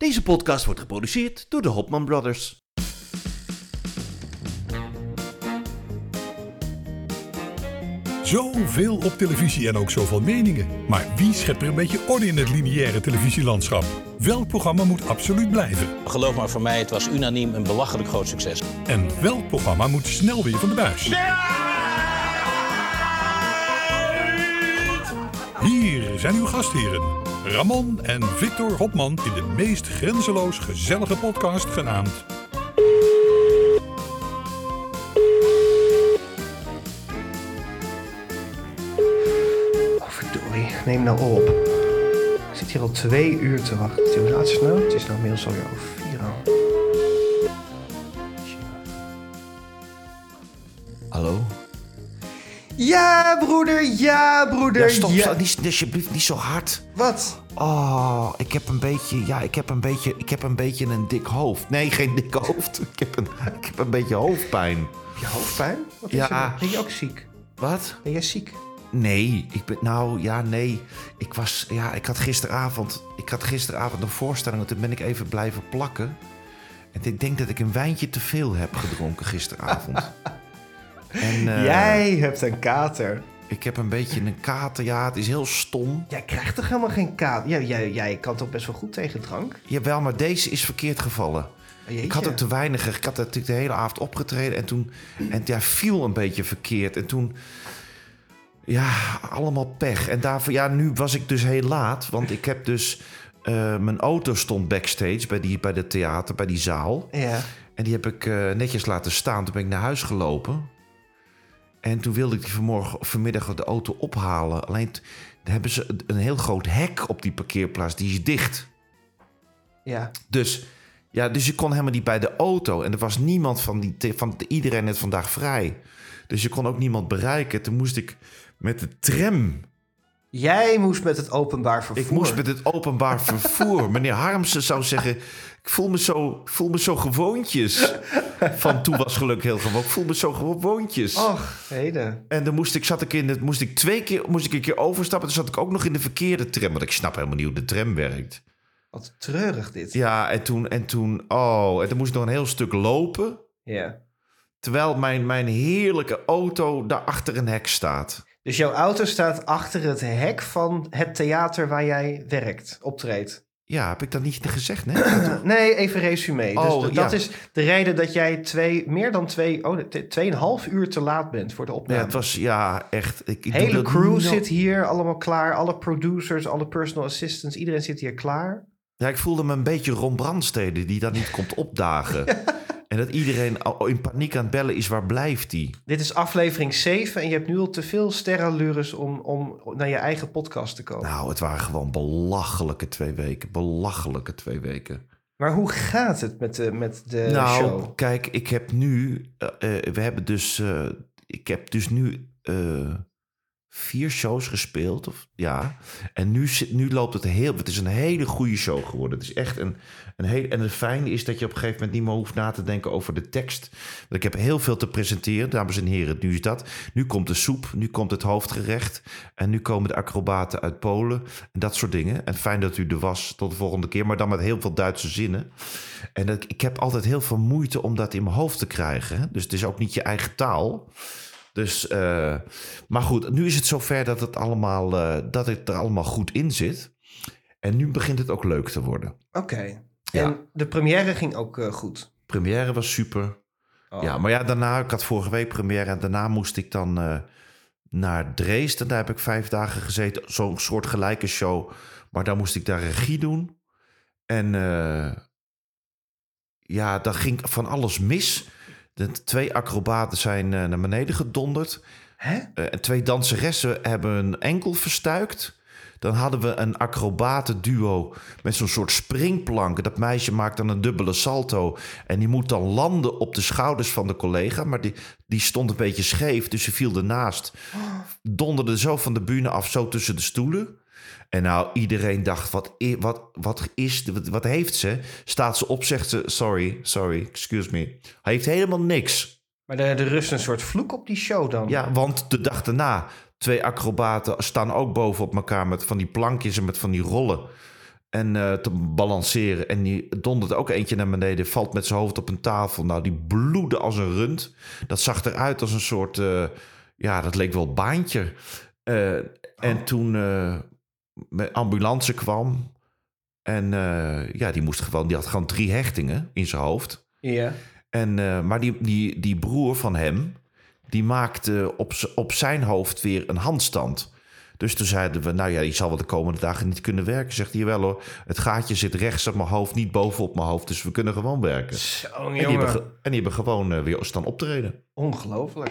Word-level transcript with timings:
Deze 0.00 0.22
podcast 0.22 0.64
wordt 0.64 0.80
geproduceerd 0.80 1.46
door 1.48 1.62
de 1.62 1.68
Hopman 1.68 2.04
Brothers. 2.04 2.64
Zoveel 8.22 8.96
op 8.96 9.18
televisie 9.18 9.68
en 9.68 9.76
ook 9.76 9.90
zoveel 9.90 10.20
meningen. 10.20 10.66
Maar 10.88 11.06
wie 11.16 11.32
schept 11.32 11.62
er 11.62 11.68
een 11.68 11.74
beetje 11.74 11.98
orde 12.08 12.26
in 12.26 12.36
het 12.36 12.50
lineaire 12.50 13.00
televisielandschap? 13.00 13.84
Welk 14.18 14.48
programma 14.48 14.84
moet 14.84 15.08
absoluut 15.08 15.50
blijven? 15.50 15.88
Geloof 16.06 16.34
maar 16.36 16.50
voor 16.50 16.62
mij, 16.62 16.78
het 16.78 16.90
was 16.90 17.08
unaniem 17.08 17.54
een 17.54 17.62
belachelijk 17.62 18.08
groot 18.08 18.28
succes. 18.28 18.62
En 18.86 19.22
welk 19.22 19.48
programma 19.48 19.86
moet 19.86 20.06
snel 20.06 20.44
weer 20.44 20.58
van 20.58 20.68
de 20.68 20.74
buis? 20.74 21.02
Hier 25.60 26.18
zijn 26.18 26.34
uw 26.34 26.46
gastheren, 26.46 27.02
Ramon 27.44 27.98
en 28.02 28.22
Victor 28.22 28.72
Hopman 28.72 29.18
in 29.24 29.34
de 29.34 29.42
meest 29.56 29.88
grenzeloos 29.88 30.58
gezellige 30.58 31.16
podcast 31.16 31.66
genaamd 31.66 32.24
Oh, 39.98 40.08
verdorie. 40.08 40.66
Neem 40.86 41.02
nou 41.02 41.20
op. 41.20 41.48
Ik 42.52 42.56
zit 42.56 42.70
hier 42.70 42.82
al 42.82 42.90
twee 42.90 43.38
uur 43.38 43.62
te 43.62 43.76
wachten. 43.76 44.20
Hoe 44.20 44.30
laat 44.30 44.46
is 44.46 44.52
het 44.52 44.62
nou? 44.62 44.82
Het 44.84 44.94
is 44.94 45.02
nou 45.02 45.14
inmiddels 45.14 45.46
alweer 45.46 45.64
over 45.72 45.99
Ja, 52.86 53.36
broeder. 53.38 53.82
Ja, 53.98 54.46
broeder. 54.46 54.82
Ja, 54.82 54.88
stop, 54.88 55.10
ja. 55.10 55.32
niet, 55.32 55.58
alsjeblieft 55.64 56.10
niet 56.10 56.22
zo 56.22 56.34
hard. 56.34 56.82
Wat? 56.94 57.40
Oh, 57.54 58.32
ik 58.36 58.52
heb 58.52 58.68
een 58.68 58.78
beetje, 58.78 59.26
ja, 59.26 59.40
ik 59.40 59.54
heb 59.54 59.70
een 59.70 59.80
beetje, 59.80 60.14
ik 60.16 60.28
heb 60.30 60.42
een 60.42 60.54
beetje 60.56 60.86
een 60.86 61.08
dik 61.08 61.26
hoofd. 61.26 61.70
Nee, 61.70 61.90
geen 61.90 62.14
dik 62.14 62.34
hoofd. 62.34 62.80
Ik 62.92 62.98
heb 62.98 63.16
een, 63.18 63.26
ik 63.58 63.64
heb 63.64 63.78
een 63.78 63.90
beetje 63.90 64.14
hoofdpijn. 64.14 64.76
Heb 64.78 65.20
je 65.20 65.26
hoofdpijn? 65.26 65.78
Wat 65.98 66.10
Ja. 66.10 66.24
is 66.24 66.30
er? 66.30 66.54
Ben 66.60 66.70
je 66.70 66.78
ook 66.78 66.90
ziek? 66.90 67.26
Wat? 67.54 67.94
Ben 68.02 68.12
jij 68.12 68.22
ziek? 68.22 68.52
Nee, 68.90 69.46
ik 69.52 69.64
ben, 69.64 69.76
nou, 69.80 70.20
ja, 70.20 70.42
nee. 70.42 70.80
Ik 71.18 71.34
was, 71.34 71.66
ja, 71.70 71.92
ik 71.92 72.06
had 72.06 72.18
gisteravond, 72.18 73.02
ik 73.16 73.28
had 73.28 73.44
gisteravond 73.44 74.02
een 74.02 74.08
voorstelling 74.08 74.60
en 74.62 74.68
toen 74.68 74.80
ben 74.80 74.92
ik 74.92 75.00
even 75.00 75.28
blijven 75.28 75.62
plakken. 75.70 76.16
En 76.92 77.00
ik 77.02 77.20
denk 77.20 77.38
dat 77.38 77.48
ik 77.48 77.58
een 77.58 77.72
wijntje 77.72 78.08
te 78.10 78.20
veel 78.20 78.54
heb 78.54 78.76
gedronken 78.76 79.26
gisteravond. 79.26 79.98
en 81.12 81.56
eh, 81.56 81.64
jij 81.64 82.16
hebt 82.16 82.42
een 82.42 82.58
kater. 82.58 83.22
ik 83.48 83.62
heb 83.62 83.76
een 83.76 83.88
beetje 83.88 84.20
een 84.20 84.40
kater. 84.40 84.84
Ja, 84.84 85.04
het 85.04 85.16
is 85.16 85.26
heel 85.26 85.46
stom. 85.46 86.04
Jij 86.08 86.22
krijgt 86.22 86.54
toch 86.56 86.68
helemaal 86.68 86.90
geen 86.90 87.14
kater? 87.14 87.50
Jij, 87.50 87.64
jij, 87.64 87.90
jij 87.92 88.16
kan 88.16 88.36
toch 88.36 88.50
best 88.50 88.66
wel 88.66 88.74
goed 88.76 88.92
tegen 88.92 89.20
drank? 89.20 89.58
Jawel, 89.66 90.00
maar 90.00 90.16
deze 90.16 90.50
is 90.50 90.64
verkeerd 90.64 91.00
gevallen. 91.00 91.46
Jeetje. 91.86 92.04
Ik 92.04 92.12
had 92.12 92.28
ook 92.28 92.36
te 92.36 92.46
weinig. 92.46 92.96
Ik 92.96 93.04
had 93.04 93.16
natuurlijk 93.16 93.46
de 93.46 93.52
hele 93.52 93.72
avond 93.72 93.98
opgetreden 93.98 94.56
en 94.58 94.64
toen. 94.64 94.90
En 95.30 95.42
ja, 95.44 95.60
viel 95.60 96.04
een 96.04 96.12
beetje 96.12 96.44
verkeerd. 96.44 96.96
En 96.96 97.06
toen. 97.06 97.34
Ja, 98.64 98.88
allemaal 99.30 99.66
pech. 99.66 100.08
En 100.08 100.20
daarvoor, 100.20 100.52
ja, 100.52 100.68
nu 100.68 100.90
was 100.94 101.14
ik 101.14 101.28
dus 101.28 101.42
heel 101.42 101.62
laat. 101.62 102.08
Want 102.10 102.30
ik 102.30 102.44
heb 102.44 102.64
dus. 102.64 103.00
eh, 103.42 103.76
mijn 103.76 103.98
auto 104.00 104.34
stond 104.34 104.68
backstage 104.68 105.26
bij, 105.28 105.40
die, 105.40 105.58
bij 105.60 105.72
het 105.72 105.90
theater, 105.90 106.34
bij 106.34 106.46
die 106.46 106.58
zaal. 106.58 107.08
Ja. 107.12 107.40
En 107.74 107.84
die 107.84 107.92
heb 107.92 108.06
ik 108.06 108.26
eh, 108.26 108.50
netjes 108.50 108.86
laten 108.86 109.10
staan. 109.12 109.44
Toen 109.44 109.54
ben 109.54 109.62
ik 109.62 109.68
naar 109.68 109.80
huis 109.80 110.02
gelopen. 110.02 110.68
En 111.80 112.00
toen 112.00 112.12
wilde 112.12 112.36
ik 112.36 112.42
die 112.42 112.52
vanmorgen, 112.52 112.98
vanmiddag 113.00 113.54
de 113.54 113.64
auto 113.64 113.96
ophalen. 113.98 114.66
Alleen 114.66 114.90
hebben 115.44 115.70
ze 115.70 115.96
een 116.06 116.16
heel 116.16 116.36
groot 116.36 116.66
hek 116.66 117.08
op 117.08 117.22
die 117.22 117.32
parkeerplaats. 117.32 117.96
Die 117.96 118.10
is 118.10 118.24
dicht. 118.24 118.68
Ja. 119.84 120.10
Dus, 120.28 120.66
ja, 121.10 121.28
dus 121.28 121.46
je 121.46 121.54
kon 121.54 121.70
helemaal 121.70 121.92
niet 121.92 122.04
bij 122.04 122.18
de 122.18 122.36
auto. 122.36 122.82
En 122.82 122.92
er 122.92 122.98
was 122.98 123.18
niemand 123.18 123.60
van 123.60 123.80
die... 123.80 124.14
Van, 124.16 124.36
iedereen 124.48 124.84
net 124.84 124.98
vandaag 124.98 125.30
vrij. 125.30 125.80
Dus 126.26 126.42
je 126.42 126.48
kon 126.48 126.66
ook 126.66 126.78
niemand 126.78 127.08
bereiken. 127.08 127.62
Toen 127.62 127.76
moest 127.76 127.96
ik 127.96 128.16
met 128.56 128.78
de 128.78 128.88
tram... 128.98 129.60
Jij 130.30 130.78
moest 130.78 131.04
met 131.04 131.16
het 131.16 131.30
openbaar 131.30 131.84
vervoer. 131.84 132.04
Ik 132.04 132.10
moest 132.10 132.36
met 132.36 132.46
het 132.46 132.64
openbaar 132.64 133.22
vervoer. 133.30 133.90
Meneer 133.90 134.12
Harmsen 134.12 134.62
zou 134.62 134.82
zeggen... 134.82 135.16
Ik 135.62 135.68
voel 135.68 135.88
me 135.88 135.98
zo, 135.98 136.40
voel 136.44 136.68
me 136.68 136.78
zo 136.78 136.96
gewoontjes. 136.96 137.94
Van 138.40 138.82
toen 138.82 138.96
was 138.96 139.16
geluk 139.16 139.42
heel 139.42 139.58
gewoon. 139.58 139.82
Ik 139.82 139.88
voel 139.88 140.04
me 140.04 140.14
zo 140.14 140.32
gewoontjes. 140.32 141.16
Och, 141.16 141.68
heden. 141.68 142.24
En 142.28 142.44
dan 142.44 142.54
moest 142.54 142.74
ik, 142.74 142.84
zat 142.84 143.02
ik 143.02 143.12
in 143.12 143.28
het, 143.28 143.40
moest 143.40 143.60
ik 143.60 143.74
twee 143.74 144.02
keer, 144.02 144.24
moest 144.28 144.46
ik 144.46 144.52
een 144.52 144.60
keer 144.60 144.76
overstappen. 144.76 145.28
Toen 145.28 145.36
zat 145.36 145.48
ik 145.48 145.58
ook 145.58 145.70
nog 145.70 145.84
in 145.84 145.92
de 145.92 146.00
verkeerde 146.00 146.50
tram. 146.50 146.70
Want 146.70 146.82
ik 146.82 146.92
snap 146.92 147.14
helemaal 147.14 147.36
niet 147.36 147.44
hoe 147.44 147.54
de 147.54 147.64
tram 147.64 147.94
werkt. 147.94 148.42
Wat 148.90 149.14
treurig 149.18 149.70
dit. 149.72 149.92
Ja, 149.92 150.30
en 150.30 150.42
toen, 150.42 150.68
en 150.68 150.86
toen, 150.86 151.24
oh, 151.28 151.82
en 151.82 151.88
toen 151.88 151.98
moest 151.98 152.10
ik 152.10 152.16
nog 152.16 152.24
een 152.24 152.32
heel 152.32 152.46
stuk 152.46 152.72
lopen. 152.72 153.38
ja. 153.64 153.98
Terwijl 154.60 154.96
mijn, 154.96 155.26
mijn 155.26 155.46
heerlijke 155.46 156.20
auto 156.26 156.86
daar 156.86 157.00
achter 157.00 157.36
een 157.36 157.48
hek 157.48 157.66
staat. 157.66 158.24
Dus 158.42 158.56
jouw 158.56 158.72
auto 158.72 159.04
staat 159.04 159.46
achter 159.46 159.82
het 159.82 160.00
hek 160.00 160.42
van 160.42 160.86
het 160.90 161.14
theater 161.14 161.68
waar 161.68 161.84
jij 161.84 162.24
werkt, 162.28 162.78
optreedt. 162.82 163.48
Ja, 163.64 163.88
heb 163.88 164.02
ik 164.02 164.10
dat 164.10 164.22
niet 164.22 164.38
gezegd, 164.46 164.86
nee? 164.86 165.02
Nee, 165.42 165.74
even 165.74 166.00
resume. 166.00 166.52
Oh, 166.54 166.80
dus 166.80 166.90
d- 166.90 166.94
ja. 166.94 167.02
dat 167.02 167.12
is 167.12 167.30
de 167.52 167.62
reden 167.62 167.96
dat 167.96 168.12
jij 168.12 168.36
twee, 168.36 168.84
meer 168.88 169.12
dan 169.12 169.26
twee, 169.26 169.64
oh, 169.64 169.78
tweeënhalf 170.08 170.66
uur 170.66 170.88
te 170.88 171.00
laat 171.00 171.30
bent 171.30 171.52
voor 171.52 171.66
de 171.66 171.72
Ja, 171.72 171.78
opname. 171.78 172.00
het 172.02 172.12
was, 172.12 172.34
ja, 172.34 172.86
echt. 172.90 173.22
Ik, 173.28 173.44
Hele 173.44 173.72
dat 173.72 173.84
crew 173.84 174.12
no- 174.12 174.18
zit 174.18 174.46
hier 174.46 174.86
allemaal 174.86 175.16
klaar. 175.16 175.54
Alle 175.54 175.76
producers, 175.78 176.46
alle 176.46 176.66
personal 176.68 177.04
assistants, 177.04 177.56
iedereen 177.56 177.82
zit 177.82 178.00
hier 178.00 178.14
klaar. 178.14 178.64
Ja, 178.96 179.08
ik 179.08 179.18
voelde 179.18 179.44
me 179.44 179.52
een 179.52 179.62
beetje 179.62 179.92
Ron 179.92 180.16
Brandstede 180.16 180.84
die 180.84 181.00
dan 181.00 181.12
niet 181.12 181.30
komt 181.36 181.54
opdagen. 181.54 182.24
En 182.90 182.96
dat 182.96 183.08
iedereen 183.08 183.62
al 183.62 183.86
in 183.86 184.00
paniek 184.00 184.36
aan 184.36 184.42
het 184.42 184.50
bellen 184.50 184.76
is, 184.76 184.88
waar 184.88 185.06
blijft 185.06 185.50
die? 185.50 185.74
Dit 185.84 186.00
is 186.00 186.14
aflevering 186.14 186.74
7 186.74 187.22
en 187.22 187.28
je 187.28 187.34
hebt 187.34 187.48
nu 187.48 187.58
al 187.58 187.70
te 187.70 187.82
veel 187.82 188.10
sterrenlures 188.10 188.92
om, 188.92 189.18
om 189.18 189.60
naar 189.76 189.88
je 189.88 189.96
eigen 189.96 190.30
podcast 190.30 190.76
te 190.76 190.82
komen. 190.82 191.10
Nou, 191.10 191.28
het 191.28 191.38
waren 191.38 191.60
gewoon 191.60 191.90
belachelijke 191.90 192.88
twee 192.88 193.12
weken. 193.12 193.52
Belachelijke 193.52 194.34
twee 194.34 194.60
weken. 194.60 195.08
Maar 195.36 195.52
hoe 195.54 195.70
gaat 195.70 196.20
het 196.20 196.40
met 196.40 196.54
de, 196.54 196.72
met 196.72 197.02
de 197.06 197.28
nou, 197.32 197.64
show? 197.64 197.94
kijk, 197.94 198.26
ik 198.26 198.48
heb 198.48 198.72
nu... 198.72 199.24
eh, 199.38 199.48
eh, 199.76 199.94
we 199.94 200.00
hebben 200.00 200.24
dus... 200.24 200.58
eh, 200.58 200.88
ik 201.26 201.48
heb 201.48 201.70
dus 201.70 201.88
nu 201.88 202.30
vier 203.68 204.10
shows 204.10 204.48
gespeeld. 204.48 205.08
Of, 205.08 205.28
ja. 205.34 205.76
En 206.12 206.30
nu, 206.30 206.46
zit, 206.46 206.72
nu 206.72 206.90
loopt 206.90 207.14
het 207.14 207.24
heel... 207.24 207.56
Het 207.56 207.68
is 207.68 207.78
een 207.78 207.86
hele 207.86 208.26
goede 208.26 208.56
show 208.56 208.84
geworden. 208.84 209.18
Het 209.18 209.28
is 209.28 209.34
echt 209.34 209.58
een, 209.58 209.76
heel... 210.24 210.48
En 210.48 210.60
het 210.60 210.72
fijne 210.72 211.10
is 211.10 211.24
dat 211.24 211.38
je 211.38 211.44
op 211.44 211.50
een 211.50 211.56
gegeven 211.56 211.80
moment 211.80 211.98
niet 211.98 212.02
meer 212.02 212.14
hoeft 212.14 212.34
na 212.34 212.50
te 212.50 212.62
denken 212.62 212.92
over 212.92 213.14
de 213.14 213.28
tekst. 213.28 213.70
Want 213.98 214.14
ik 214.14 214.22
heb 214.22 214.34
heel 214.34 214.58
veel 214.58 214.76
te 214.76 214.88
presenteren, 214.88 215.50
dames 215.50 215.76
en 215.76 215.86
heren. 215.86 216.16
Nu 216.20 216.32
is 216.32 216.40
dat. 216.40 216.68
Nu 216.94 217.06
komt 217.06 217.26
de 217.26 217.34
soep, 217.34 217.70
nu 217.74 217.88
komt 217.88 218.10
het 218.10 218.22
hoofdgerecht. 218.22 219.02
En 219.34 219.50
nu 219.50 219.60
komen 219.60 219.88
de 219.88 219.96
acrobaten 219.96 220.60
uit 220.60 220.80
Polen. 220.80 221.22
En 221.52 221.60
dat 221.60 221.74
soort 221.74 221.92
dingen. 221.92 222.26
En 222.26 222.34
fijn 222.34 222.60
dat 222.60 222.76
u 222.76 222.86
er 222.86 222.98
was. 222.98 223.34
Tot 223.36 223.50
de 223.50 223.56
volgende 223.56 223.88
keer. 223.88 224.06
Maar 224.06 224.16
dan 224.16 224.28
met 224.28 224.40
heel 224.40 224.60
veel 224.60 224.74
Duitse 224.74 225.08
zinnen. 225.08 225.52
En 226.12 226.26
dat, 226.26 226.44
ik 226.46 226.60
heb 226.60 226.78
altijd 226.78 227.04
heel 227.04 227.20
veel 227.20 227.38
moeite 227.38 227.82
om 227.82 227.96
dat 227.96 228.14
in 228.14 228.22
mijn 228.22 228.36
hoofd 228.36 228.58
te 228.58 228.66
krijgen. 228.66 229.28
Dus 229.32 229.42
het 229.42 229.52
is 229.52 229.64
ook 229.64 229.78
niet 229.78 229.94
je 229.94 230.02
eigen 230.02 230.34
taal. 230.34 230.88
Dus, 231.52 231.86
eh, 231.86 232.36
maar 232.88 233.02
goed, 233.02 233.32
nu 233.32 233.46
is 233.46 233.54
het 233.54 233.66
zover 233.66 234.04
dat 234.04 234.20
het, 234.20 234.36
allemaal, 234.36 234.96
eh, 234.96 235.18
dat 235.30 235.46
het 235.46 235.68
er 235.68 235.74
allemaal 235.74 236.04
goed 236.04 236.30
in 236.32 236.50
zit. 236.50 236.92
En 237.60 237.76
nu 237.76 237.90
begint 237.90 238.18
het 238.18 238.30
ook 238.30 238.44
leuk 238.44 238.68
te 238.68 238.82
worden. 238.82 239.14
Oké. 239.32 239.89
Ja. 240.12 240.24
En 240.24 240.48
de 240.52 240.66
première 240.66 241.14
ging 241.14 241.34
ook 241.34 241.58
eh, 241.58 241.72
goed. 241.72 242.12
Première 242.26 242.72
was 242.72 242.92
super. 242.92 243.38
Oh. 243.88 244.02
Ja, 244.02 244.18
maar 244.18 244.30
ja, 244.30 244.42
daarna, 244.42 244.78
ik 244.78 244.90
had 244.90 245.04
vorige 245.04 245.30
week 245.30 245.48
première 245.48 245.90
en 245.90 245.98
daarna 245.98 246.28
moest 246.28 246.56
ik 246.56 246.70
dan 246.70 247.00
eh, 247.00 247.18
naar 247.90 248.34
Dresden. 248.34 248.88
Daar 248.88 248.98
heb 248.98 249.10
ik 249.10 249.18
vijf 249.18 249.48
dagen 249.48 249.82
gezeten, 249.82 250.22
zo'n 250.26 250.58
soort 250.58 250.86
gelijke 250.86 251.26
show. 251.26 251.72
Maar 252.10 252.24
daar 252.24 252.36
moest 252.36 252.54
ik 252.54 252.64
daar 252.64 252.80
regie 252.80 253.18
doen. 253.18 253.58
En 254.26 254.54
eh, 254.54 255.12
ja, 256.58 256.98
daar 256.98 257.14
ging 257.14 257.40
van 257.42 257.66
alles 257.66 257.98
mis. 257.98 258.48
De 258.94 259.10
twee 259.10 259.54
acrobaten 259.54 260.18
zijn 260.18 260.48
naar 260.48 260.80
beneden 260.80 261.14
gedonderd. 261.14 261.84
Hè? 262.16 262.38
En 262.54 262.80
twee 262.80 263.02
danseressen 263.02 263.78
hebben 263.82 264.10
een 264.10 264.40
enkel 264.40 264.72
verstuikt. 264.72 265.59
Dan 266.00 266.14
hadden 266.14 266.40
we 266.40 266.56
een 266.56 266.76
acrobatenduo 266.76 268.14
met 268.42 268.54
zo'n 268.54 268.68
soort 268.68 268.90
springplank. 268.90 269.82
Dat 269.82 269.98
meisje 269.98 270.32
maakt 270.32 270.56
dan 270.56 270.68
een 270.68 270.80
dubbele 270.80 271.12
salto. 271.12 271.76
En 272.06 272.18
die 272.18 272.28
moet 272.28 272.48
dan 272.48 272.62
landen 272.62 273.18
op 273.18 273.34
de 273.34 273.40
schouders 273.40 273.90
van 273.90 274.06
de 274.06 274.16
collega. 274.16 274.64
Maar 274.64 274.80
die, 274.80 274.94
die 275.26 275.40
stond 275.40 275.70
een 275.70 275.76
beetje 275.76 276.02
scheef, 276.02 276.48
dus 276.48 276.62
ze 276.62 276.72
viel 276.72 276.96
ernaast. 276.96 277.52
Donderde 278.22 278.78
zo 278.78 278.96
van 278.96 279.14
de 279.14 279.20
bühne 279.20 279.48
af, 279.48 279.68
zo 279.68 279.88
tussen 279.88 280.16
de 280.16 280.22
stoelen. 280.22 280.78
En 281.28 281.42
nou, 281.42 281.68
iedereen 281.72 282.22
dacht, 282.22 282.50
wat, 282.50 282.74
wat, 282.98 283.22
wat 283.32 283.68
is, 283.74 284.04
wat, 284.12 284.28
wat 284.28 284.44
heeft 284.44 284.74
ze? 284.74 284.98
Staat 285.24 285.56
ze 285.56 285.68
op, 285.68 285.84
zegt 285.84 286.08
ze, 286.08 286.22
sorry, 286.26 286.78
sorry, 286.82 287.26
excuse 287.30 287.68
me. 287.70 287.98
Hij 288.22 288.32
heeft 288.32 288.46
helemaal 288.46 288.80
niks. 288.80 289.44
Maar 289.64 289.78
er, 289.78 290.00
er 290.00 290.08
rust 290.08 290.32
een 290.32 290.38
soort 290.38 290.62
vloek 290.62 290.92
op 290.92 291.06
die 291.06 291.16
show 291.16 291.50
dan. 291.50 291.68
Ja, 291.68 291.92
want 291.92 292.30
de 292.30 292.40
dag 292.40 292.62
daarna, 292.62 293.06
twee 293.40 293.64
acrobaten 293.64 294.34
staan 294.38 294.72
ook 294.72 294.92
boven 294.92 295.24
op 295.24 295.34
elkaar 295.34 295.66
met 295.66 295.84
van 295.84 295.96
die 295.98 296.06
plankjes 296.06 296.58
en 296.58 296.64
met 296.64 296.78
van 296.78 296.90
die 296.90 297.02
rollen. 297.02 297.40
En 298.10 298.36
eh, 298.36 298.52
te 298.52 298.70
balanceren. 298.70 299.68
En 299.68 299.82
die 299.82 300.08
dondert 300.20 300.52
ook 300.52 300.68
eentje 300.70 300.96
naar 300.96 301.10
beneden. 301.10 301.46
Valt 301.46 301.72
met 301.72 301.86
zijn 301.86 301.98
hoofd 302.00 302.18
op 302.18 302.28
een 302.28 302.40
tafel. 302.40 302.84
Nou, 302.84 303.02
die 303.02 303.12
bloedde 303.12 303.78
als 303.78 303.96
een 303.96 304.14
rund. 304.14 304.54
Dat 304.86 305.00
zag 305.00 305.24
eruit 305.24 305.60
als 305.60 305.72
een 305.72 305.80
soort... 305.80 306.18
eh, 306.18 306.44
ja, 306.96 307.20
dat 307.20 307.34
leek 307.34 307.52
wel 307.52 307.72
baantje. 307.72 308.32
Eh, 308.82 309.16
En 309.56 309.84
toen 309.84 310.16
eh 310.16 310.58
de 311.28 311.52
ambulance 311.52 312.14
kwam... 312.14 312.72
En 313.42 313.70
ja, 314.32 314.52
die, 314.52 314.62
moest 314.62 314.80
gewoon, 314.80 315.06
die 315.06 315.16
had 315.16 315.26
gewoon 315.26 315.46
drie 315.46 315.72
hechtingen 315.72 316.30
in 316.32 316.46
zijn 316.46 316.62
hoofd. 316.62 317.08
Ja. 317.16 317.52
En, 317.90 318.14
maar 318.46 318.60
die, 318.60 318.76
die, 318.80 319.20
die 319.20 319.38
broer 319.38 319.76
van 319.76 319.96
hem, 319.96 320.34
die 320.90 321.04
maakte 321.04 321.74
op, 321.76 321.92
op 322.14 322.32
zijn 322.32 322.62
hoofd 322.62 323.00
weer 323.00 323.24
een 323.26 323.36
handstand. 323.36 324.12
Dus 324.56 324.74
toen 324.74 324.86
zeiden 324.86 325.22
we, 325.22 325.32
nou 325.32 325.50
ja, 325.50 325.60
die 325.60 325.72
zal 325.72 325.88
wel 325.88 325.96
de 325.96 326.04
komende 326.04 326.40
dagen 326.40 326.68
niet 326.68 326.80
kunnen 326.80 327.04
werken. 327.04 327.32
Zegt 327.32 327.52
hij 327.52 327.64
wel 327.64 327.80
hoor, 327.80 328.02
het 328.26 328.38
gaatje 328.38 328.74
zit 328.74 328.94
rechts 328.94 329.26
op 329.26 329.34
mijn 329.34 329.48
hoofd, 329.48 329.74
niet 329.74 329.92
bovenop 329.92 330.34
mijn 330.34 330.46
hoofd. 330.46 330.68
Dus 330.68 330.82
we 330.82 330.90
kunnen 330.90 331.12
gewoon 331.12 331.40
werken. 331.40 331.76
Zo, 331.76 332.06
En 332.26 332.32
die, 332.32 332.42
hebben, 332.42 332.74
en 333.02 333.10
die 333.10 333.14
hebben 333.14 333.32
gewoon 333.32 333.72
eh, 333.72 333.82
weer 333.82 333.98
staan 334.00 334.24
optreden. 334.24 334.74
Ongelooflijk. 334.94 335.70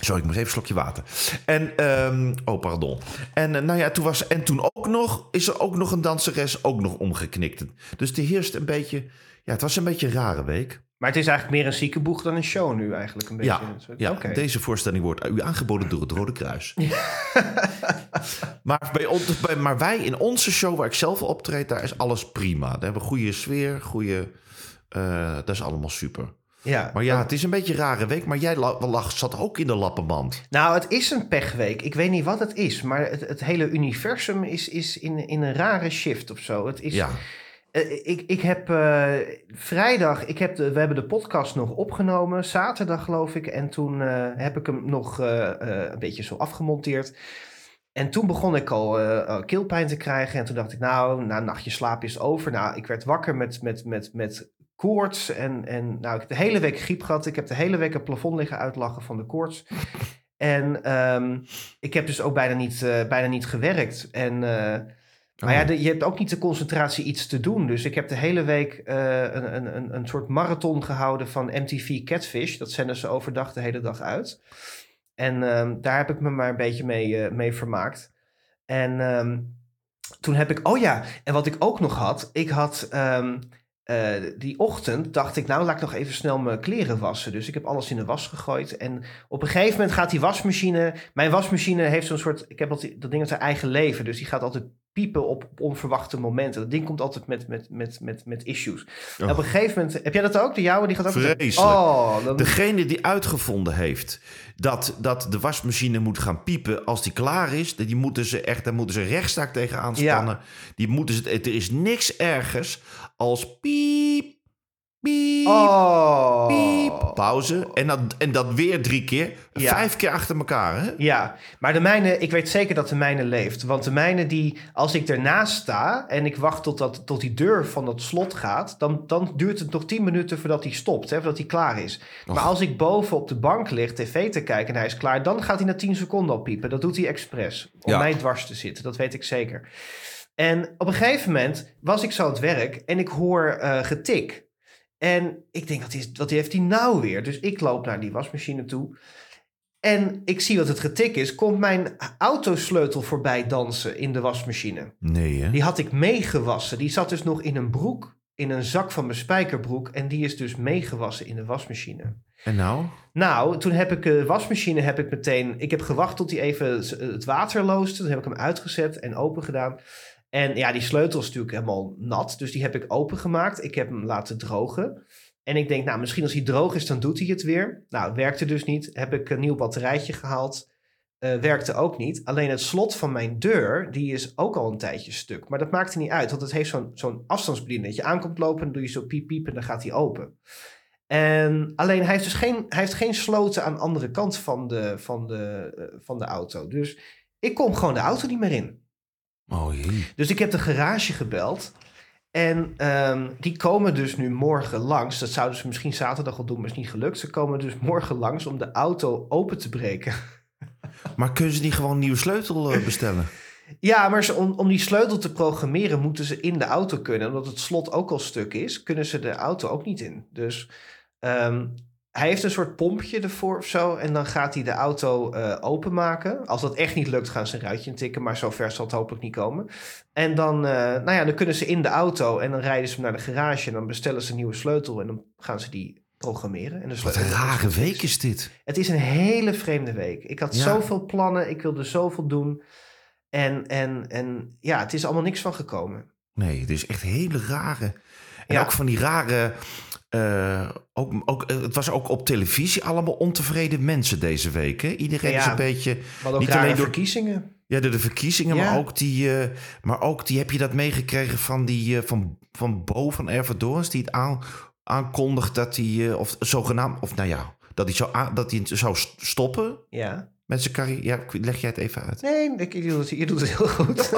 Sorry, 0.00 0.20
ik 0.20 0.26
moest 0.26 0.38
even 0.38 0.48
een 0.48 0.52
slokje 0.52 0.74
water. 0.74 1.04
En, 1.44 1.76
ehm, 1.76 2.34
oh 2.44 2.60
pardon. 2.60 2.98
En, 3.34 3.54
eh, 3.54 3.62
nou 3.62 3.78
ja, 3.78 3.90
toen 3.90 4.04
was, 4.04 4.26
en 4.26 4.44
toen 4.44 4.70
ook 4.74 4.86
nog, 4.86 5.28
is 5.30 5.48
er 5.48 5.60
ook 5.60 5.76
nog 5.76 5.92
een 5.92 6.00
danseres 6.00 6.64
ook 6.64 6.80
nog 6.80 6.94
omgeknikt. 6.94 7.64
Dus 7.96 8.14
die 8.14 8.26
heerst 8.26 8.54
een 8.54 8.64
beetje, 8.64 9.04
ja, 9.44 9.52
het 9.52 9.60
was 9.60 9.76
een 9.76 9.84
beetje 9.84 10.06
een 10.06 10.12
rare 10.12 10.44
week. 10.44 10.82
Maar 10.98 11.08
het 11.10 11.18
is 11.18 11.26
eigenlijk 11.26 11.56
meer 11.58 11.66
een 11.66 11.78
ziekenboeg 11.78 12.22
dan 12.22 12.34
een 12.36 12.44
show 12.44 12.74
nu 12.76 12.92
eigenlijk 12.92 13.30
een 13.30 13.36
beetje. 13.36 13.58
Ja, 13.96 14.16
ja 14.22 14.32
deze 14.34 14.60
voorstelling 14.60 15.02
wordt 15.04 15.26
u 15.26 15.40
aangeboden 15.42 15.88
door 15.88 16.00
het 16.00 16.10
Rode 16.12 16.32
Kruis. 16.32 16.74
maar, 18.62 18.90
bij 18.92 19.06
ons, 19.06 19.40
bij, 19.40 19.56
maar 19.56 19.78
wij 19.78 19.98
in 19.98 20.18
onze 20.18 20.50
show 20.52 20.76
waar 20.76 20.86
ik 20.86 20.94
zelf 20.94 21.22
optreed, 21.22 21.68
daar 21.68 21.82
is 21.82 21.98
alles 21.98 22.30
prima. 22.32 22.70
Daar 22.72 22.82
hebben 22.82 23.02
we 23.02 23.08
goede 23.08 23.32
sfeer, 23.32 23.80
goede... 23.80 24.28
eh, 24.88 25.34
dat 25.34 25.48
is 25.48 25.62
allemaal 25.62 25.90
super. 25.90 26.36
Ja. 26.62 26.90
Maar 26.94 27.04
ja, 27.04 27.18
het 27.18 27.32
is 27.32 27.42
een 27.42 27.50
beetje 27.50 27.72
een 27.72 27.78
rare 27.78 28.06
week. 28.06 28.24
Maar 28.26 28.36
jij 28.36 28.56
la- 28.56 28.78
lag, 28.86 29.12
zat 29.12 29.38
ook 29.38 29.58
in 29.58 29.66
de 29.66 29.74
lappenband. 29.74 30.42
Nou, 30.50 30.74
het 30.74 30.86
is 30.88 31.10
een 31.10 31.28
pechweek. 31.28 31.82
Ik 31.82 31.94
weet 31.94 32.10
niet 32.10 32.24
wat 32.24 32.38
het 32.38 32.54
is, 32.54 32.82
maar 32.82 33.10
het, 33.10 33.20
het 33.20 33.44
hele 33.44 33.68
universum 33.68 34.44
is, 34.44 34.68
is 34.68 34.98
in, 34.98 35.26
in 35.28 35.42
een 35.42 35.54
rare 35.54 35.90
shift 35.90 36.30
of 36.30 36.38
zo. 36.38 36.66
Het 36.66 36.80
is, 36.80 36.94
Ja, 36.94 37.08
ik, 38.02 38.24
ik 38.26 38.40
heb 38.40 38.70
eh, 38.70 39.14
vrijdag, 39.48 40.24
ik 40.26 40.38
heb 40.38 40.56
de, 40.56 40.72
we 40.72 40.78
hebben 40.78 40.96
de 40.96 41.06
podcast 41.06 41.54
nog 41.54 41.70
opgenomen, 41.70 42.44
zaterdag 42.44 43.04
geloof 43.04 43.34
ik. 43.34 43.46
En 43.46 43.68
toen 43.68 44.02
eh, 44.02 44.30
heb 44.34 44.56
ik 44.56 44.66
hem 44.66 44.90
nog 44.90 45.20
eh, 45.20 45.48
eh, 45.60 45.92
een 45.92 45.98
beetje 45.98 46.22
zo 46.22 46.36
afgemonteerd. 46.36 47.14
En 47.98 48.10
toen 48.10 48.26
begon 48.26 48.56
ik 48.56 48.70
al 48.70 48.98
eh, 48.98 49.18
eh, 49.18 49.44
keelpijn 49.44 49.86
te 49.86 49.96
krijgen. 49.96 50.38
En 50.38 50.44
toen 50.44 50.54
dacht 50.54 50.72
ik, 50.72 50.78
nou, 50.78 51.24
na 51.24 51.36
een 51.36 51.44
nachtje 51.44 51.70
slaap 51.70 52.04
is 52.04 52.18
over. 52.18 52.52
Nou, 52.52 52.76
ik 52.76 52.86
werd 52.86 53.04
wakker 53.04 53.36
met, 53.36 53.62
met, 53.62 53.84
met, 53.84 54.10
met 54.12 54.52
koorts. 54.76 55.30
En, 55.30 55.66
en 55.66 56.00
nou, 56.00 56.14
ik 56.14 56.20
heb 56.20 56.28
de 56.28 56.44
hele 56.44 56.60
week 56.60 56.78
griep 56.80 57.02
gehad. 57.02 57.26
Ik 57.26 57.36
heb 57.36 57.46
de 57.46 57.54
hele 57.54 57.76
week 57.76 57.92
het 57.92 58.04
plafond 58.04 58.36
liggen 58.36 58.58
uitlachen 58.58 59.02
van 59.02 59.16
de 59.16 59.26
koorts. 59.26 59.66
En 60.36 60.82
ehm, 60.82 61.38
ik 61.80 61.94
heb 61.94 62.06
dus 62.06 62.20
ook 62.20 62.34
bijna 62.34 62.54
niet, 62.54 62.82
eh, 62.82 63.08
bijna 63.08 63.28
niet 63.28 63.46
gewerkt. 63.46 64.08
En... 64.10 64.42
maar 65.44 65.54
ja, 65.54 65.60
Oh. 65.60 65.66
de- 65.66 65.80
je 65.82 65.88
hebt 65.88 66.02
ook 66.02 66.18
niet 66.18 66.30
de 66.30 66.38
concentratie 66.38 67.04
iets 67.04 67.26
te 67.26 67.40
doen. 67.40 67.66
Dus 67.66 67.84
ik 67.84 67.94
heb 67.94 68.08
de 68.08 68.14
hele 68.14 68.42
week 68.42 68.80
een, 68.84 69.54
een, 69.54 69.76
een, 69.76 69.94
een 69.94 70.08
soort 70.08 70.28
marathon 70.28 70.84
gehouden 70.84 71.28
van 71.28 71.44
MTV 71.46 72.02
Catfish. 72.04 72.56
Dat 72.56 72.70
zenden 72.70 72.96
ze 72.96 73.08
overdag 73.08 73.52
de 73.52 73.60
hele 73.60 73.80
dag 73.80 74.00
uit. 74.00 74.40
En 75.14 75.42
ehm, 75.42 75.80
daar 75.80 75.96
heb 75.96 76.10
ik 76.10 76.20
me 76.20 76.30
maar 76.30 76.48
een 76.48 76.56
beetje 76.56 76.84
mee, 76.84 77.22
eh, 77.24 77.30
mee 77.32 77.52
vermaakt. 77.52 78.12
En 78.64 79.00
ehm, 79.00 79.38
toen 80.20 80.34
heb 80.34 80.50
ik... 80.50 80.68
Oh 80.68 80.78
ja, 80.78 81.02
en 81.24 81.32
wat 81.32 81.46
ik 81.46 81.56
ook 81.58 81.80
nog 81.80 81.96
had. 81.96 82.30
Ik 82.32 82.48
had... 82.48 82.86
ehm, 82.90 83.38
eh, 83.82 84.12
die 84.38 84.58
ochtend 84.58 85.14
dacht 85.14 85.36
ik, 85.36 85.46
nou 85.46 85.64
laat 85.64 85.74
ik 85.74 85.80
nog 85.80 85.94
even 85.94 86.14
snel 86.14 86.38
mijn 86.38 86.60
kleren 86.60 86.98
wassen. 86.98 87.32
Dus 87.32 87.48
ik 87.48 87.54
heb 87.54 87.64
alles 87.64 87.90
in 87.90 87.96
de 87.96 88.04
was 88.04 88.26
gegooid. 88.26 88.76
En 88.76 89.02
op 89.28 89.42
een 89.42 89.48
gegeven 89.48 89.72
moment 89.72 89.92
gaat 89.92 90.10
die 90.10 90.20
wasmachine... 90.20 90.94
Mijn 91.14 91.30
wasmachine 91.30 91.82
heeft 91.82 92.06
zo'n 92.06 92.18
soort... 92.18 92.44
Ik 92.48 92.58
heb 92.58 92.68
dat, 92.68 92.80
dat 92.96 93.10
ding 93.10 93.18
uit 93.20 93.28
zijn 93.28 93.40
eigen 93.40 93.68
leven. 93.68 94.04
Dus 94.04 94.16
die 94.16 94.26
gaat 94.26 94.42
altijd 94.42 94.64
piepen 94.98 95.28
op, 95.28 95.42
op 95.42 95.60
onverwachte 95.60 96.20
momenten. 96.20 96.60
Dat 96.60 96.70
ding 96.70 96.84
komt 96.84 97.00
altijd 97.00 97.26
met, 97.26 97.48
met, 97.48 97.70
met, 97.70 97.98
met, 98.00 98.22
met 98.24 98.44
issues. 98.44 98.86
En 99.18 99.24
Oh. 99.24 99.30
op 99.30 99.38
een 99.38 99.44
gegeven 99.44 99.82
moment... 99.82 100.04
Heb 100.04 100.12
jij 100.14 100.22
dat 100.22 100.38
ook? 100.38 100.54
De 100.54 100.62
jouwe? 100.62 100.86
Die 100.86 100.96
gaat 100.96 101.06
ook... 101.06 101.12
Vreselijk. 101.12 101.70
Oh, 101.70 102.24
dan, 102.24 102.36
Degene 102.36 102.86
die 102.86 103.04
uitgevonden 103.04 103.74
heeft 103.74 104.20
dat, 104.56 104.94
dat 104.98 105.26
de 105.30 105.38
wasmachine 105.38 105.98
moet 105.98 106.18
gaan 106.18 106.42
piepen 106.42 106.84
als 106.84 107.02
die 107.02 107.12
klaar 107.12 107.54
is, 107.54 107.76
die 107.76 107.96
moeten 107.96 108.24
ze 108.24 108.40
echt, 108.40 108.64
daar 108.64 108.74
moeten 108.74 108.94
ze 108.94 109.02
rechtszaak 109.02 109.52
tegen 109.52 109.78
aanspannen. 109.80 110.38
Die 110.74 110.88
moeten 110.88 111.14
ze, 111.14 111.30
er 111.30 111.54
is 111.54 111.70
niks 111.70 112.16
ergers 112.16 112.80
als 113.16 113.58
piep, 113.60 114.36
piep, 115.00 115.46
Oh. 115.46 116.46
piep, 116.46 117.10
pauze. 117.14 117.68
En 117.74 117.86
dat, 117.86 118.00
en 118.18 118.32
dat 118.32 118.54
weer 118.54 118.82
drie 118.82 119.04
keer, 119.04 119.32
Ja. 119.52 119.74
vijf 119.74 119.96
keer 119.96 120.10
achter 120.10 120.36
elkaar. 120.36 120.80
Hè? 120.82 120.90
Ja, 120.96 121.34
maar 121.58 121.72
de 121.72 121.80
mijne, 121.80 122.18
ik 122.18 122.30
weet 122.30 122.48
zeker 122.48 122.74
dat 122.74 122.88
de 122.88 122.94
mijne 122.96 123.24
leeft. 123.24 123.62
Want 123.62 123.84
de 123.84 123.90
mijne 123.90 124.26
die, 124.26 124.58
als 124.72 124.94
ik 124.94 125.08
ernaast 125.08 125.56
sta 125.56 126.08
en 126.08 126.26
ik 126.26 126.36
wacht 126.36 126.62
tot, 126.62 126.78
dat, 126.78 127.06
tot 127.06 127.20
die 127.20 127.34
deur 127.34 127.66
van 127.66 127.84
dat 127.84 128.02
slot 128.02 128.34
gaat, 128.34 128.74
dan, 128.78 129.02
dan 129.06 129.32
duurt 129.36 129.58
het 129.58 129.70
nog 129.70 129.84
10 129.84 130.04
minuten 130.04 130.38
voordat 130.38 130.62
hij 130.64 130.72
stopt, 130.72 131.10
hè, 131.10 131.16
voordat 131.16 131.38
hij 131.38 131.46
klaar 131.46 131.82
is. 131.82 132.00
Maar 132.26 132.38
als 132.38 132.60
ik 132.60 132.76
boven 132.76 133.16
op 133.16 133.28
de 133.28 133.36
bank 133.38 133.70
lig 133.70 133.92
tv 133.92 134.30
te 134.30 134.42
kijken 134.42 134.68
en 134.74 134.78
hij 134.80 134.86
is 134.88 134.96
klaar, 134.96 135.22
dan 135.22 135.42
gaat 135.42 135.58
hij 135.58 135.66
na 135.66 135.74
10 135.74 135.96
seconden 135.96 136.36
al 136.36 136.42
piepen. 136.42 136.70
Dat 136.70 136.80
doet 136.80 136.96
hij 136.96 137.06
expres, 137.06 137.70
om 137.80 137.92
Ja. 137.92 137.98
mij 137.98 138.14
dwars 138.14 138.46
te 138.46 138.54
zitten, 138.54 138.84
dat 138.84 138.96
weet 138.96 139.14
ik 139.14 139.24
zeker. 139.24 139.68
En 140.34 140.74
op 140.78 140.86
een 140.86 140.92
gegeven 140.94 141.32
moment 141.32 141.74
was 141.80 142.02
ik 142.02 142.12
zo 142.12 142.22
aan 142.24 142.30
het 142.30 142.38
werk 142.38 142.74
en 142.76 142.98
ik 142.98 143.08
hoor 143.08 143.46
eh, 143.48 143.78
getik. 143.84 144.46
En 144.98 145.44
ik 145.50 145.66
denk, 145.66 145.82
wat, 145.82 145.94
is, 145.94 146.10
wat 146.12 146.30
heeft 146.30 146.52
hij 146.52 146.60
nou 146.60 147.00
weer? 147.00 147.22
Dus 147.22 147.40
ik 147.40 147.60
loop 147.60 147.86
naar 147.86 148.00
die 148.00 148.12
wasmachine 148.12 148.64
toe. 148.64 148.96
En 149.80 150.22
ik 150.24 150.40
zie 150.40 150.58
wat 150.58 150.68
het 150.68 150.80
getik 150.80 151.16
is. 151.16 151.34
Komt 151.34 151.58
mijn 151.58 151.96
autosleutel 152.18 153.02
voorbij 153.02 153.46
dansen 153.46 153.98
in 153.98 154.12
de 154.12 154.20
wasmachine. 154.20 154.92
Nee, 154.98 155.42
hè? 155.42 155.50
Die 155.50 155.62
had 155.62 155.78
ik 155.78 155.92
meegewassen. 155.92 156.78
Die 156.78 156.90
zat 156.90 157.08
dus 157.08 157.22
nog 157.22 157.42
in 157.42 157.56
een 157.56 157.70
broek, 157.70 158.16
in 158.34 158.50
een 158.50 158.62
zak 158.62 158.90
van 158.90 159.06
mijn 159.06 159.18
spijkerbroek. 159.18 159.88
En 159.88 160.08
die 160.08 160.24
is 160.24 160.36
dus 160.36 160.56
meegewassen 160.56 161.26
in 161.26 161.36
de 161.36 161.44
wasmachine. 161.44 162.16
En 162.44 162.54
nou? 162.54 162.84
Nou, 163.12 163.58
toen 163.58 163.72
heb 163.72 163.92
ik 163.92 164.02
de 164.02 164.24
wasmachine 164.24 164.80
heb 164.80 164.98
ik 164.98 165.10
meteen... 165.10 165.54
Ik 165.58 165.70
heb 165.70 165.80
gewacht 165.80 166.16
tot 166.16 166.30
hij 166.30 166.40
even 166.40 166.76
het 167.12 167.24
water 167.24 167.62
loosde. 167.62 167.96
Toen 167.96 168.08
heb 168.08 168.18
ik 168.18 168.24
hem 168.24 168.36
uitgezet 168.36 168.98
en 168.98 169.14
open 169.14 169.42
gedaan. 169.42 169.78
En 170.30 170.56
ja, 170.56 170.72
die 170.72 170.80
sleutel 170.80 171.20
is 171.20 171.26
natuurlijk 171.26 171.52
helemaal 171.52 171.94
nat. 171.98 172.34
Dus 172.38 172.52
die 172.52 172.62
heb 172.62 172.74
ik 172.74 172.84
opengemaakt. 172.88 173.64
Ik 173.64 173.74
heb 173.74 173.88
hem 173.88 174.04
laten 174.04 174.38
drogen. 174.38 175.06
En 175.42 175.56
ik 175.56 175.68
denk, 175.68 175.84
nou, 175.84 175.98
misschien 175.98 176.22
als 176.22 176.32
hij 176.32 176.42
droog 176.42 176.74
is, 176.74 176.86
dan 176.86 177.00
doet 177.00 177.18
hij 177.18 177.28
het 177.28 177.42
weer. 177.42 177.84
Nou, 177.88 178.14
werkte 178.14 178.44
dus 178.44 178.64
niet. 178.64 178.90
Heb 178.92 179.12
ik 179.12 179.30
een 179.30 179.40
nieuw 179.40 179.54
batterijtje 179.54 180.12
gehaald. 180.12 180.70
Eh, 181.18 181.34
werkte 181.34 181.74
ook 181.74 181.98
niet. 181.98 182.24
Alleen 182.24 182.50
het 182.50 182.60
slot 182.60 182.96
van 182.96 183.12
mijn 183.12 183.38
deur, 183.38 183.90
die 183.90 184.12
is 184.12 184.38
ook 184.38 184.56
al 184.56 184.72
een 184.72 184.78
tijdje 184.78 185.12
stuk. 185.12 185.48
Maar 185.48 185.58
dat 185.58 185.70
maakt 185.70 185.92
er 185.92 186.00
niet 186.00 186.10
uit, 186.10 186.30
want 186.30 186.42
het 186.42 186.52
heeft 186.52 186.70
zo'n 186.70 186.90
zo'n 186.94 187.24
afstandsbediening. 187.26 187.86
Dat 187.86 188.04
je 188.04 188.10
aankomt 188.10 188.38
lopen, 188.38 188.64
dan 188.64 188.72
doe 188.72 188.82
je 188.82 188.88
zo 188.88 189.02
piep 189.02 189.26
piep 189.26 189.46
en 189.46 189.54
dan 189.54 189.62
gaat 189.62 189.82
hij 189.82 189.92
open. 189.92 190.38
En 191.06 191.72
alleen 191.76 192.02
hij 192.02 192.12
heeft 192.12 192.24
dus 192.24 192.34
geen, 192.34 192.66
hij 192.68 192.80
heeft 192.80 192.94
geen 192.94 193.14
sloten 193.14 193.64
aan 193.64 193.74
de 193.74 193.80
andere 193.80 194.10
kant 194.10 194.36
van 194.36 194.66
de, 194.66 194.98
van, 194.98 195.26
de, 195.26 195.72
eh, 195.76 195.98
van 196.00 196.18
de 196.18 196.24
auto. 196.24 196.68
Dus 196.68 196.98
ik 197.38 197.54
kom 197.54 197.74
gewoon 197.74 197.94
de 197.94 198.00
auto 198.00 198.26
niet 198.26 198.40
meer 198.40 198.52
in. 198.52 198.87
Oh 199.48 199.74
jee. 199.74 200.06
Dus 200.16 200.30
ik 200.30 200.38
heb 200.38 200.50
de 200.50 200.58
garage 200.58 201.12
gebeld. 201.12 201.72
En 202.30 202.74
ehm, 202.76 203.30
die 203.40 203.56
komen 203.56 203.94
dus 203.94 204.16
nu 204.16 204.30
morgen 204.30 204.78
langs. 204.78 205.18
Dat 205.18 205.28
zouden 205.28 205.58
ze 205.58 205.66
misschien 205.66 205.92
zaterdag 205.92 206.38
al 206.38 206.44
doen, 206.44 206.60
maar 206.60 206.70
is 206.70 206.76
niet 206.76 206.90
gelukt. 206.90 207.18
Ze 207.18 207.30
komen 207.30 207.58
dus 207.58 207.78
morgen 207.80 208.16
langs 208.16 208.46
om 208.46 208.58
de 208.58 208.72
auto 208.72 209.26
open 209.28 209.58
te 209.58 209.68
breken. 209.68 210.14
Maar 211.16 211.32
kunnen 211.32 211.54
ze 211.54 211.62
niet 211.62 211.74
gewoon 211.74 211.90
een 211.90 211.98
nieuwe 211.98 212.16
sleutel 212.16 212.72
eh, 212.72 212.84
bestellen? 212.84 213.26
Ja, 213.80 214.08
maar 214.08 214.24
ze, 214.24 214.34
om, 214.34 214.52
om 214.52 214.68
die 214.68 214.78
sleutel 214.78 215.18
te 215.18 215.32
programmeren 215.32 216.00
moeten 216.00 216.24
ze 216.24 216.40
in 216.40 216.58
de 216.58 216.64
auto 216.64 216.98
kunnen. 216.98 217.28
Omdat 217.28 217.46
het 217.46 217.58
slot 217.58 217.92
ook 217.92 218.10
al 218.10 218.18
stuk 218.18 218.54
is, 218.54 218.82
kunnen 218.82 219.06
ze 219.06 219.18
de 219.18 219.30
auto 219.30 219.68
ook 219.68 219.84
niet 219.84 220.00
in. 220.00 220.26
Dus 220.32 220.70
ehm, 221.18 221.66
hij 222.18 222.28
heeft 222.28 222.42
een 222.42 222.50
soort 222.50 222.76
pompje 222.76 223.20
ervoor 223.20 223.58
of 223.58 223.66
zo. 223.66 223.96
En 223.96 224.12
dan 224.12 224.26
gaat 224.26 224.54
hij 224.54 224.62
de 224.62 224.70
auto 224.70 225.32
eh, 225.32 225.56
openmaken. 225.60 226.46
Als 226.46 226.60
dat 226.60 226.74
echt 226.74 226.94
niet 226.94 227.06
lukt, 227.06 227.28
gaan 227.28 227.46
ze 227.46 227.54
een 227.56 227.62
ruitje 227.62 227.90
intikken. 227.90 228.22
Maar 228.22 228.36
zover 228.36 228.70
zal 228.70 228.84
het 228.84 228.94
hopelijk 228.94 229.22
niet 229.22 229.34
komen. 229.34 229.66
En 230.12 230.34
dan, 230.34 230.66
eh, 230.66 230.72
nou 230.72 231.10
ja, 231.10 231.24
dan 231.24 231.34
kunnen 231.34 231.54
ze 231.54 231.66
in 231.66 231.82
de 231.82 231.88
auto. 231.88 232.38
En 232.38 232.50
dan 232.50 232.60
rijden 232.60 232.88
ze 232.88 233.00
naar 233.00 233.12
de 233.12 233.18
garage. 233.18 233.66
En 233.68 233.72
dan 233.72 233.86
bestellen 233.86 234.22
ze 234.22 234.30
een 234.30 234.36
nieuwe 234.36 234.54
sleutel. 234.54 235.00
En 235.00 235.06
dan 235.06 235.22
gaan 235.38 235.60
ze 235.60 235.70
die 235.70 236.06
programmeren. 236.18 236.82
En 236.82 236.88
de 236.88 237.00
Wat 237.02 237.16
een 237.16 237.30
rare 237.30 237.68
week 237.68 238.02
is 238.02 238.18
dit. 238.18 238.50
het 238.64 238.76
is 238.78 238.88
een 238.88 238.98
hele 238.98 239.54
vreemde 239.54 239.92
week. 239.92 240.24
Ik 240.24 240.38
had 240.38 240.56
Ja. 240.56 240.62
zoveel 240.62 241.04
plannen, 241.04 241.50
ik 241.50 241.62
wilde 241.62 241.84
zoveel 241.84 242.26
doen. 242.26 242.62
En, 243.30 243.66
en, 243.66 244.04
en 244.08 244.56
ja, 244.60 244.78
het 244.78 244.92
is 244.92 245.04
allemaal 245.04 245.22
niks 245.22 245.40
van 245.40 245.54
gekomen. 245.54 246.10
Nee, 246.34 246.60
het 246.60 246.70
is 246.70 246.86
echt 246.86 247.02
hele 247.02 247.40
rare. 247.48 247.84
En 248.46 248.54
Ja. 248.54 248.60
ook 248.60 248.72
van 248.72 248.86
die 248.86 248.98
rare. 248.98 249.52
Eh, 250.08 250.68
ook, 250.92 251.12
ook, 251.24 251.42
eh, 251.42 251.60
het 251.60 251.74
was 251.74 251.90
ook 251.90 252.08
op 252.08 252.26
televisie 252.26 252.84
allemaal 252.84 253.14
ontevreden 253.14 253.84
mensen 253.84 254.20
deze 254.20 254.50
week. 254.50 254.80
Hè? 254.82 254.88
Iedereen 254.88 255.30
Ja, 255.32 255.38
is 255.40 255.46
een 255.46 255.56
beetje. 255.56 255.98
Niet 256.38 256.50
alleen 256.50 256.68
door- 256.68 256.76
verkiezingen. 256.84 257.52
Ja, 257.66 257.80
de, 257.80 257.88
de 257.88 257.98
verkiezingen, 257.98 258.56
Ja. 258.56 258.64
maar, 258.64 258.78
ook 258.78 258.96
die, 258.96 259.38
eh, 259.40 259.48
maar 259.82 260.00
ook 260.00 260.26
die... 260.26 260.38
Heb 260.38 260.50
je 260.50 260.58
dat 260.58 260.72
meegekregen 260.72 261.38
van 261.38 261.64
die... 261.64 262.02
van, 262.02 262.38
van 262.52 262.84
Bo 262.84 263.10
van 263.10 263.28
Ervedorens... 263.28 263.90
die 263.90 264.00
het 264.00 264.10
aan, 264.12 264.42
aankondigt 264.84 265.54
dat 265.54 265.76
hij... 265.76 266.12
of 266.12 266.36
zogenaamd... 266.38 267.00
Of 267.00 267.14
nou 267.14 267.28
ja... 267.28 267.56
Dat 267.74 267.86
hij, 267.86 267.96
zou 267.96 268.34
dat 268.34 268.50
hij 268.50 268.60
zou 268.64 268.96
st- 268.96 269.14
stoppen 269.16 269.76
Ja. 269.90 270.28
Met 270.48 270.62
zijn 270.62 270.74
carrière. 270.74 271.02
Ja, 271.02 271.24
leg 271.30 271.60
jij 271.60 271.70
het 271.70 271.78
even 271.78 272.02
uit. 272.02 272.22
Nee, 272.22 272.56
ik, 272.56 272.72
je, 272.72 272.82
doet 272.82 272.98
het, 272.98 273.08
je 273.08 273.26
doet 273.26 273.40
het 273.40 273.56
heel 273.56 273.68
goed. 273.68 274.10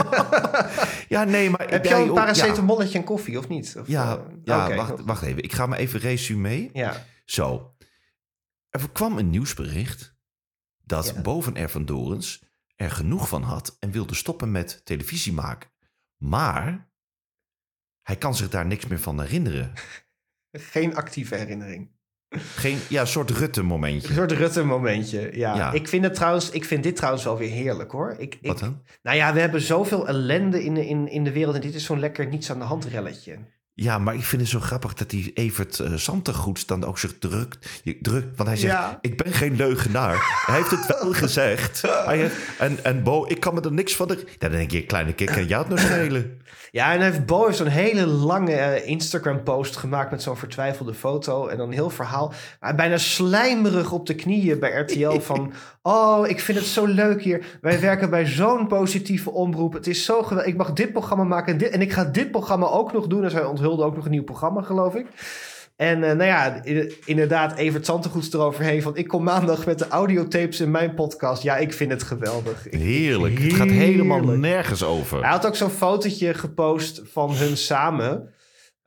Ja, 1.08 1.24
nee, 1.24 1.50
maar... 1.50 1.70
Heb 1.70 1.84
je 1.84 1.94
al 1.94 2.02
een 2.02 2.10
oh, 2.10 2.16
ja. 2.16 2.20
paracetamolletje 2.22 2.98
en 2.98 3.04
koffie 3.04 3.38
of 3.38 3.48
niet? 3.48 3.76
Of, 3.78 3.86
Ja, 3.88 4.16
eh, 4.16 4.22
ja 4.44 4.74
wacht, 4.74 5.00
wacht 5.00 5.22
even. 5.22 5.42
Ik 5.42 5.52
ga 5.52 5.66
me 5.66 5.76
even 5.76 6.00
resume. 6.00 6.70
Ja. 6.72 7.06
Zo. 7.24 7.74
Er 8.68 8.90
kwam 8.92 9.18
een 9.18 9.30
nieuwsbericht 9.30 10.16
dat 10.84 11.12
Ja. 11.14 11.20
boven 11.20 11.56
er 11.56 11.70
van 11.70 11.84
Dorens 11.84 12.42
er 12.76 12.90
genoeg 12.90 13.28
van 13.28 13.42
had 13.42 13.76
en 13.78 13.90
wilde 13.90 14.14
stoppen 14.14 14.50
met 14.50 14.80
televisie 14.84 15.32
maken. 15.32 15.70
Maar 16.16 16.90
hij 18.02 18.16
kan 18.16 18.34
zich 18.34 18.48
daar 18.48 18.66
niks 18.66 18.86
meer 18.86 19.00
van 19.00 19.20
herinneren. 19.20 19.72
Geen 20.72 20.96
actieve 20.96 21.34
herinnering. 21.34 21.90
Geen, 22.36 22.78
ja, 22.88 23.00
een 23.00 23.06
soort 23.06 23.30
Een 23.30 23.36
Rutte-momentje. 23.36 24.12
soort 24.14 24.32
Rutte-momentje. 24.32 25.30
Ja. 25.32 25.56
Ja. 25.56 25.72
Ik, 25.72 25.88
vind 25.88 26.04
het 26.04 26.14
trouwens, 26.14 26.50
ik 26.50 26.64
vind 26.64 26.82
dit 26.82 26.96
trouwens 26.96 27.24
wel 27.24 27.38
weer 27.38 27.50
heerlijk 27.50 27.90
hoor. 27.90 28.14
Ik, 28.18 28.34
ik, 28.40 28.46
Wat 28.46 28.58
dan? 28.58 28.82
Nou 29.02 29.16
ja, 29.16 29.32
we 29.32 29.40
hebben 29.40 29.60
zoveel 29.60 30.08
ellende 30.08 30.64
in 30.64 30.74
de, 30.74 30.86
in, 30.86 31.08
in 31.08 31.24
de 31.24 31.32
wereld. 31.32 31.54
En 31.54 31.60
dit 31.60 31.74
is 31.74 31.84
zo'n 31.84 32.00
lekker 32.00 32.26
niets 32.26 32.50
aan 32.50 32.58
de 32.58 32.64
hand 32.64 32.84
relletje. 32.84 33.38
Ja, 33.74 33.98
maar 33.98 34.14
ik 34.14 34.24
vind 34.24 34.42
het 34.42 34.50
zo 34.50 34.60
grappig 34.60 34.94
dat 34.94 35.10
die 35.10 35.32
Evert 35.32 35.78
uh, 35.78 35.92
Santegoeds 35.96 36.66
dan 36.66 36.84
ook 36.84 36.98
zich 36.98 37.18
drukt. 37.18 37.80
je- 37.82 37.98
drukt 38.00 38.36
want 38.36 38.48
hij 38.48 38.58
zegt, 38.58 38.72
Ja. 38.72 38.98
ik 39.00 39.16
ben 39.16 39.32
geen 39.32 39.56
leugenaar. 39.56 40.42
hij 40.46 40.56
heeft 40.56 40.70
het 40.70 40.86
wel 40.86 41.12
gezegd. 41.12 41.82
Hij 42.04 42.16
heeft, 42.18 42.36
en, 42.58 42.84
en 42.84 43.02
Bo, 43.02 43.24
ik 43.28 43.40
kan 43.40 43.54
me 43.54 43.60
er 43.60 43.72
niks 43.72 43.96
van... 43.96 44.08
De, 44.08 44.24
dan 44.38 44.50
denk 44.50 44.70
je, 44.70 44.86
kleine 44.86 45.12
kik, 45.12 45.26
kan 45.28 45.46
jou 45.46 45.60
het 45.62 45.70
nog 45.70 45.78
schelen? 45.80 46.38
Ja, 46.70 46.92
en 46.92 47.00
hij 47.00 47.10
heeft 47.10 47.26
Bo 47.26 47.44
heeft 47.44 47.56
zo'n 47.56 47.66
hele 47.66 48.06
lange 48.06 48.52
eh, 48.54 48.88
Instagram-post 48.88 49.76
gemaakt 49.76 50.10
met 50.10 50.22
zo'n 50.22 50.36
vertwijfelde 50.36 50.94
foto. 50.94 51.46
En 51.46 51.56
dan 51.56 51.66
een 51.66 51.72
heel 51.74 51.90
verhaal. 51.90 52.32
Maar 52.60 52.74
bijna 52.74 52.98
slijmerig 52.98 53.92
op 53.92 54.06
de 54.06 54.14
knieën 54.14 54.58
bij 54.58 54.70
RTL 54.70 55.18
van... 55.30 55.52
Oh, 55.82 56.28
ik 56.28 56.40
vind 56.40 56.58
het 56.58 56.66
zo 56.66 56.86
leuk 56.86 57.22
hier. 57.22 57.44
Wij 57.60 57.80
werken 57.80 58.10
bij 58.10 58.26
zo'n 58.26 58.66
positieve 58.66 59.30
omroep. 59.30 59.72
Het 59.72 59.86
is 59.86 60.04
zo 60.04 60.22
geweldig. 60.22 60.46
Ik 60.52 60.56
mag 60.56 60.72
dit 60.72 60.92
programma 60.92 61.24
maken 61.24 61.52
en, 61.52 61.58
dit, 61.58 61.70
en 61.70 61.80
ik 61.80 61.92
ga 61.92 62.04
dit 62.04 62.30
programma 62.30 62.66
ook 62.66 62.92
nog 62.92 63.06
doen. 63.06 63.24
En 63.24 63.30
zij 63.30 63.44
onthulde 63.60 63.82
ook 63.84 63.94
nog 63.96 64.04
een 64.04 64.10
nieuw 64.10 64.22
programma, 64.24 64.62
geloof 64.62 64.94
ik. 64.94 65.06
En 65.76 66.02
eh, 66.04 66.16
nou 66.16 66.24
ja, 66.24 66.62
inderdaad, 67.04 67.56
Evert 67.56 67.86
Zantegoeds 67.86 68.32
eroverheen 68.32 68.82
van... 68.82 68.96
ik 68.96 69.08
kom 69.08 69.22
maandag 69.22 69.66
met 69.66 69.78
de 69.78 69.88
audiotapes 69.88 70.60
in 70.60 70.70
mijn 70.70 70.94
podcast. 70.94 71.42
Ja, 71.42 71.56
ik 71.56 71.72
vind 71.72 71.90
het 71.90 72.02
geweldig. 72.02 72.66
Ik- 72.68 72.80
Heerlijk. 72.80 73.38
Het 73.38 73.52
gaat 73.52 73.68
helemaal 73.70 74.18
Heerlijk. 74.18 74.38
nergens 74.40 74.82
over. 74.84 75.20
Hij 75.20 75.30
had 75.30 75.46
ook 75.46 75.56
zo'n 75.56 75.70
fotootje 75.70 76.34
gepost 76.34 77.02
van 77.12 77.34
hun 77.34 77.56
samen. 77.56 78.28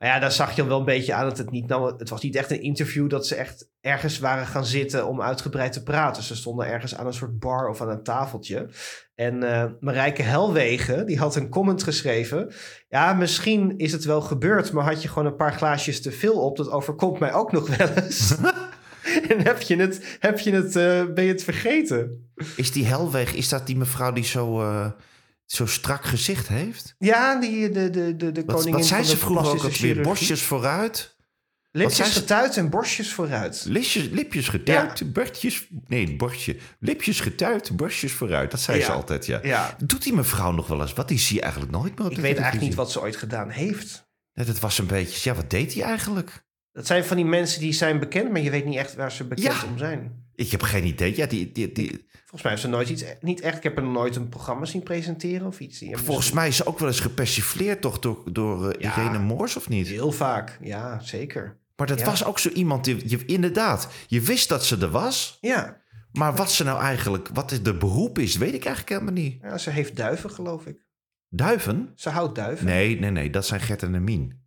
Ja, 0.04 0.18
daar 0.18 0.32
zag 0.32 0.56
je 0.56 0.66
wel 0.66 0.78
een 0.78 0.84
beetje 0.84 1.14
aan 1.14 1.28
dat 1.28 1.38
het 1.38 1.50
niet... 1.50 1.66
Nou, 1.66 1.94
het 1.98 2.08
was 2.08 2.22
niet 2.22 2.36
echt 2.36 2.50
een 2.50 2.62
interview 2.62 3.10
dat 3.10 3.26
ze 3.26 3.34
echt 3.34 3.68
ergens 3.80 4.18
waren 4.18 4.46
gaan 4.46 4.64
zitten 4.64 5.08
om 5.08 5.22
uitgebreid 5.22 5.72
te 5.72 5.82
praten. 5.82 6.22
Ze 6.22 6.36
stonden 6.36 6.66
ergens 6.66 6.96
aan 6.96 7.06
een 7.06 7.12
soort 7.14 7.38
bar 7.38 7.68
of 7.68 7.80
aan 7.80 7.88
een 7.88 8.02
tafeltje. 8.02 8.68
En 9.14 9.42
eh 9.42 9.64
Marijke 9.80 10.22
Helwegen, 10.22 11.06
die 11.06 11.18
had 11.18 11.36
een 11.36 11.48
comment 11.48 11.82
geschreven. 11.82 12.52
Ja, 12.88 13.12
misschien 13.12 13.78
is 13.78 13.92
het 13.92 14.04
wel 14.04 14.20
gebeurd, 14.20 14.72
maar 14.72 14.84
had 14.84 15.02
je 15.02 15.08
gewoon 15.08 15.26
een 15.26 15.36
paar 15.36 15.52
glaasjes 15.52 16.02
te 16.02 16.12
veel 16.12 16.40
op. 16.40 16.56
Dat 16.56 16.70
overkomt 16.70 17.18
mij 17.18 17.32
ook 17.32 17.52
nog 17.52 17.76
wel 17.76 17.88
eens. 17.88 18.34
en 19.30 19.40
heb 19.40 19.60
je 19.60 19.76
het, 19.76 20.16
heb 20.20 20.38
je 20.38 20.52
het, 20.52 20.76
eh, 20.76 21.14
ben 21.14 21.24
je 21.24 21.32
het 21.32 21.44
vergeten? 21.44 22.30
Is 22.56 22.72
die 22.72 22.86
Helweg, 22.86 23.34
is 23.34 23.48
dat 23.48 23.66
die 23.66 23.76
mevrouw 23.76 24.12
die 24.12 24.24
zo, 24.24 24.60
eh, 24.60 24.90
zo 25.46 25.66
strak 25.66 26.04
gezicht 26.04 26.48
heeft? 26.48 26.94
Ja, 26.98 27.40
die, 27.40 27.70
de, 27.70 27.90
de, 27.90 28.16
de, 28.16 28.32
de 28.32 28.42
Wat, 28.44 28.54
koningin 28.56 28.72
wat 28.72 28.86
zei 28.86 29.00
van 29.00 29.10
ze 29.10 29.16
vroeger 29.16 29.52
ook 29.52 29.72
chirurgie. 29.72 30.02
Borstjes 30.02 30.42
vooruit? 30.42 31.16
Lipjes 31.70 32.10
getuit 32.10 32.56
en 32.56 32.70
borstjes 32.70 33.12
vooruit. 33.12 33.64
Lipjes, 33.68 34.08
lipjes 34.08 34.48
getuit, 34.48 35.12
borstjes... 35.12 35.68
Nee, 35.86 36.16
borstje. 36.16 36.56
Lipjes 36.78 37.20
getuit, 37.20 37.76
borstjes 37.76 38.12
vooruit. 38.12 38.50
Dat 38.50 38.60
zei 38.60 38.82
ze 38.82 38.92
altijd, 38.92 39.26
ja. 39.26 39.40
Ja. 39.42 39.76
Doet 39.84 40.02
die 40.02 40.12
mevrouw 40.12 40.52
nog 40.52 40.66
wel 40.66 40.80
eens 40.80 40.92
wat? 40.92 41.08
Die 41.08 41.18
zie 41.18 41.36
je 41.36 41.42
eigenlijk 41.42 41.72
nooit 41.72 41.98
meer 41.98 42.06
op 42.06 42.12
Ik 42.12 42.18
weet 42.18 42.36
eigenlijk 42.36 42.66
niet 42.66 42.74
wat 42.74 42.92
ze 42.92 43.00
ooit 43.00 43.16
gedaan 43.16 43.50
heeft. 43.50 44.08
Nee, 44.32 44.46
dat 44.46 44.58
was 44.58 44.78
een 44.78 44.86
beetje... 44.86 45.30
Ja, 45.30 45.36
wat 45.36 45.50
deed 45.50 45.74
hij 45.74 45.82
eigenlijk? 45.82 46.44
Dat 46.72 46.86
zijn 46.86 47.04
van 47.04 47.16
die 47.16 47.26
mensen 47.26 47.60
die 47.60 47.72
zijn 47.72 47.98
bekend, 47.98 48.30
maar 48.30 48.40
je 48.40 48.50
weet 48.50 48.64
niet 48.64 48.78
echt 48.78 48.94
waar 48.94 49.12
ze 49.12 49.24
bekend 49.24 49.64
om 49.64 49.78
zijn. 49.78 50.23
Ik 50.36 50.50
heb 50.50 50.62
geen 50.62 50.84
idee. 50.84 51.16
Ja, 51.16 51.26
die, 51.26 51.52
die, 51.52 51.72
die, 51.72 52.06
Volgens 52.12 52.42
mij 52.42 52.50
heeft 52.50 52.62
ze 52.62 52.68
nooit 52.68 52.88
iets, 52.88 53.04
niet 53.20 53.40
echt, 53.40 53.56
ik 53.56 53.62
heb 53.62 53.76
er 53.76 53.82
nooit 53.82 54.16
een 54.16 54.28
programma 54.28 54.64
zien 54.64 54.82
presenteren 54.82 55.46
of 55.46 55.60
iets. 55.60 55.84
Volgens 55.92 56.32
mij 56.32 56.48
is 56.48 56.56
ze 56.56 56.66
ook 56.66 56.78
wel 56.78 56.88
eens 56.88 57.00
gepersifleerd 57.00 57.80
toch 57.80 57.98
door, 57.98 58.22
door 58.32 58.70
eh, 58.70 58.80
Ja. 58.80 58.96
Irene 58.96 59.18
Moors, 59.18 59.56
of 59.56 59.68
niet? 59.68 59.86
Heel 59.88 60.12
vaak, 60.12 60.58
ja, 60.62 61.00
zeker. 61.00 61.58
Maar 61.76 61.86
dat 61.86 61.98
Ja. 61.98 62.04
was 62.04 62.24
ook 62.24 62.38
zo 62.38 62.48
iemand 62.48 62.84
die... 62.84 63.08
Je, 63.08 63.24
inderdaad, 63.24 63.88
je 64.06 64.20
wist 64.20 64.48
dat 64.48 64.64
ze 64.64 64.76
er 64.78 64.90
was... 64.90 65.38
Ja. 65.40 65.82
Maar 66.12 66.34
wat 66.34 66.52
ze 66.52 66.64
nou 66.64 66.80
eigenlijk, 66.80 67.28
wat 67.32 67.52
is 67.52 67.62
de 67.62 67.76
beroep 67.76 68.18
is, 68.18 68.36
weet 68.36 68.54
ik 68.54 68.64
eigenlijk 68.64 68.88
helemaal 68.88 69.22
niet. 69.22 69.38
ja, 69.42 69.58
ze 69.58 69.70
heeft 69.70 69.96
duiven, 69.96 70.30
geloof 70.30 70.66
ik. 70.66 70.84
Duiven? 71.28 71.92
Ze 71.94 72.08
houdt 72.10 72.34
duiven. 72.34 72.66
Nee, 72.66 72.98
nee, 72.98 73.10
nee, 73.10 73.30
dat 73.30 73.46
zijn 73.46 73.60
Gert 73.60 73.82
en 73.82 74.04
Mien. 74.04 74.43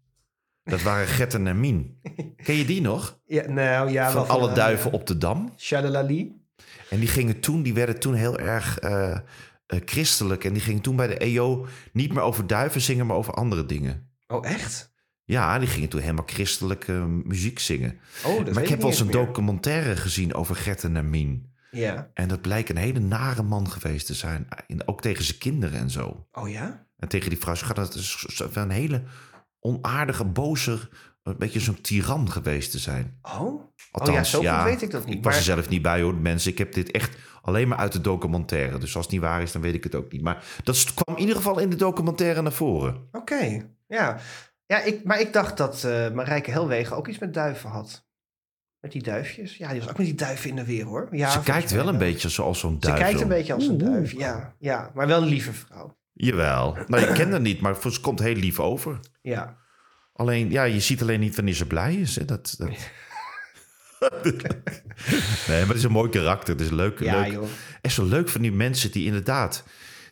Dat 0.67 0.81
waren 0.81 1.07
Gert 1.07 1.33
en 1.33 1.59
Mien. 1.59 1.99
Ken 2.43 2.55
je 2.55 2.65
die 2.65 2.81
nog? 2.81 3.15
Ja, 3.25 3.47
nou 3.47 3.91
ja, 3.91 4.11
Van 4.11 4.27
alle 4.27 4.53
duiven 4.53 4.91
op 4.91 5.07
de 5.07 5.17
dam. 5.17 5.53
Shalalali. 5.57 6.35
En 6.89 6.99
die 6.99 7.07
gingen 7.07 7.39
toen, 7.39 7.61
die 7.61 7.73
werden 7.73 7.99
toen 7.99 8.13
heel 8.13 8.39
erg 8.39 8.79
eh, 8.79 9.11
eh, 9.11 9.19
christelijk. 9.85 10.43
En 10.43 10.53
die 10.53 10.61
gingen 10.61 10.81
toen 10.81 10.95
bij 10.95 11.07
de 11.07 11.17
EO 11.17 11.67
niet 11.91 12.13
meer 12.13 12.23
over 12.23 12.47
duiven 12.47 12.81
zingen, 12.81 13.05
maar 13.05 13.17
over 13.17 13.33
andere 13.33 13.65
dingen. 13.65 14.09
Oh, 14.27 14.45
echt? 14.45 14.95
Ja, 15.23 15.59
die 15.59 15.67
gingen 15.67 15.89
toen 15.89 16.01
helemaal 16.01 16.25
christelijke 16.25 16.91
muziek 17.23 17.59
zingen. 17.59 17.99
Oh, 18.25 18.45
dat 18.45 18.53
maar 18.53 18.63
ik 18.63 18.69
heb 18.69 18.79
wel 18.79 18.89
eens 18.89 18.99
een 18.99 19.11
documentaire 19.11 19.95
gezien 19.95 20.33
over 20.33 20.55
Gert 20.55 20.83
en 20.83 21.09
Mien. 21.09 21.55
Ja. 21.71 22.09
En 22.13 22.27
dat 22.27 22.41
blijkt 22.41 22.69
een 22.69 22.77
hele 22.77 22.99
nare 22.99 23.43
man 23.43 23.69
geweest 23.69 24.05
te 24.05 24.13
zijn. 24.13 24.47
Ook 24.85 25.01
tegen 25.01 25.23
zijn 25.23 25.37
kinderen 25.37 25.79
en 25.79 25.89
zo. 25.89 26.27
Oh 26.31 26.49
ja? 26.49 26.85
En 26.97 27.07
tegen 27.07 27.29
die 27.29 27.39
vrouw, 27.39 27.55
ze 27.55 27.65
gaat 27.65 28.55
een 28.55 28.69
hele 28.69 29.03
onaardige, 29.67 30.25
boze, 30.25 30.79
een 31.23 31.37
beetje 31.37 31.59
zo'n 31.59 31.81
tiran 31.81 32.31
geweest 32.31 32.71
te 32.71 32.79
zijn. 32.79 33.19
Oh? 33.21 33.61
Althans, 33.91 34.35
oh 34.35 34.41
ja, 34.43 34.53
zo 34.53 34.55
goed 34.55 34.71
weet 34.71 34.81
ik 34.81 34.91
dat 34.91 35.05
niet. 35.05 35.15
Ik 35.15 35.23
was 35.23 35.35
er 35.35 35.41
zelf 35.41 35.69
niet 35.69 35.81
bij 35.81 36.01
hoor, 36.01 36.15
mensen. 36.15 36.51
Ik 36.51 36.57
heb 36.57 36.73
dit 36.73 36.91
echt 36.91 37.17
alleen 37.41 37.67
maar 37.67 37.77
uit 37.77 37.91
de 37.91 38.01
documentaire. 38.01 38.77
Dus 38.77 38.95
als 38.95 39.05
het 39.05 39.13
niet 39.13 39.23
waar 39.23 39.41
is, 39.41 39.51
dan 39.51 39.61
weet 39.61 39.73
ik 39.73 39.83
het 39.83 39.95
ook 39.95 40.11
niet. 40.11 40.21
Maar 40.21 40.43
dat 40.63 40.93
kwam 40.93 41.15
in 41.15 41.21
ieder 41.21 41.35
geval 41.35 41.59
in 41.59 41.69
de 41.69 41.75
documentaire 41.75 42.41
naar 42.41 42.51
voren. 42.51 43.07
Oké, 43.11 43.67
ja. 43.87 44.17
ja 44.65 44.81
ik, 44.81 45.03
maar 45.03 45.19
ik 45.19 45.33
dacht 45.33 45.57
dat 45.57 45.83
eh 45.83 46.11
Marijke 46.11 46.51
Helwegen 46.51 46.95
ook 46.95 47.07
iets 47.07 47.19
met 47.19 47.33
duiven 47.33 47.69
had. 47.69 48.05
Met 48.79 48.91
die 48.91 49.03
duifjes. 49.03 49.57
Ja, 49.57 49.69
die 49.71 49.79
was 49.79 49.89
ook 49.89 49.97
met 49.97 50.05
die 50.05 50.15
duiven 50.15 50.49
in 50.49 50.55
de 50.55 50.65
weer, 50.65 50.85
hoor. 50.85 51.07
Ja, 51.11 51.29
Ze 51.29 51.39
kijkt 51.39 51.71
wel 51.71 51.87
een 51.87 51.97
beetje 51.97 52.29
zoals 52.29 52.59
zo'n 52.59 52.77
Ze 52.79 52.87
duif. 52.87 52.99
kijkt 52.99 53.17
zo. 53.17 53.23
een 53.23 53.29
beetje 53.29 53.53
als 53.53 53.67
een 53.67 53.77
duif, 53.77 54.11
ja. 54.11 54.55
ja. 54.59 54.91
Maar 54.93 55.07
wel 55.07 55.21
een 55.21 55.27
lieve 55.27 55.53
vrouw. 55.53 55.97
Jawel. 56.17 56.77
Nou, 56.87 57.07
je 57.07 57.11
kent 57.13 57.31
haar 57.31 57.41
niet, 57.41 57.61
maar 57.61 57.75
ze 57.91 58.01
komt 58.01 58.19
heel 58.19 58.35
lief 58.35 58.59
over. 58.59 58.99
Ja. 59.21 59.57
Alleen, 60.13 60.51
ja, 60.51 60.63
je 60.63 60.79
ziet 60.79 61.01
alleen 61.01 61.19
niet 61.19 61.35
wanneer 61.35 61.53
ze 61.53 61.65
blij 61.65 61.95
is. 61.95 62.15
Hè? 62.15 62.25
Dat, 62.25 62.55
dat... 62.57 62.69
nee, 65.47 65.59
maar 65.59 65.67
het 65.67 65.77
is 65.77 65.83
een 65.83 65.91
mooi 65.91 66.09
karakter. 66.09 66.53
Het 66.53 66.63
is 66.63 66.69
leuk. 66.69 66.99
Ja, 66.99 67.21
leuk. 67.21 67.31
joh. 67.31 67.47
Echt 67.81 67.93
zo 67.93 68.05
leuk 68.05 68.29
van 68.29 68.41
die 68.41 68.51
mensen 68.51 68.91
die 68.91 69.05
inderdaad... 69.05 69.63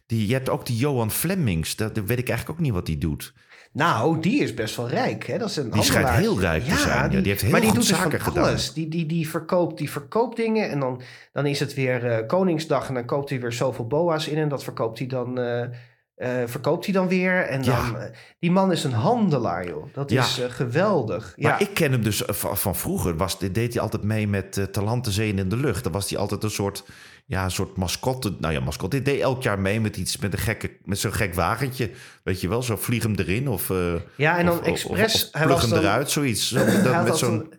Die, 0.08 0.28
je 0.28 0.34
hebt 0.34 0.50
ook 0.50 0.66
die 0.66 0.78
Johan 0.78 1.12
Flemings. 1.12 1.76
Dat, 1.76 1.96
dat 1.96 2.06
weet 2.06 2.18
ik 2.20 2.30
eigenlijk 2.30 2.60
ook 2.60 2.66
niet 2.66 2.74
wat 2.74 2.86
die 2.86 2.98
doet. 2.98 3.34
Nou, 3.72 4.20
die 4.22 4.42
is 4.42 4.54
best 4.54 4.76
wel 4.76 4.90
rijk. 4.90 5.26
Hè? 5.28 5.38
Dat 5.38 5.50
is 5.50 5.56
een 5.56 5.72
Die 5.72 5.84
schijnt 5.84 6.10
handelaar. 6.10 6.34
heel 6.34 6.40
rijk 6.42 6.64
te 6.64 6.76
zijn. 6.78 7.12
Ja, 7.12 7.18
die 7.20 7.28
heeft 7.28 7.42
heel 7.42 7.52
maar 7.52 7.62
die 7.62 7.74
doet 7.74 7.88
dus 7.88 7.98
zaken 7.98 8.22
gedaan. 8.22 8.44
alles. 8.44 8.74
Die, 8.74 8.88
die, 8.88 9.06
die, 9.06 9.30
verkoopt, 9.30 9.78
die 9.78 9.90
verkoopt 9.92 10.36
dingen 10.36 10.70
en 10.70 10.80
dan, 10.80 11.02
dan 11.34 11.46
is 11.46 11.60
het 11.60 11.74
weer 11.74 12.06
eh, 12.06 12.28
Koningsdag 12.28 12.88
en 12.88 12.94
dan 12.94 13.06
koopt 13.06 13.30
hij 13.30 13.42
weer 13.42 13.52
zoveel 13.54 13.88
boa's 13.88 14.28
in 14.28 14.38
en 14.38 14.50
dat 14.50 14.64
verkoopt 14.64 14.98
hij 15.00 15.08
dan, 15.08 15.40
eh, 15.40 15.68
eh, 16.16 16.30
verkoopt 16.46 16.86
hij 16.86 16.94
dan 16.94 17.08
weer. 17.08 17.42
En 17.42 17.62
dan, 17.62 17.98
eh, 17.98 18.04
die 18.40 18.52
man 18.52 18.72
is 18.72 18.84
een 18.84 18.92
handelaar, 18.94 19.68
joh. 19.68 19.86
Dat 19.94 20.10
Ja. 20.12 20.24
is 20.24 20.40
eh, 20.40 20.50
geweldig. 20.52 21.34
Maar 21.38 21.52
ja. 21.52 21.60
ik 21.68 21.74
ken 21.74 21.92
hem 21.92 22.04
dus 22.04 22.24
van, 22.28 22.76
vroeger. 22.76 23.18
Was, 23.18 23.40
deed 23.40 23.74
hij 23.74 23.82
altijd 23.82 24.04
mee 24.04 24.28
met 24.28 24.58
uh, 24.58 24.66
Talenten 24.66 25.12
Zeeën 25.12 25.38
in 25.40 25.50
de 25.50 25.58
Lucht. 25.58 25.84
Dan 25.84 25.92
was 25.92 26.10
hij 26.10 26.20
altijd 26.20 26.44
een 26.44 26.50
soort, 26.52 26.84
ja, 27.26 27.44
een 27.44 27.52
soort 27.52 27.78
mascotte. 27.78 28.36
Nou 28.40 28.54
ja, 28.54 28.60
mascotte. 28.60 28.96
Hij 28.96 29.06
deed 29.06 29.22
elk 29.22 29.44
jaar 29.44 29.60
mee 29.60 29.82
met 29.82 29.98
iets, 29.98 30.18
met, 30.18 30.34
een 30.34 30.40
gekke, 30.40 30.72
met 30.84 31.00
zo'n 31.00 31.14
gek 31.14 31.34
wagentje. 31.34 31.90
Weet 32.24 32.42
je 32.42 32.48
wel, 32.48 32.64
zo 32.64 32.76
vlieg 32.76 33.04
hem 33.04 33.16
erin 33.16 33.48
of... 33.50 33.72
ja, 34.18 34.38
en 34.38 34.46
dan 34.46 34.60
of- 34.60 34.66
expres... 34.66 35.26
Of, 35.26 35.30
hij 35.40 35.48
was 35.48 35.62
hem 35.62 35.70
dan- 35.70 35.80
eruit, 35.80 36.10
zoiets. 36.12 36.48
Zo, 36.50 36.66
met 37.04 37.18
zo'n... 37.18 37.54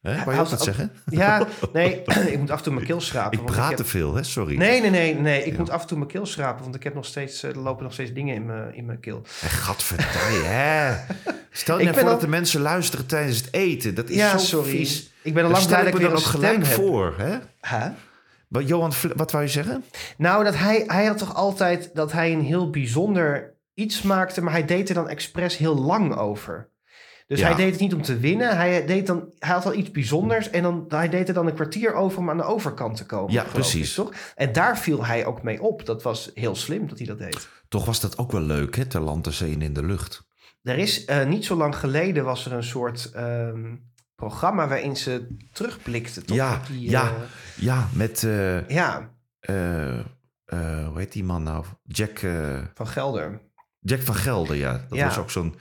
Hè, 0.00 0.24
wou 0.24 0.36
je 0.36 0.40
ook 0.42 0.52
ook- 0.52 0.58
zeggen? 0.62 0.92
Ja, 1.06 1.46
nee, 1.72 2.02
ik 2.32 2.38
moet 2.38 2.50
af 2.50 2.58
en 2.58 2.64
toe 2.64 2.72
mijn 2.74 2.86
keel 2.86 3.00
schrapen. 3.00 3.38
Ik 3.38 3.44
praat 3.44 3.68
heb- 3.68 3.76
te 3.76 3.84
veel, 3.84 4.14
hè? 4.14 4.22
Sorry. 4.22 4.56
Nee, 4.56 4.80
nee, 4.80 4.90
nee, 4.90 5.14
nee. 5.14 5.44
Ik 5.44 5.52
Ja. 5.52 5.58
moet 5.58 5.70
af 5.70 5.80
en 5.82 5.86
toe 5.86 5.96
mijn 5.98 6.10
keel 6.10 6.26
schrapen, 6.26 6.62
want 6.62 6.74
ik 6.74 6.82
heb 6.82 6.94
nog 6.94 7.04
steeds, 7.04 7.42
eh, 7.42 7.50
er 7.50 7.58
lopen 7.58 7.82
nog 7.84 7.92
steeds 7.92 8.12
dingen 8.12 8.34
in 8.34 8.46
mijn, 8.46 8.74
in 8.74 8.84
mijn 8.86 9.00
keel. 9.00 9.22
En 9.42 9.48
gadverdamme, 9.50 10.44
hè? 10.46 10.96
Stel 11.50 11.78
je 11.78 11.84
nou 11.84 11.96
voor 11.96 12.04
al- 12.06 12.10
dat 12.12 12.20
de 12.20 12.28
mensen 12.28 12.60
luisteren 12.60 13.06
tijdens 13.06 13.36
het 13.36 13.48
eten. 13.52 13.94
Dat 13.94 14.08
is 14.08 14.16
ja, 14.16 14.38
zo 14.38 14.44
sorry. 14.44 14.70
vies. 14.70 15.10
Ik 15.22 15.34
ben 15.34 15.44
al 15.44 15.50
lang 15.50 15.66
blij 15.66 15.84
dat 15.84 15.94
ik 15.94 16.00
een 16.06 16.12
ook 16.12 16.18
gelijk 16.18 16.56
heb. 16.56 16.66
voor, 16.66 17.14
hè? 17.18 17.38
Hè? 17.60 17.88
Wat, 18.48 18.68
Johan, 18.68 18.92
wat 19.16 19.30
wou 19.32 19.44
je 19.44 19.50
zeggen? 19.50 19.84
Nou, 20.16 20.44
dat 20.44 20.56
hij, 20.56 20.84
hij 20.86 21.04
had 21.06 21.18
toch 21.18 21.34
altijd 21.34 21.90
dat 21.94 22.12
hij 22.12 22.32
een 22.32 22.40
heel 22.44 22.70
bijzonder 22.70 23.54
iets 23.74 24.02
maakte, 24.02 24.42
maar 24.42 24.52
hij 24.52 24.64
deed 24.64 24.88
er 24.88 24.94
dan 24.94 25.08
expres 25.08 25.56
heel 25.56 25.76
lang 25.76 26.16
over. 26.16 26.68
Dus 27.28 27.38
Ja. 27.38 27.46
hij 27.46 27.54
deed 27.56 27.70
het 27.70 27.80
niet 27.80 27.94
om 27.94 28.02
te 28.02 28.18
winnen. 28.18 28.56
Hij, 28.56 28.86
deed 28.86 29.06
dan, 29.06 29.32
hij 29.38 29.54
had 29.54 29.64
al 29.66 29.74
iets 29.74 29.90
bijzonders 29.90 30.50
en 30.50 30.62
dan, 30.62 30.84
hij 30.88 31.08
deed 31.08 31.28
er 31.28 31.34
dan 31.34 31.46
een 31.46 31.54
kwartier 31.54 31.94
over 31.94 32.18
om 32.18 32.30
aan 32.30 32.36
de 32.36 32.42
overkant 32.42 32.96
te 32.96 33.06
komen. 33.06 33.32
Ja, 33.32 33.42
ik, 33.44 33.48
precies. 33.52 33.94
toch? 33.94 34.12
En 34.34 34.52
daar 34.52 34.78
viel 34.78 35.04
hij 35.04 35.26
ook 35.26 35.42
mee 35.42 35.62
op. 35.62 35.86
Dat 35.86 36.02
was 36.02 36.30
heel 36.34 36.54
slim 36.56 36.86
dat 36.88 36.98
hij 36.98 37.06
dat 37.06 37.18
deed. 37.18 37.48
Toch 37.68 37.84
was 37.84 38.00
dat 38.00 38.18
ook 38.18 38.32
wel 38.32 38.40
leuk, 38.40 38.76
hè? 38.76 38.86
Ter 38.86 39.00
land, 39.00 39.24
ter 39.24 39.32
zee 39.32 39.52
en 39.54 39.62
in 39.62 39.72
de 39.72 39.84
lucht. 39.84 40.26
Er 40.62 40.78
is 40.78 41.04
eh, 41.04 41.26
niet 41.26 41.44
zo 41.44 41.56
lang 41.56 41.76
geleden 41.76 42.24
was 42.24 42.46
er 42.46 42.52
een 42.52 42.62
soort 42.64 43.10
ehm, 43.12 43.74
programma 44.14 44.68
waarin 44.68 44.96
ze 44.96 45.26
terugblikte. 45.52 46.22
Toch? 46.22 46.36
Ja, 46.36 46.60
die, 46.68 46.90
ja. 46.90 47.06
eh, 47.06 47.12
Ja, 47.56 47.88
met... 47.94 48.22
eh, 48.24 48.68
ja, 48.68 49.10
hoe 50.86 50.92
heet 50.98 51.12
die 51.12 51.24
man 51.24 51.42
nou? 51.42 51.64
Jack, 51.84 52.18
van 52.74 52.86
Gelder. 52.86 53.40
Jack 53.80 54.00
van 54.00 54.14
Gelder, 54.14 54.56
ja. 54.56 54.72
Dat 54.88 54.98
Ja. 54.98 55.04
was 55.06 55.18
ook 55.18 55.30
zo'n... 55.30 55.54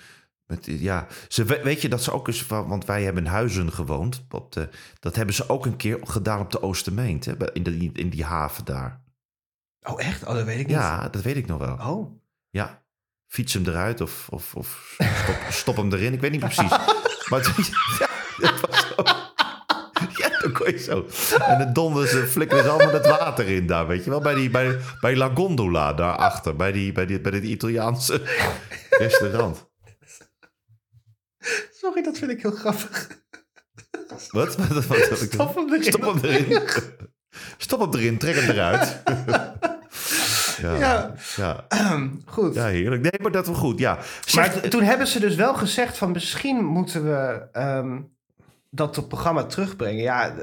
Met, 0.48 0.66
ja, 0.66 1.08
ze, 1.28 1.44
we- 1.44 1.62
weet 1.64 1.82
je 1.82 1.90
dat 1.90 2.04
ze 2.04 2.12
ook 2.12 2.28
eens... 2.28 2.44
van- 2.44 2.68
Want 2.68 2.86
wij 2.86 3.04
hebben 3.04 3.26
in 3.26 3.30
Huizen 3.32 3.72
gewoond. 3.74 4.26
Op 4.30 4.52
de, 4.52 4.70
dat 5.00 5.16
hebben 5.16 5.36
ze 5.36 5.50
ook 5.50 5.66
een 5.66 5.76
keer 5.76 6.00
gedaan 6.04 6.40
op 6.40 6.52
de 6.52 6.62
Oostermeent. 6.62 7.26
Hè, 7.26 7.54
in, 7.54 7.64
de, 7.64 7.90
in 7.94 8.10
die 8.10 8.24
haven 8.24 8.66
daar. 8.66 9.02
Oh, 9.82 10.02
echt? 10.02 10.24
Oh, 10.26 10.34
dat 10.34 10.44
weet 10.46 10.60
ik 10.60 10.68
niet. 10.68 10.76
Ja, 10.76 11.10
dat 11.10 11.22
weet 11.22 11.36
ik 11.36 11.48
nog 11.48 11.58
wel. 11.60 11.74
Oh. 11.74 12.20
Ja, 12.50 12.84
fiets 13.28 13.54
hem 13.54 13.66
eruit 13.68 14.02
of, 14.02 14.28
of, 14.30 14.56
of 14.56 14.96
stop, 14.98 15.36
stop 15.62 15.76
hem 15.76 15.94
erin. 15.94 16.14
Ik 16.14 16.22
weet 16.22 16.32
niet 16.32 16.40
precies. 16.40 16.70
maar 17.30 17.40
het, 17.40 17.48
ja, 18.00 18.08
dat 18.38 18.60
was 18.60 18.80
zo. 18.88 18.96
Ja, 20.18 20.40
dan 20.40 20.52
kon 20.52 20.72
je 20.72 20.78
zo. 20.78 21.06
En 21.40 21.58
dan 21.60 21.74
donderen 21.74 22.10
ze, 22.10 22.28
flikkeren 22.28 22.64
ze 22.64 22.70
allemaal 22.70 22.94
het 22.94 23.06
water 23.08 23.48
in 23.48 23.68
daar, 23.68 23.88
weet 23.88 24.04
je 24.04 24.10
wel. 24.10 24.22
Bij, 24.22 24.34
die, 24.36 24.50
bij, 24.50 24.80
bij 25.02 25.16
La 25.16 25.30
Gondola 25.34 25.94
daarachter, 25.94 26.56
bij, 26.56 26.72
die, 26.72 26.92
bij, 26.92 27.06
die, 27.06 27.22
bij 27.22 27.32
dit 27.32 27.44
Italiaanse 27.44 28.22
restaurant. 28.90 29.66
Sorry, 31.88 32.04
dat 32.04 32.18
vind 32.18 32.32
ik 32.32 32.42
heel 32.42 32.52
grappig. 32.52 33.08
Wat? 34.32 34.56
Wat, 34.56 35.18
Stop 35.18 35.56
hem 35.56 35.74
erin. 35.74 35.84
Stop 35.84 36.02
hem 36.02 36.24
erin. 36.24 36.62
Stop 37.58 37.80
hem 37.80 37.94
erin, 37.94 38.18
trek 38.18 38.36
hem 38.36 38.50
eruit. 38.50 39.02
ja, 40.62 40.76
Ja. 40.76 41.14
ja. 41.36 41.66
ja. 41.70 42.10
Goed. 42.26 42.56
heerlijk. 42.56 43.02
Nee, 43.02 43.22
maar 43.22 43.32
dat 43.32 43.48
was 43.48 43.58
goed, 43.58 43.80
ja. 43.80 43.96
maar 43.96 44.06
Zeg, 44.26 44.62
toen 44.62 44.82
hebben 44.82 45.08
ze 45.08 45.20
dus 45.20 45.36
wel 45.36 45.54
gezegd 45.54 45.98
van 45.98 46.12
misschien 46.12 46.66
moeten 46.66 47.04
we 47.04 47.48
ehm, 47.52 48.02
dat 48.70 48.98
op 48.98 49.08
programma 49.10 49.46
terugbrengen. 49.46 50.02
Ja, 50.04 50.36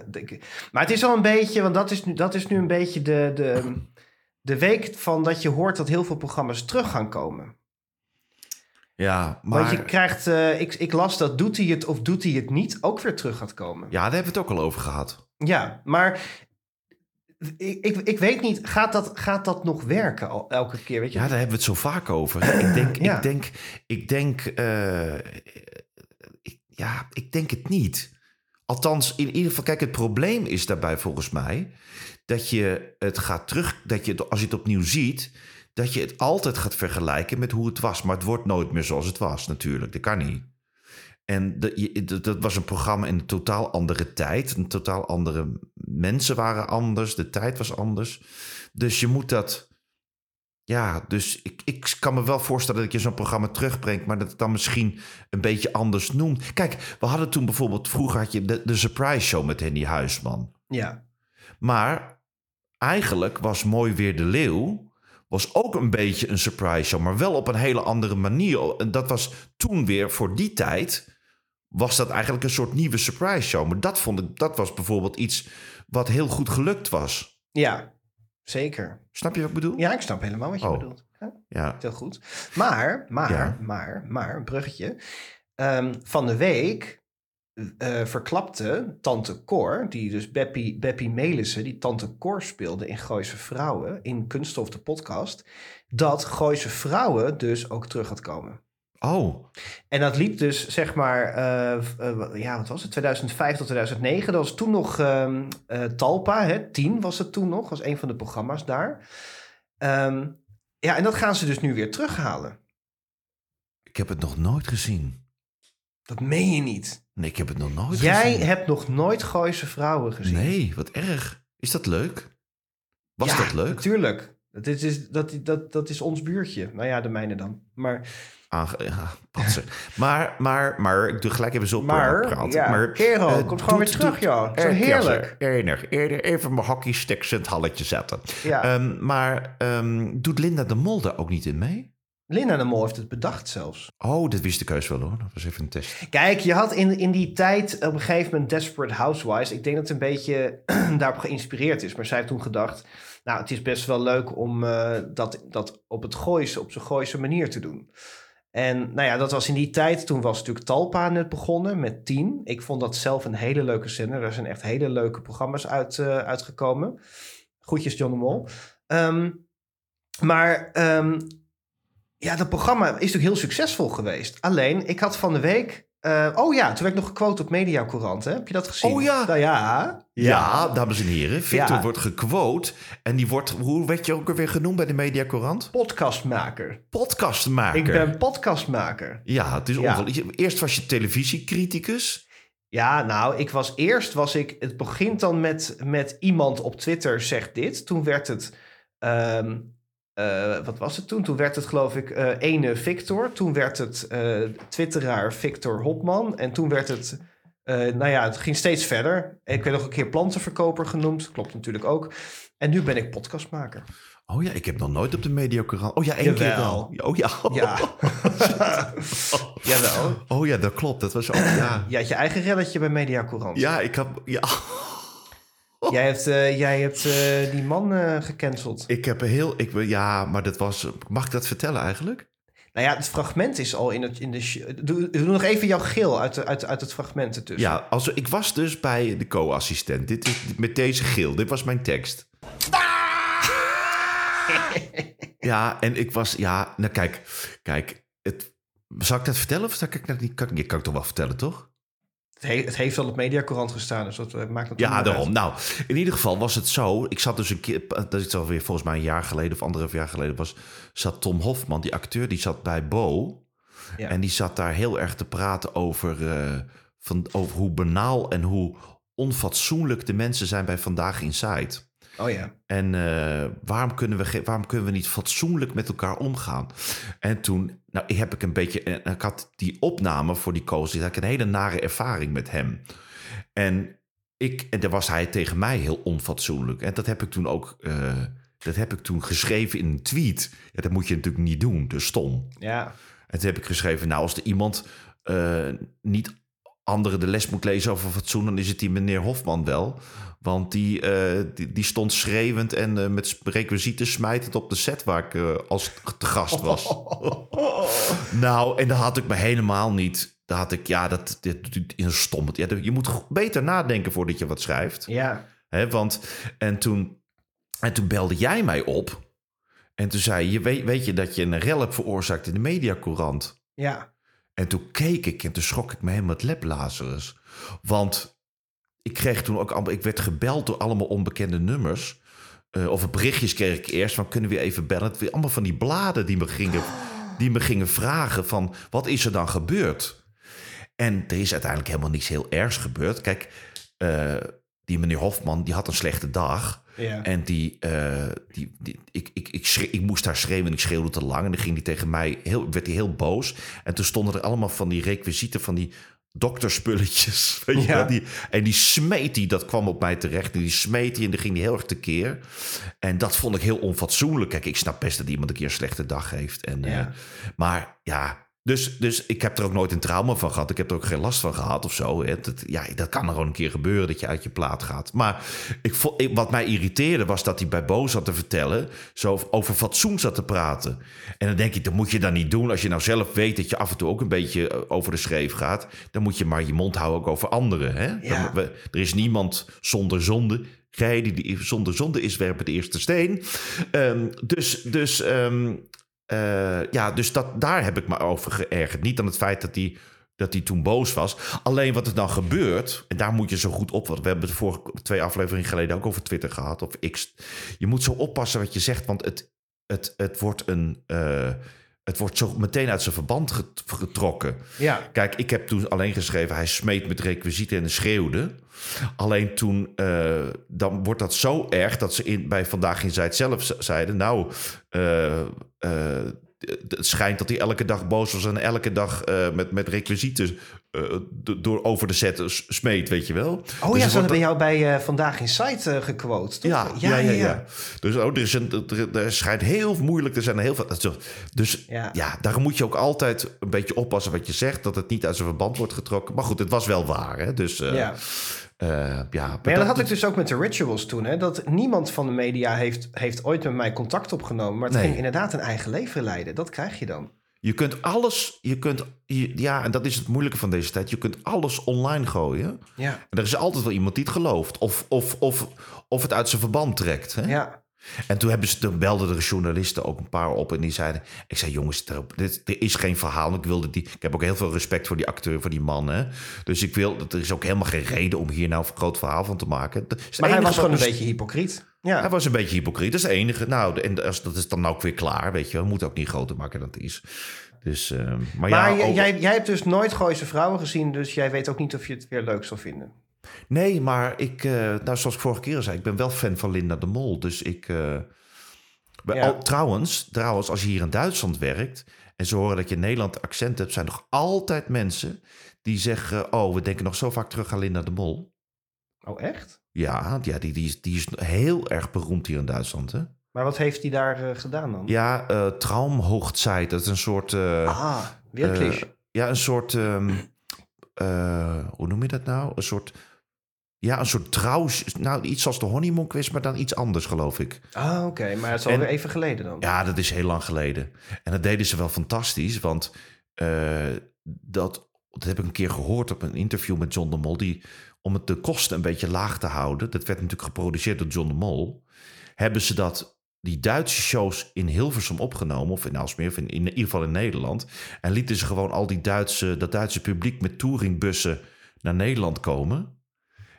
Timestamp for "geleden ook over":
405.69-406.23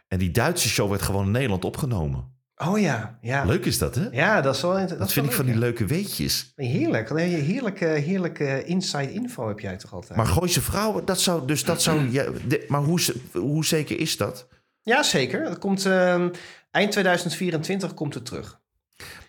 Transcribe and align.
En 0.08 0.18
die 0.18 0.32
Duitse 0.32 0.70
show 0.70 0.90
werd 0.90 1.02
gewoon 1.02 1.26
in 1.26 1.32
Nederland 1.32 1.66
opgenomen. 1.66 2.34
Oh 2.56 2.80
ja, 2.80 3.18
ja. 3.22 3.44
Leuk 3.44 3.66
is 3.66 3.78
dat, 3.78 3.96
hè? 3.96 4.08
Ja, 4.12 4.42
dat 4.42 4.56
is 4.56 4.62
wel. 4.62 4.88
Dat, 4.88 5.00
dat 5.00 5.14
vind 5.14 5.26
ik 5.26 5.32
van 5.32 5.46
die 5.46 5.58
leuke 5.58 5.86
weetjes. 5.86 6.52
Heerlijk. 6.56 7.10
Heerlijke, 7.10 7.86
heerlijke 7.86 8.64
inside 8.64 9.12
info 9.12 9.48
heb 9.48 9.60
jij 9.60 9.78
toch 9.78 9.94
altijd. 9.94 10.18
Maar 10.18 10.26
Gooise 10.26 10.62
Vrouwen, 10.62 11.06
dat 11.06 11.22
zou. 11.22 11.48
Dus 11.48 11.64
dat 11.64 11.82
zou 11.82 12.12
ja, 12.12 12.26
maar 12.68 12.82
hoe, 12.82 13.00
hoe 13.34 13.66
zeker 13.66 14.00
is 14.00 14.18
dat? 14.18 14.48
Ja, 14.82 15.04
zeker. 15.04 15.44
Dat 15.44 15.58
komt, 15.58 15.86
uh, 15.86 16.26
eind 16.72 16.92
2024 16.92 17.94
komt 17.94 18.14
het 18.14 18.26
terug. 18.26 18.60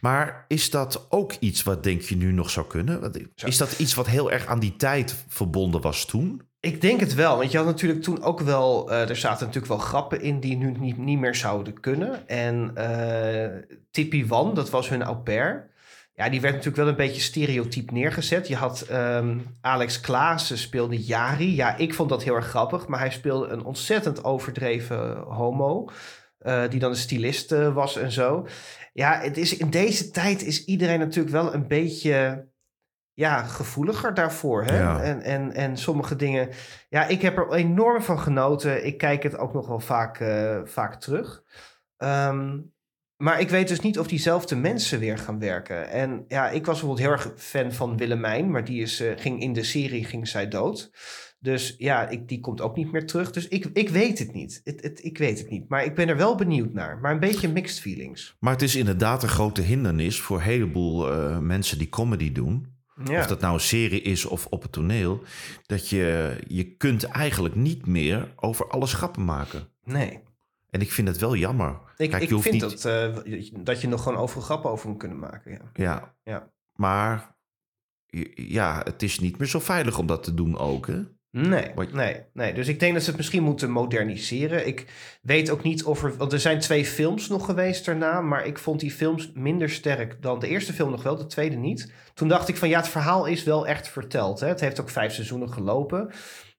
Maar 0.00 0.44
is 0.48 0.70
dat 0.70 1.06
ook 1.08 1.32
iets 1.40 1.62
wat 1.62 1.82
denk 1.82 2.02
je 2.02 2.16
nu 2.16 2.32
nog 2.32 2.50
zou 2.50 2.66
kunnen? 2.66 3.12
Is 3.44 3.56
dat 3.56 3.78
iets 3.78 3.94
wat 3.94 4.06
heel 4.06 4.32
erg 4.32 4.46
aan 4.46 4.60
die 4.60 4.76
tijd 4.76 5.14
verbonden 5.28 5.80
was 5.80 6.04
toen? 6.04 6.42
Ik 6.66 6.80
denk 6.80 7.00
het 7.00 7.14
wel, 7.14 7.36
want 7.36 7.50
je 7.50 7.56
had 7.56 7.66
natuurlijk 7.66 8.02
toen 8.02 8.22
ook 8.22 8.40
wel, 8.40 8.90
uh, 8.90 9.08
er 9.08 9.16
zaten 9.16 9.46
natuurlijk 9.46 9.72
wel 9.72 9.82
grappen 9.82 10.20
in 10.20 10.40
die 10.40 10.56
nu 10.56 10.70
niet, 10.70 10.98
niet 10.98 11.18
meer 11.18 11.34
zouden 11.34 11.80
kunnen. 11.80 12.28
En 12.28 12.72
uh, 12.78 13.76
Tippy 13.90 14.26
Wan, 14.26 14.54
dat 14.54 14.70
was 14.70 14.88
hun 14.88 15.02
au 15.02 15.16
pair. 15.16 15.70
Ja, 16.14 16.28
die 16.28 16.40
werd 16.40 16.54
natuurlijk 16.54 16.82
wel 16.82 16.88
een 16.88 17.06
beetje 17.06 17.20
stereotyp 17.20 17.90
neergezet. 17.90 18.48
Je 18.48 18.56
had 18.56 18.86
um, 18.92 19.56
Alex 19.60 20.00
Klaassen 20.00 20.58
speelde 20.58 21.02
Jari. 21.04 21.54
Ja, 21.54 21.76
ik 21.76 21.94
vond 21.94 22.08
dat 22.08 22.22
heel 22.22 22.34
erg 22.34 22.48
grappig, 22.48 22.86
maar 22.86 22.98
hij 22.98 23.10
speelde 23.10 23.46
een 23.46 23.64
ontzettend 23.64 24.24
overdreven 24.24 25.16
homo. 25.16 25.88
Uh, 26.42 26.62
die 26.68 26.80
dan 26.80 26.90
een 26.90 26.96
stylist 26.96 27.50
was 27.72 27.96
en 27.96 28.12
zo 28.12 28.46
ja, 28.96 29.20
het 29.20 29.36
is, 29.36 29.56
in 29.56 29.70
deze 29.70 30.10
tijd 30.10 30.42
is 30.42 30.64
iedereen 30.64 30.98
natuurlijk 30.98 31.34
wel 31.34 31.54
een 31.54 31.68
beetje 31.68 32.46
ja, 33.16 33.42
gevoeliger 33.42 34.14
daarvoor. 34.14 34.64
Hè? 34.64 35.02
En, 35.02 35.22
en, 35.22 35.52
en 35.52 35.76
sommige 35.76 36.16
dingen. 36.16 36.48
Ja, 36.88 37.06
ik 37.06 37.22
heb 37.22 37.36
er 37.36 37.52
enorm 37.52 38.02
van 38.02 38.18
genoten. 38.18 38.86
Ik 38.86 38.98
kijk 38.98 39.22
het 39.22 39.38
ook 39.38 39.52
nog 39.52 39.66
wel 39.68 39.80
vaak, 39.80 40.20
uh, 40.20 40.60
vaak 40.64 41.00
terug. 41.00 41.42
Um, 41.98 42.74
maar 43.16 43.40
ik 43.40 43.48
weet 43.48 43.68
dus 43.68 43.80
niet 43.80 43.98
of 43.98 44.06
diezelfde 44.06 44.56
mensen 44.56 44.98
weer 44.98 45.18
gaan 45.18 45.38
werken. 45.38 45.90
En 45.90 46.24
ja, 46.28 46.48
ik 46.48 46.66
was 46.66 46.80
bijvoorbeeld 46.80 47.06
heel 47.06 47.10
erg 47.10 47.32
fan 47.36 47.72
van 47.72 47.96
Willemijn, 47.96 48.50
maar 48.50 48.64
die 48.64 48.82
is, 48.82 49.00
uh, 49.00 49.12
ging 49.16 49.40
in 49.40 49.52
de 49.52 49.64
serie 49.64 50.04
ging 50.04 50.28
zij 50.28 50.48
dood. 50.48 50.90
Dus 51.38 51.74
ja, 51.78 52.08
ik, 52.08 52.28
die 52.28 52.40
komt 52.40 52.60
ook 52.60 52.76
niet 52.76 52.92
meer 52.92 53.06
terug. 53.06 53.30
Dus 53.30 53.48
ik, 53.48 53.64
ik 53.72 53.88
weet 53.88 54.18
het 54.18 54.32
niet. 54.32 54.60
Het, 54.64 54.82
het, 54.82 55.04
ik 55.04 55.18
weet 55.18 55.38
het 55.38 55.50
niet. 55.50 55.68
Maar 55.68 55.84
ik 55.84 55.94
ben 55.94 56.08
er 56.08 56.16
wel 56.16 56.34
benieuwd 56.34 56.72
naar. 56.72 56.98
Maar 56.98 57.12
een 57.12 57.20
beetje 57.20 57.48
mixed 57.48 57.80
feelings. 57.80 58.36
Maar 58.40 58.52
het 58.52 58.62
is 58.62 58.76
inderdaad 58.76 59.22
een 59.22 59.28
grote 59.28 59.62
hindernis 59.62 60.20
voor 60.20 60.36
een 60.36 60.42
heleboel 60.42 61.12
uh, 61.12 61.38
mensen 61.38 61.78
die 61.78 61.88
comedy 61.88 62.32
doen. 62.32 62.75
Ja. 63.04 63.20
Of 63.20 63.26
dat 63.26 63.40
nou 63.40 63.54
een 63.54 63.60
serie 63.60 64.02
is 64.02 64.24
of 64.24 64.46
op 64.46 64.62
het 64.62 64.72
toneel. 64.72 65.22
Dat 65.66 65.88
je, 65.88 66.36
je 66.46 66.76
kunt 66.76 67.04
eigenlijk 67.04 67.54
niet 67.54 67.86
meer 67.86 68.32
over 68.36 68.68
alles 68.68 68.92
grappen 68.92 69.24
maken. 69.24 69.68
Nee. 69.84 70.20
En 70.70 70.80
ik 70.80 70.92
vind 70.92 71.08
het 71.08 71.18
wel 71.18 71.36
jammer. 71.36 71.80
Ik, 71.96 72.10
Kijk, 72.10 72.22
ik 72.22 72.28
vind 72.28 72.50
niet... 72.50 72.82
dat, 72.82 72.84
uh, 72.84 73.42
dat 73.64 73.80
je 73.80 73.88
nog 73.88 74.02
gewoon 74.02 74.18
over 74.18 74.42
grappen 74.42 74.70
over 74.70 74.88
moet 74.88 74.98
kunnen 74.98 75.18
maken. 75.18 75.52
Ja. 75.52 75.70
ja. 75.72 76.14
ja. 76.22 76.52
Maar 76.72 77.36
ja, 78.34 78.80
het 78.84 79.02
is 79.02 79.18
niet 79.18 79.38
meer 79.38 79.48
zo 79.48 79.60
veilig 79.60 79.98
om 79.98 80.06
dat 80.06 80.22
te 80.22 80.34
doen 80.34 80.58
ook. 80.58 80.86
Hè? 80.86 81.02
Nee, 81.38 81.70
nee, 81.92 82.22
nee. 82.32 82.54
Dus 82.54 82.68
ik 82.68 82.80
denk 82.80 82.92
dat 82.92 83.02
ze 83.02 83.08
het 83.08 83.16
misschien 83.16 83.42
moeten 83.42 83.70
moderniseren. 83.70 84.66
Ik 84.66 84.86
weet 85.22 85.50
ook 85.50 85.62
niet 85.62 85.84
of 85.84 86.02
er... 86.02 86.16
Want 86.16 86.32
er 86.32 86.40
zijn 86.40 86.58
twee 86.58 86.84
films 86.84 87.28
nog 87.28 87.44
geweest 87.44 87.84
daarna... 87.84 88.20
maar 88.20 88.46
ik 88.46 88.58
vond 88.58 88.80
die 88.80 88.90
films 88.90 89.32
minder 89.34 89.70
sterk 89.70 90.22
dan 90.22 90.38
de 90.38 90.48
eerste 90.48 90.72
film 90.72 90.90
nog 90.90 91.02
wel, 91.02 91.16
de 91.16 91.26
tweede 91.26 91.56
niet. 91.56 91.92
Toen 92.14 92.28
dacht 92.28 92.48
ik 92.48 92.56
van 92.56 92.68
ja, 92.68 92.78
het 92.78 92.88
verhaal 92.88 93.26
is 93.26 93.44
wel 93.44 93.66
echt 93.66 93.88
verteld. 93.88 94.40
Hè? 94.40 94.48
Het 94.48 94.60
heeft 94.60 94.80
ook 94.80 94.90
vijf 94.90 95.12
seizoenen 95.12 95.52
gelopen. 95.52 96.10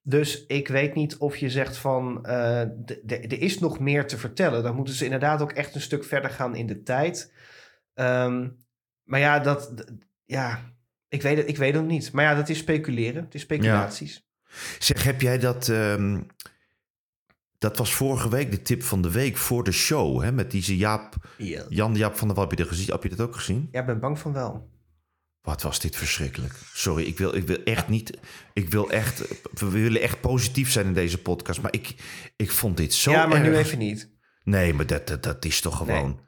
Dus 0.02 0.46
ik 0.46 0.68
weet 0.68 0.94
niet 0.94 1.16
of 1.16 1.36
je 1.36 1.50
zegt 1.50 1.76
van 1.76 2.24
uh, 2.26 2.60
er 3.06 3.40
is 3.40 3.58
nog 3.58 3.78
meer 3.78 4.06
te 4.06 4.18
vertellen. 4.18 4.62
Dan 4.62 4.74
moeten 4.74 4.94
ze 4.94 5.04
inderdaad 5.04 5.42
ook 5.42 5.52
echt 5.52 5.74
een 5.74 5.80
stuk 5.80 6.04
verder 6.04 6.30
gaan 6.30 6.54
in 6.54 6.66
de 6.66 6.82
tijd. 6.82 7.32
Um, 7.94 8.56
maar 9.02 9.20
ja, 9.20 9.38
dat, 9.38 9.74
ja 10.24 10.72
ik, 11.08 11.22
weet 11.22 11.36
het, 11.36 11.48
ik 11.48 11.56
weet 11.56 11.74
het 11.74 11.86
niet. 11.86 12.12
Maar 12.12 12.24
ja, 12.24 12.34
dat 12.34 12.48
is 12.48 12.58
speculeren. 12.58 13.24
Het 13.24 13.34
is 13.34 13.40
speculaties. 13.40 14.14
Ja. 14.14 14.26
Zeg, 14.78 15.02
heb 15.02 15.20
jij 15.20 15.38
dat... 15.38 15.68
Um, 15.68 16.26
dat 17.58 17.76
was 17.76 17.94
vorige 17.94 18.28
week 18.28 18.50
de 18.50 18.62
tip 18.62 18.82
van 18.82 19.02
de 19.02 19.10
week 19.10 19.36
voor 19.36 19.64
de 19.64 19.72
show. 19.72 20.22
Hè, 20.22 20.32
met 20.32 20.50
deze 20.50 20.76
Jaap, 20.76 21.14
ja. 21.36 21.64
Jan 21.68 21.94
Jaap 21.94 22.16
van 22.16 22.26
der 22.26 22.36
Wal. 22.36 22.48
Heb 22.48 22.58
je, 22.58 22.64
dat 22.64 22.74
gezien? 22.74 22.92
heb 22.92 23.02
je 23.02 23.08
dat 23.08 23.20
ook 23.20 23.34
gezien? 23.34 23.68
Ja, 23.72 23.80
ik 23.80 23.86
ben 23.86 24.00
bang 24.00 24.18
van 24.18 24.32
wel. 24.32 24.70
Wat 25.42 25.62
was 25.62 25.80
dit 25.80 25.96
verschrikkelijk. 25.96 26.54
Sorry, 26.72 27.04
ik 27.04 27.18
wil, 27.18 27.34
ik 27.34 27.46
wil 27.46 27.62
echt 27.64 27.88
niet... 27.88 28.18
Ik 28.52 28.70
wil 28.70 28.90
echt... 28.90 29.24
We 29.52 29.68
willen 29.68 30.00
echt 30.00 30.20
positief 30.20 30.72
zijn 30.72 30.86
in 30.86 30.94
deze 30.94 31.18
podcast. 31.18 31.60
Maar 31.60 31.72
ik, 31.72 31.94
ik 32.36 32.50
vond 32.50 32.76
dit 32.76 32.94
zo 32.94 33.10
Ja, 33.10 33.26
maar 33.26 33.38
erg. 33.38 33.48
nu 33.48 33.56
even 33.56 33.78
niet. 33.78 34.10
Nee, 34.44 34.74
maar 34.74 34.86
dat, 34.86 35.06
dat, 35.06 35.22
dat 35.22 35.44
is 35.44 35.60
toch 35.60 35.76
gewoon... 35.76 36.06
Nee. 36.06 36.26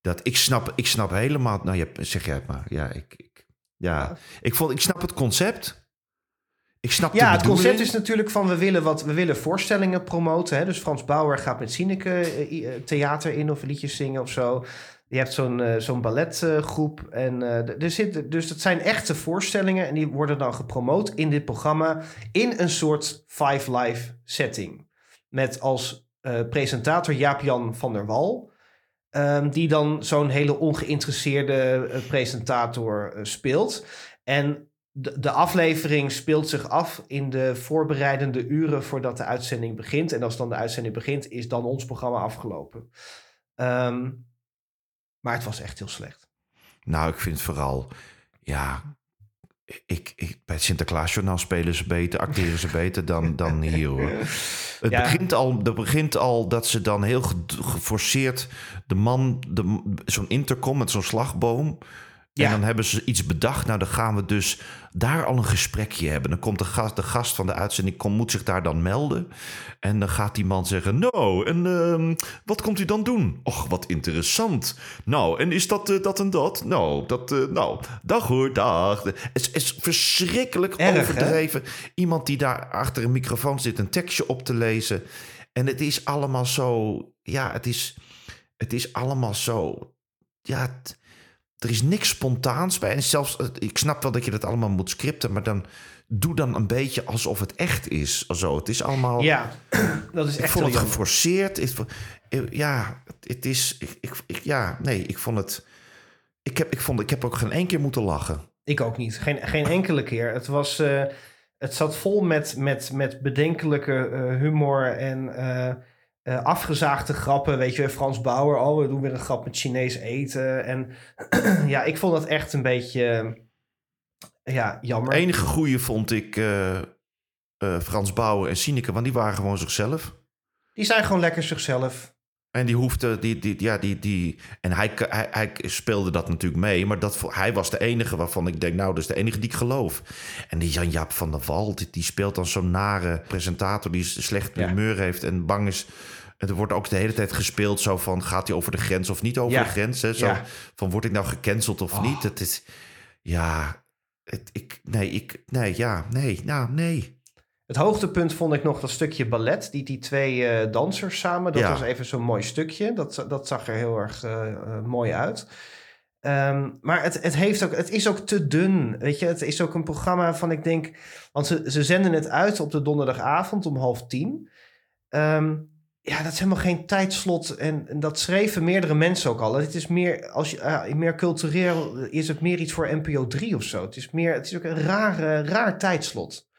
Dat, 0.00 0.20
ik, 0.22 0.36
snap, 0.36 0.72
ik 0.76 0.86
snap 0.86 1.10
helemaal... 1.10 1.60
Nou, 1.64 1.76
ja, 1.76 1.86
zeg 2.00 2.24
jij 2.24 2.34
het 2.34 2.46
maar. 2.46 2.64
Ja, 2.68 2.92
ik, 2.92 3.14
ik 3.16 3.46
ja. 3.76 4.16
Ik, 4.40 4.54
vond, 4.54 4.70
ik 4.70 4.80
snap 4.80 5.00
het 5.00 5.12
concept... 5.12 5.83
Ik 6.84 6.92
snap 6.92 7.14
ja, 7.14 7.32
het 7.32 7.46
concept 7.46 7.80
is 7.80 7.90
natuurlijk 7.90 8.30
van 8.30 8.48
we 8.48 8.56
willen, 8.56 8.82
wat, 8.82 9.04
we 9.04 9.12
willen 9.12 9.36
voorstellingen 9.36 10.04
promoten. 10.04 10.58
Hè? 10.58 10.64
Dus 10.64 10.78
Frans 10.78 11.04
Bauer 11.04 11.38
gaat 11.38 11.58
met 11.58 11.72
Sineke 11.72 12.46
uh, 12.50 12.68
theater 12.84 13.32
in 13.32 13.50
of 13.50 13.62
liedjes 13.62 13.96
zingen 13.96 14.20
of 14.20 14.30
zo. 14.30 14.64
Je 15.06 15.16
hebt 15.16 15.32
zo'n 15.32 15.58
uh, 15.58 15.76
zo'n 15.76 16.00
balletgroep. 16.00 17.00
en 17.10 17.42
er 17.80 17.90
zit, 17.90 18.30
dus 18.30 18.48
dat 18.48 18.60
zijn 18.60 18.80
echte 18.80 19.14
voorstellingen. 19.14 19.86
En 19.86 19.94
die 19.94 20.08
worden 20.08 20.38
dan 20.38 20.54
gepromoot 20.54 21.08
in 21.14 21.30
dit 21.30 21.44
programma. 21.44 22.02
In 22.32 22.52
een 22.56 22.70
soort 22.70 23.24
Five 23.26 23.76
Live 23.76 24.12
setting. 24.24 24.88
Met 25.28 25.60
als 25.60 26.08
presentator 26.50 27.14
Jaap-Jan 27.14 27.74
van 27.74 27.92
der 27.92 28.06
Wal. 28.06 28.50
Um, 29.10 29.50
die 29.50 29.68
dan 29.68 30.04
zo'n 30.04 30.28
hele 30.28 30.58
ongeïnteresseerde 30.58 31.88
presentator 32.08 33.18
speelt. 33.22 33.86
En 34.24 34.68
de, 34.96 35.20
de 35.20 35.30
aflevering 35.30 36.12
speelt 36.12 36.48
zich 36.48 36.68
af 36.68 37.02
in 37.06 37.30
de 37.30 37.56
voorbereidende 37.56 38.46
uren 38.46 38.84
voordat 38.84 39.16
de 39.16 39.24
uitzending 39.24 39.76
begint. 39.76 40.12
En 40.12 40.22
als 40.22 40.36
dan 40.36 40.48
de 40.48 40.54
uitzending 40.54 40.94
begint, 40.94 41.30
is 41.30 41.48
dan 41.48 41.64
ons 41.64 41.84
programma 41.84 42.18
afgelopen. 42.18 42.90
Um, 43.56 44.26
maar 45.20 45.34
het 45.34 45.44
was 45.44 45.60
echt 45.60 45.78
heel 45.78 45.88
slecht. 45.88 46.28
Nou, 46.82 47.10
ik 47.10 47.18
vind 47.18 47.40
vooral, 47.40 47.88
ja, 48.42 48.96
ik, 49.86 50.12
ik, 50.16 50.40
bij 50.44 50.54
het 50.54 50.64
Sinterklaasjournaal 50.64 51.38
spelen 51.38 51.74
ze 51.74 51.86
beter, 51.86 52.20
acteren 52.20 52.58
ze 52.58 52.68
beter 52.68 53.04
dan, 53.04 53.36
dan 53.36 53.62
hier 53.62 53.88
hoor. 53.88 54.10
Het, 54.80 54.92
ja. 54.92 55.02
begint 55.02 55.32
al, 55.32 55.56
het 55.62 55.74
begint 55.74 56.16
al 56.16 56.48
dat 56.48 56.66
ze 56.66 56.80
dan 56.80 57.02
heel 57.02 57.22
geforceerd 57.62 58.48
de 58.86 58.94
man, 58.94 59.42
de, 59.48 59.82
zo'n 60.04 60.28
intercom 60.28 60.78
met 60.78 60.90
zo'n 60.90 61.02
slagboom 61.02 61.78
ja. 62.34 62.44
En 62.44 62.50
dan 62.50 62.62
hebben 62.62 62.84
ze 62.84 63.04
iets 63.04 63.26
bedacht. 63.26 63.66
Nou, 63.66 63.78
dan 63.78 63.88
gaan 63.88 64.14
we 64.14 64.24
dus 64.24 64.60
daar 64.92 65.26
al 65.26 65.36
een 65.36 65.44
gesprekje 65.44 66.08
hebben. 66.08 66.30
Dan 66.30 66.38
komt 66.38 66.58
de 66.58 66.64
gast, 66.64 66.96
de 66.96 67.02
gast 67.02 67.34
van 67.34 67.46
de 67.46 67.52
uitzending, 67.52 67.96
kom, 67.96 68.12
moet 68.12 68.30
zich 68.30 68.42
daar 68.42 68.62
dan 68.62 68.82
melden. 68.82 69.28
En 69.80 69.98
dan 69.98 70.08
gaat 70.08 70.34
die 70.34 70.44
man 70.44 70.66
zeggen: 70.66 70.98
Nou, 70.98 71.46
en 71.46 71.64
uh, 71.64 72.14
wat 72.44 72.62
komt 72.62 72.78
u 72.78 72.84
dan 72.84 73.02
doen? 73.02 73.40
Och, 73.42 73.68
wat 73.68 73.86
interessant. 73.86 74.78
Nou, 75.04 75.40
en 75.40 75.52
is 75.52 75.68
dat 75.68 75.90
uh, 75.90 76.02
dat 76.02 76.20
en 76.20 76.30
dat? 76.30 76.64
Nou, 76.64 77.06
dat, 77.06 77.32
uh, 77.32 77.46
nou, 77.46 77.80
dag 78.02 78.26
hoor, 78.26 78.52
dag. 78.52 79.02
Het 79.02 79.50
is, 79.52 79.74
verschrikkelijk 79.78 80.74
Erg, 80.74 81.00
overdreven. 81.00 81.62
Hè? 81.62 81.68
Iemand 81.94 82.26
die 82.26 82.36
daar 82.36 82.70
achter 82.70 83.04
een 83.04 83.12
microfoon 83.12 83.60
zit, 83.60 83.78
een 83.78 83.90
tekstje 83.90 84.28
op 84.28 84.44
te 84.44 84.54
lezen. 84.54 85.02
En 85.52 85.66
het 85.66 85.80
is 85.80 86.04
allemaal 86.04 86.46
zo. 86.46 86.98
Ja, 87.22 87.52
het 87.52 87.66
is, 87.66 87.96
het 88.56 88.72
is 88.72 88.92
allemaal 88.92 89.34
zo. 89.34 89.90
Ja. 90.42 90.80
Er 91.64 91.70
is 91.70 91.82
niks 91.82 92.08
spontaans 92.08 92.78
bij. 92.78 92.94
En 92.94 93.02
zelfs, 93.02 93.36
eh, 93.36 93.46
ik 93.58 93.78
snap 93.78 94.02
wel 94.02 94.12
dat 94.12 94.24
je 94.24 94.30
dat 94.30 94.44
allemaal 94.44 94.68
moet 94.68 94.90
scripten, 94.90 95.32
maar 95.32 95.42
dan 95.42 95.64
doe 96.06 96.34
dan 96.36 96.54
een 96.54 96.66
beetje 96.66 97.04
alsof 97.04 97.40
het 97.40 97.54
echt 97.54 97.88
is. 97.88 98.26
Zo, 98.26 98.56
het 98.56 98.68
is 98.68 98.82
allemaal. 98.82 99.22
Ja, 99.22 99.50
dat 100.12 100.28
is 100.28 100.36
ik 100.36 100.42
echt 100.42 100.52
vond 100.52 100.64
heel 100.64 100.74
het 100.74 100.84
geforceerd. 100.84 101.56
Het, 101.56 101.74
eh, 102.28 102.40
ja, 102.50 103.02
het, 103.20 103.44
is. 103.46 103.76
Ik, 103.78 103.96
ik, 104.00 104.10
ik- 104.26 104.40
ja, 104.42 104.78
nee, 104.82 105.02
ik 105.02 105.18
vond 105.18 105.36
het. 105.36 105.66
Ik 106.42 106.58
heb, 106.58 106.72
ik, 106.72 106.80
vond, 106.80 107.00
ik 107.00 107.10
heb 107.10 107.24
ook 107.24 107.36
geen 107.36 107.52
één 107.52 107.66
keer 107.66 107.80
moeten 107.80 108.02
lachen. 108.02 108.40
Ik 108.64 108.80
ook 108.80 108.96
niet. 108.96 109.18
Geen, 109.18 109.38
geen 109.42 109.66
enkele 109.66 110.02
keer. 110.02 110.32
Het, 110.32 110.46
was, 110.46 110.78
eh, 110.78 111.02
het 111.58 111.74
zat 111.74 111.96
vol 111.96 112.20
met, 112.24 112.54
met, 112.56 112.92
met 112.92 113.22
bedenkelijke 113.22 113.92
humor 114.40 114.86
en 114.96 115.36
eh, 115.36 115.74
eh, 116.24 116.42
afgezaagde 116.42 117.12
grappen. 117.12 117.58
Weet 117.58 117.76
je, 117.76 117.88
Frans 117.88 118.20
Bauer, 118.20 118.58
oh, 118.58 118.78
we 118.80 118.88
doen 118.88 119.00
weer 119.00 119.12
een 119.12 119.18
grap 119.18 119.44
met 119.44 119.56
Chinees 119.56 119.94
eten. 119.94 120.64
En 120.64 120.90
ja, 121.74 121.82
ik 121.82 121.98
vond 121.98 122.12
dat 122.12 122.24
echt 122.24 122.52
een 122.52 122.62
beetje, 122.62 123.36
eh, 124.42 124.54
ja, 124.54 124.78
jammer. 124.80 125.12
Het 125.12 125.22
enige 125.22 125.46
goede 125.46 125.78
vond 125.78 126.10
ik 126.10 126.36
eh, 126.36 126.80
Frans 127.82 128.12
Bauer 128.12 128.48
en 128.48 128.56
Sineke, 128.56 128.92
want 128.92 129.04
die 129.04 129.14
waren 129.14 129.34
gewoon 129.34 129.58
zichzelf. 129.58 130.16
Die 130.72 130.84
zijn 130.84 131.04
gewoon 131.04 131.20
lekker 131.20 131.42
zichzelf. 131.42 132.13
En 132.54 132.66
die 132.66 132.74
hoefde, 132.76 133.18
die, 133.18 133.38
die, 133.38 133.54
ja, 133.58 133.78
die, 133.78 133.98
die, 133.98 134.38
en 134.60 134.72
hij, 134.72 134.90
hij, 134.96 135.28
hij 135.30 135.52
speelde 135.56 136.10
dat 136.10 136.28
natuurlijk 136.28 136.60
mee, 136.62 136.86
maar 136.86 136.98
dat, 136.98 137.22
hij 137.28 137.52
was 137.52 137.70
de 137.70 137.80
enige 137.80 138.16
waarvan 138.16 138.46
ik 138.46 138.60
denk, 138.60 138.74
nou, 138.74 138.88
dat 138.94 138.98
is 139.02 139.06
de 139.06 139.14
enige 139.14 139.38
die 139.38 139.48
ik 139.50 139.56
geloof. 139.56 140.02
En 140.48 140.58
die 140.58 140.70
Jan-Jaap 140.70 141.12
van 141.12 141.30
der 141.30 141.40
Wal, 141.46 141.74
die, 141.74 141.88
die 141.90 142.02
speelt 142.02 142.34
dan 142.34 142.46
zo'n 142.46 142.70
nare 142.70 143.22
presentator 143.28 143.90
die 143.92 144.04
slecht 144.04 144.50
Ja. 144.54 144.68
humeur 144.68 144.98
heeft 144.98 145.22
en 145.24 145.46
bang 145.46 145.66
is. 145.68 145.86
En 146.38 146.48
er 146.48 146.54
wordt 146.54 146.72
ook 146.72 146.88
de 146.88 146.96
hele 146.96 147.12
tijd 147.12 147.32
gespeeld 147.32 147.80
zo 147.80 147.96
van, 147.96 148.22
gaat 148.22 148.46
hij 148.48 148.56
over 148.56 148.70
de 148.70 148.78
grens 148.78 149.10
of 149.10 149.22
niet 149.22 149.38
over 149.38 149.58
Ja. 149.58 149.62
de 149.64 149.70
grens? 149.70 150.02
Hè? 150.02 150.12
Zo 150.14 150.26
Ja. 150.26 150.42
van, 150.74 150.90
word 150.90 151.04
ik 151.04 151.12
nou 151.12 151.26
gecanceld 151.26 151.80
of 151.80 151.92
Oh. 151.92 152.02
niet? 152.02 152.22
Het 152.22 152.40
is, 152.40 152.62
ja, 153.22 153.82
het, 154.24 154.50
ik, 154.52 154.80
nee, 154.84 155.10
ik, 155.10 155.42
nee, 155.46 155.74
ja, 155.76 156.06
nee, 156.10 156.40
nou, 156.44 156.70
nee. 156.72 157.13
Het 157.74 157.82
hoogtepunt 157.82 158.32
vond 158.34 158.52
ik 158.54 158.62
nog 158.62 158.80
dat 158.80 158.90
stukje 158.90 159.26
ballet. 159.28 159.68
Die, 159.72 159.82
die 159.82 159.98
twee 159.98 160.46
eh, 160.46 160.72
dansers 160.72 161.18
samen. 161.18 161.52
Dat 161.52 161.62
Ja. 161.62 161.70
was 161.70 161.80
even 161.80 162.04
zo'n 162.04 162.22
mooi 162.22 162.42
stukje. 162.42 162.92
Dat, 162.92 163.24
dat 163.28 163.46
zag 163.46 163.68
er 163.68 163.74
heel 163.74 163.98
erg 163.98 164.24
eh, 164.24 164.48
eh, 164.48 164.84
mooi 164.84 165.12
uit. 165.12 165.46
Ehm, 166.20 166.70
maar 166.80 167.02
het, 167.02 167.22
het, 167.22 167.34
heeft 167.36 167.62
ook, 167.64 167.76
het 167.76 167.90
is 167.90 168.08
ook 168.08 168.18
te 168.18 168.46
dun. 168.46 168.98
Weet 168.98 169.18
je, 169.18 169.26
het 169.26 169.42
is 169.42 169.60
ook 169.60 169.74
een 169.74 169.84
programma 169.84 170.34
van, 170.34 170.50
ik 170.50 170.64
denk. 170.64 170.90
Want 171.32 171.46
ze, 171.46 171.62
ze 171.66 171.82
zenden 171.84 172.12
het 172.12 172.28
uit 172.28 172.60
op 172.60 172.70
de 172.70 172.82
donderdagavond 172.82 173.66
om 173.66 173.76
half 173.76 174.06
tien. 174.06 174.50
Ehm, 175.08 175.56
ja, 176.00 176.22
dat 176.22 176.32
is 176.32 176.38
helemaal 176.38 176.62
geen 176.62 176.86
tijdslot. 176.86 177.50
En, 177.50 177.88
en 177.88 178.00
dat 178.00 178.18
schreven 178.18 178.64
meerdere 178.64 178.94
mensen 178.94 179.30
ook 179.30 179.40
al. 179.40 179.54
Het 179.54 179.74
is 179.74 179.86
meer, 179.86 180.28
als 180.28 180.50
je, 180.50 180.92
meer 180.96 181.14
cultureel 181.14 181.96
is 181.96 182.28
het 182.28 182.40
meer 182.40 182.58
iets 182.58 182.72
voor 182.72 182.96
NPO 182.96 183.26
3 183.26 183.56
of 183.56 183.62
zo. 183.62 183.82
Het 183.82 183.96
is, 183.96 184.10
meer, 184.10 184.34
het 184.34 184.46
is 184.46 184.56
ook 184.56 184.64
een 184.64 184.80
rare, 184.82 185.42
raar 185.42 185.78
tijdslot. 185.78 186.52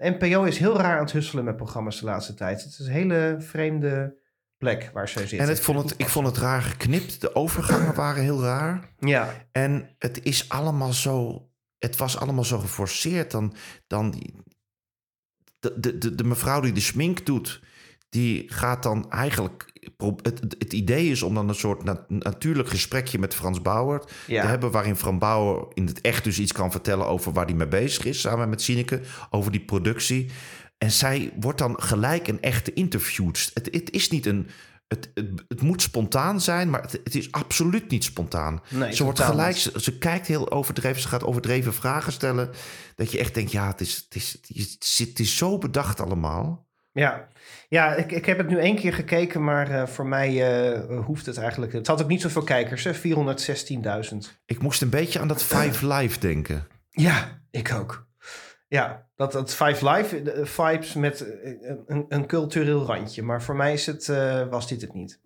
De 0.00 0.16
NPO 0.18 0.42
is 0.44 0.58
heel 0.58 0.76
raar 0.76 0.94
aan 0.96 1.04
het 1.04 1.12
husselen 1.12 1.44
met 1.44 1.56
programma's 1.56 1.98
de 1.98 2.04
laatste 2.04 2.34
tijd. 2.34 2.62
Het 2.62 2.72
is 2.72 2.78
een 2.78 2.92
hele 2.92 3.36
vreemde 3.38 4.18
plek 4.56 4.90
waar 4.92 5.08
zij 5.08 5.20
zitten. 5.22 5.38
En 5.38 5.48
het 5.48 5.60
vond 5.60 5.90
het, 5.90 6.00
ik 6.00 6.08
vond 6.08 6.26
het 6.26 6.36
raar 6.36 6.62
geknipt. 6.62 7.20
De 7.20 7.34
overgangen 7.34 7.94
waren 7.94 8.22
heel 8.22 8.42
raar. 8.42 8.94
Ja, 8.98 9.46
En 9.52 9.94
het 9.98 10.22
is 10.22 10.48
allemaal 10.48 10.92
zo. 10.92 11.44
Het 11.78 11.96
was 11.96 12.18
allemaal 12.18 12.44
zo 12.44 12.58
geforceerd. 12.58 13.30
Dan, 13.30 13.54
dan 13.86 14.10
die- 14.10 14.34
de, 15.58 15.80
de, 15.80 15.98
de, 15.98 16.14
de 16.14 16.24
mevrouw 16.24 16.60
die 16.60 16.72
de 16.72 16.80
smink 16.80 17.26
doet, 17.26 17.60
die 18.10 18.44
gaat 18.46 18.82
dan 18.82 19.10
eigenlijk. 19.10 19.68
Het, 20.22 20.40
het, 20.58 20.72
idee 20.72 21.08
is 21.10 21.22
om 21.22 21.34
dan 21.34 21.48
een 21.48 21.54
soort 21.54 21.84
na- 21.84 22.04
natuurlijk 22.08 22.68
gesprekje 22.68 23.18
met 23.18 23.34
Frans 23.34 23.62
Bauer 23.62 24.04
Ja. 24.26 24.42
te 24.42 24.48
hebben. 24.48 24.70
Waarin 24.70 24.96
Frans 24.96 25.18
Bauer 25.18 25.68
in 25.74 25.86
het 25.86 26.00
echt 26.00 26.24
dus 26.24 26.38
iets 26.38 26.52
kan 26.52 26.70
vertellen 26.70 27.06
over 27.06 27.32
waar 27.32 27.44
hij 27.46 27.54
mee 27.54 27.68
bezig 27.68 28.04
is. 28.04 28.20
Samen 28.20 28.48
met 28.48 28.62
Sineke. 28.62 29.00
Over 29.30 29.50
die 29.52 29.60
productie. 29.64 30.30
En 30.78 30.90
zij 30.90 31.32
wordt 31.40 31.58
dan 31.58 31.82
gelijk 31.82 32.28
een 32.28 32.40
echte 32.40 32.72
interviewd. 32.72 33.50
Het, 33.54 33.68
het 33.70 33.90
is 33.90 34.10
niet 34.10 34.26
een. 34.26 34.48
Het, 34.88 35.10
het, 35.14 35.28
het 35.48 35.60
moet 35.62 35.82
spontaan 35.82 36.40
zijn, 36.40 36.70
maar 36.70 36.82
het, 36.82 37.00
het 37.04 37.14
is 37.14 37.32
absoluut 37.32 37.90
niet 37.90 38.04
spontaan. 38.04 38.60
Nee, 38.68 38.92
ze 38.94 39.04
wordt 39.04 39.20
gelijk, 39.20 39.56
ze 39.56 39.98
kijkt 39.98 40.26
heel 40.26 40.50
overdreven, 40.50 41.02
ze 41.02 41.08
gaat 41.08 41.24
overdreven 41.24 41.74
vragen 41.74 42.12
stellen. 42.12 42.50
Dat 42.94 43.12
je 43.12 43.18
echt 43.18 43.34
denkt, 43.34 43.52
ja, 43.52 43.66
het 43.66 43.80
is, 43.80 43.96
het 43.96 44.14
is, 44.14 44.32
het 44.32 44.56
is, 44.56 44.98
het 44.98 45.18
is 45.20 45.36
zo 45.36 45.58
bedacht 45.58 46.00
allemaal. 46.00 46.68
Ja, 46.92 47.28
ja 47.68 47.94
ik, 47.94 48.12
ik 48.12 48.26
heb 48.26 48.38
het 48.38 48.48
nu 48.48 48.58
één 48.58 48.76
keer 48.76 48.92
gekeken, 48.92 49.44
maar 49.44 49.70
eh, 49.70 49.86
voor 49.86 50.06
mij 50.06 50.60
eh, 50.70 51.04
hoeft 51.04 51.26
het 51.26 51.38
eigenlijk. 51.38 51.72
Het 51.72 51.86
had 51.86 52.02
ook 52.02 52.08
niet 52.08 52.20
zoveel 52.20 52.42
kijkers, 52.42 52.84
hè? 52.84 52.94
416.000. 52.94 54.16
Ik 54.46 54.62
moest 54.62 54.82
een 54.82 54.90
beetje 54.90 55.20
aan 55.20 55.28
dat 55.28 55.42
Five 55.42 55.86
Live 55.86 56.18
denken. 56.18 56.66
Ja, 56.90 57.42
ik 57.50 57.72
ook. 57.72 58.08
Ja, 58.70 59.08
dat, 59.16 59.32
dat 59.32 59.54
Five 59.54 59.90
Live 59.90 60.22
eh, 60.22 60.44
vibes 60.44 60.94
met 60.94 61.20
eh, 61.20 61.52
een, 61.86 62.04
een 62.08 62.26
cultureel 62.26 62.84
randje. 62.84 63.22
Maar 63.22 63.42
voor 63.42 63.56
mij 63.56 63.72
is 63.72 63.86
het, 63.86 64.08
eh, 64.08 64.48
was 64.48 64.68
dit 64.68 64.80
het 64.80 64.94
niet. 64.94 65.20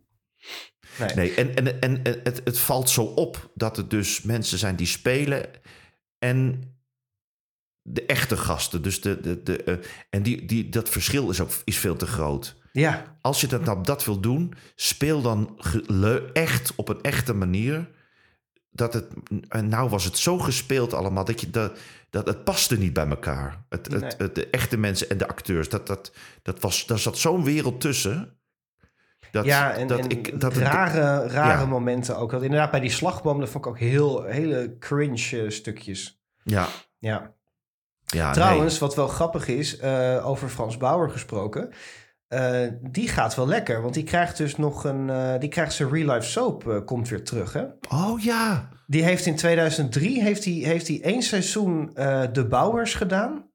Nee. 0.98 1.14
Nee, 1.14 1.34
en, 1.34 1.54
en, 1.54 1.80
en 1.80 2.02
en 2.04 2.20
het, 2.22 2.40
het 2.44 2.58
valt 2.58 2.90
zo 2.90 3.02
op 3.02 3.50
dat 3.54 3.76
het 3.76 3.90
dus 3.90 4.22
mensen 4.22 4.58
zijn 4.58 4.76
die 4.76 4.86
spelen 4.86 5.46
en 6.18 6.62
de 7.86 8.06
echte 8.06 8.36
gasten. 8.36 8.82
Dus 8.82 9.00
de, 9.00 9.20
de, 9.20 9.42
de, 9.42 9.62
eh, 9.64 9.74
en 10.10 10.22
die, 10.22 10.44
die, 10.44 10.68
dat 10.68 10.88
verschil 10.88 11.30
is 11.30 11.40
ook 11.40 11.50
is 11.64 11.78
veel 11.78 11.96
te 11.96 12.06
groot. 12.06 12.56
Ja, 12.72 13.16
Als 13.20 13.40
je 13.40 13.46
dat, 13.46 13.64
nou, 13.64 13.82
dat 13.82 14.04
wil 14.04 14.20
doen, 14.20 14.54
speel 14.74 15.22
dan 15.22 15.58
echt 16.32 16.72
op 16.76 16.88
een 16.88 17.00
echte 17.02 17.34
manier. 17.34 17.90
Dat 18.70 18.92
het, 18.92 19.06
en 19.48 19.68
nou 19.68 19.88
was 19.90 20.04
het 20.04 20.18
zo 20.18 20.38
gespeeld 20.38 20.92
allemaal 20.92 21.24
dat 21.24 21.40
je 21.40 21.50
dat, 21.50 21.78
dat 22.10 22.26
het 22.26 22.44
paste 22.44 22.78
niet 22.78 22.92
bij 22.92 23.06
elkaar. 23.06 23.64
Het, 23.68 23.92
het, 23.92 24.00
Nee. 24.00 24.10
het- 24.18 24.34
de 24.34 24.50
echte 24.50 24.76
mensen 24.76 25.08
en 25.10 25.18
de 25.18 25.28
acteurs. 25.28 25.68
Dat, 25.68 25.86
dat, 25.86 26.12
dat 26.42 26.60
was, 26.60 26.86
daar 26.86 26.98
zat 26.98 27.18
zo'n 27.18 27.44
wereld 27.44 27.80
tussen. 27.80 28.38
Dat, 29.30 29.44
ja 29.44 29.72
en, 29.72 29.86
dat 29.86 29.98
en 29.98 30.08
ik 30.08 30.40
dat 30.40 30.54
het- 30.54 30.62
rare, 30.62 31.28
rare 31.28 31.60
Ja. 31.60 31.66
momenten 31.66 32.16
ook. 32.18 32.30
Dat 32.30 32.42
inderdaad 32.42 32.70
bij 32.70 32.80
die 32.80 32.90
slagboom, 32.90 33.40
dat 33.40 33.48
vond 33.48 33.64
ik 33.64 33.70
ook 33.70 33.78
heel, 33.78 34.22
hele 34.24 34.76
cringe 34.78 35.42
eh, 35.42 35.50
stukjes. 35.50 36.22
ja, 36.42 36.68
Ja. 36.98 37.33
Ja, 38.14 38.32
Trouwens, 38.32 38.78
wat 38.78 38.94
wel 38.94 39.08
grappig 39.08 39.48
is, 39.48 39.76
eh, 39.78 40.26
over 40.26 40.48
Frans 40.48 40.76
Bauer 40.76 41.10
gesproken. 41.10 41.70
eh, 42.28 42.60
die 42.80 43.08
gaat 43.08 43.34
wel 43.34 43.46
lekker, 43.46 43.82
want 43.82 43.94
die 43.94 44.02
krijgt 44.04 44.36
dus 44.36 44.56
nog 44.56 44.84
een. 44.84 45.10
eh, 45.10 45.34
die 45.38 45.48
krijgt 45.48 45.72
zijn 45.72 45.90
real 45.90 46.14
life 46.14 46.28
soap, 46.30 46.82
komt 46.86 47.08
weer 47.08 47.24
terug. 47.24 47.52
Hè? 47.52 47.62
Oh 47.88 48.20
ja. 48.20 48.68
Die 48.86 49.02
heeft 49.04 49.26
in 49.26 49.36
2003 49.36 50.22
heeft 50.22 50.44
hij, 50.44 50.52
heeft 50.52 50.88
hij 50.88 51.00
één 51.02 51.22
seizoen 51.22 51.90
De 52.32 52.46
Bouwers 52.48 52.94
gedaan. 52.94 53.50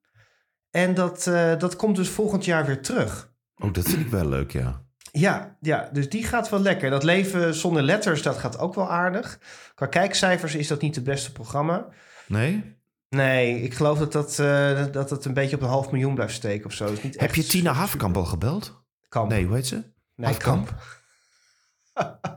En 0.72 0.93
dat, 0.93 1.24
dat 1.60 1.76
komt 1.76 1.95
dus 1.95 2.10
volgend 2.10 2.45
jaar 2.45 2.65
weer 2.65 2.82
terug. 2.82 3.32
Oh, 3.56 3.74
dat 3.74 3.88
vind 3.89 4.00
ik 4.02 4.08
wel 4.08 4.28
leuk, 4.30 4.52
ja. 4.52 4.82
Ja, 5.12 5.58
ja, 5.62 5.89
dus 5.93 6.10
die 6.10 6.24
gaat 6.24 6.50
wel 6.50 6.62
lekker. 6.62 6.89
Dat 6.89 7.04
Leven 7.04 7.54
zonder 7.54 7.84
letters, 7.84 8.22
dat 8.22 8.38
gaat 8.38 8.60
ook 8.60 8.76
wel 8.76 8.89
aardig. 8.91 9.39
Qua 9.76 9.86
kijkcijfers 9.86 10.56
is 10.56 10.67
dat 10.67 10.82
niet 10.82 10.95
het 10.95 11.04
beste 11.04 11.32
programma. 11.32 11.88
Nee? 12.28 12.78
Nee, 13.10 13.62
ik 13.62 13.74
geloof 13.74 14.00
dat 14.00 14.12
dat, 14.12 14.39
eh, 14.39 14.86
dat 14.91 15.10
het 15.10 15.26
een 15.26 15.34
beetje 15.34 15.56
op 15.56 15.62
een 15.62 15.67
half 15.67 15.91
miljoen 15.91 16.15
blijft 16.15 16.34
steken 16.34 16.65
of 16.65 16.74
zo. 16.74 16.86
Is 16.86 17.04
niet 17.04 17.19
Heb 17.19 17.36
je 17.36 17.43
Tina 17.43 17.72
Hafkamp 17.72 18.17
al 18.17 18.26
gebeld? 18.26 18.84
Kamp. 19.10 19.30
Nee, 19.30 19.45
hoe 19.45 19.56
heet 19.56 19.67
ze? 19.67 19.84
Nijkamp. 20.15 20.74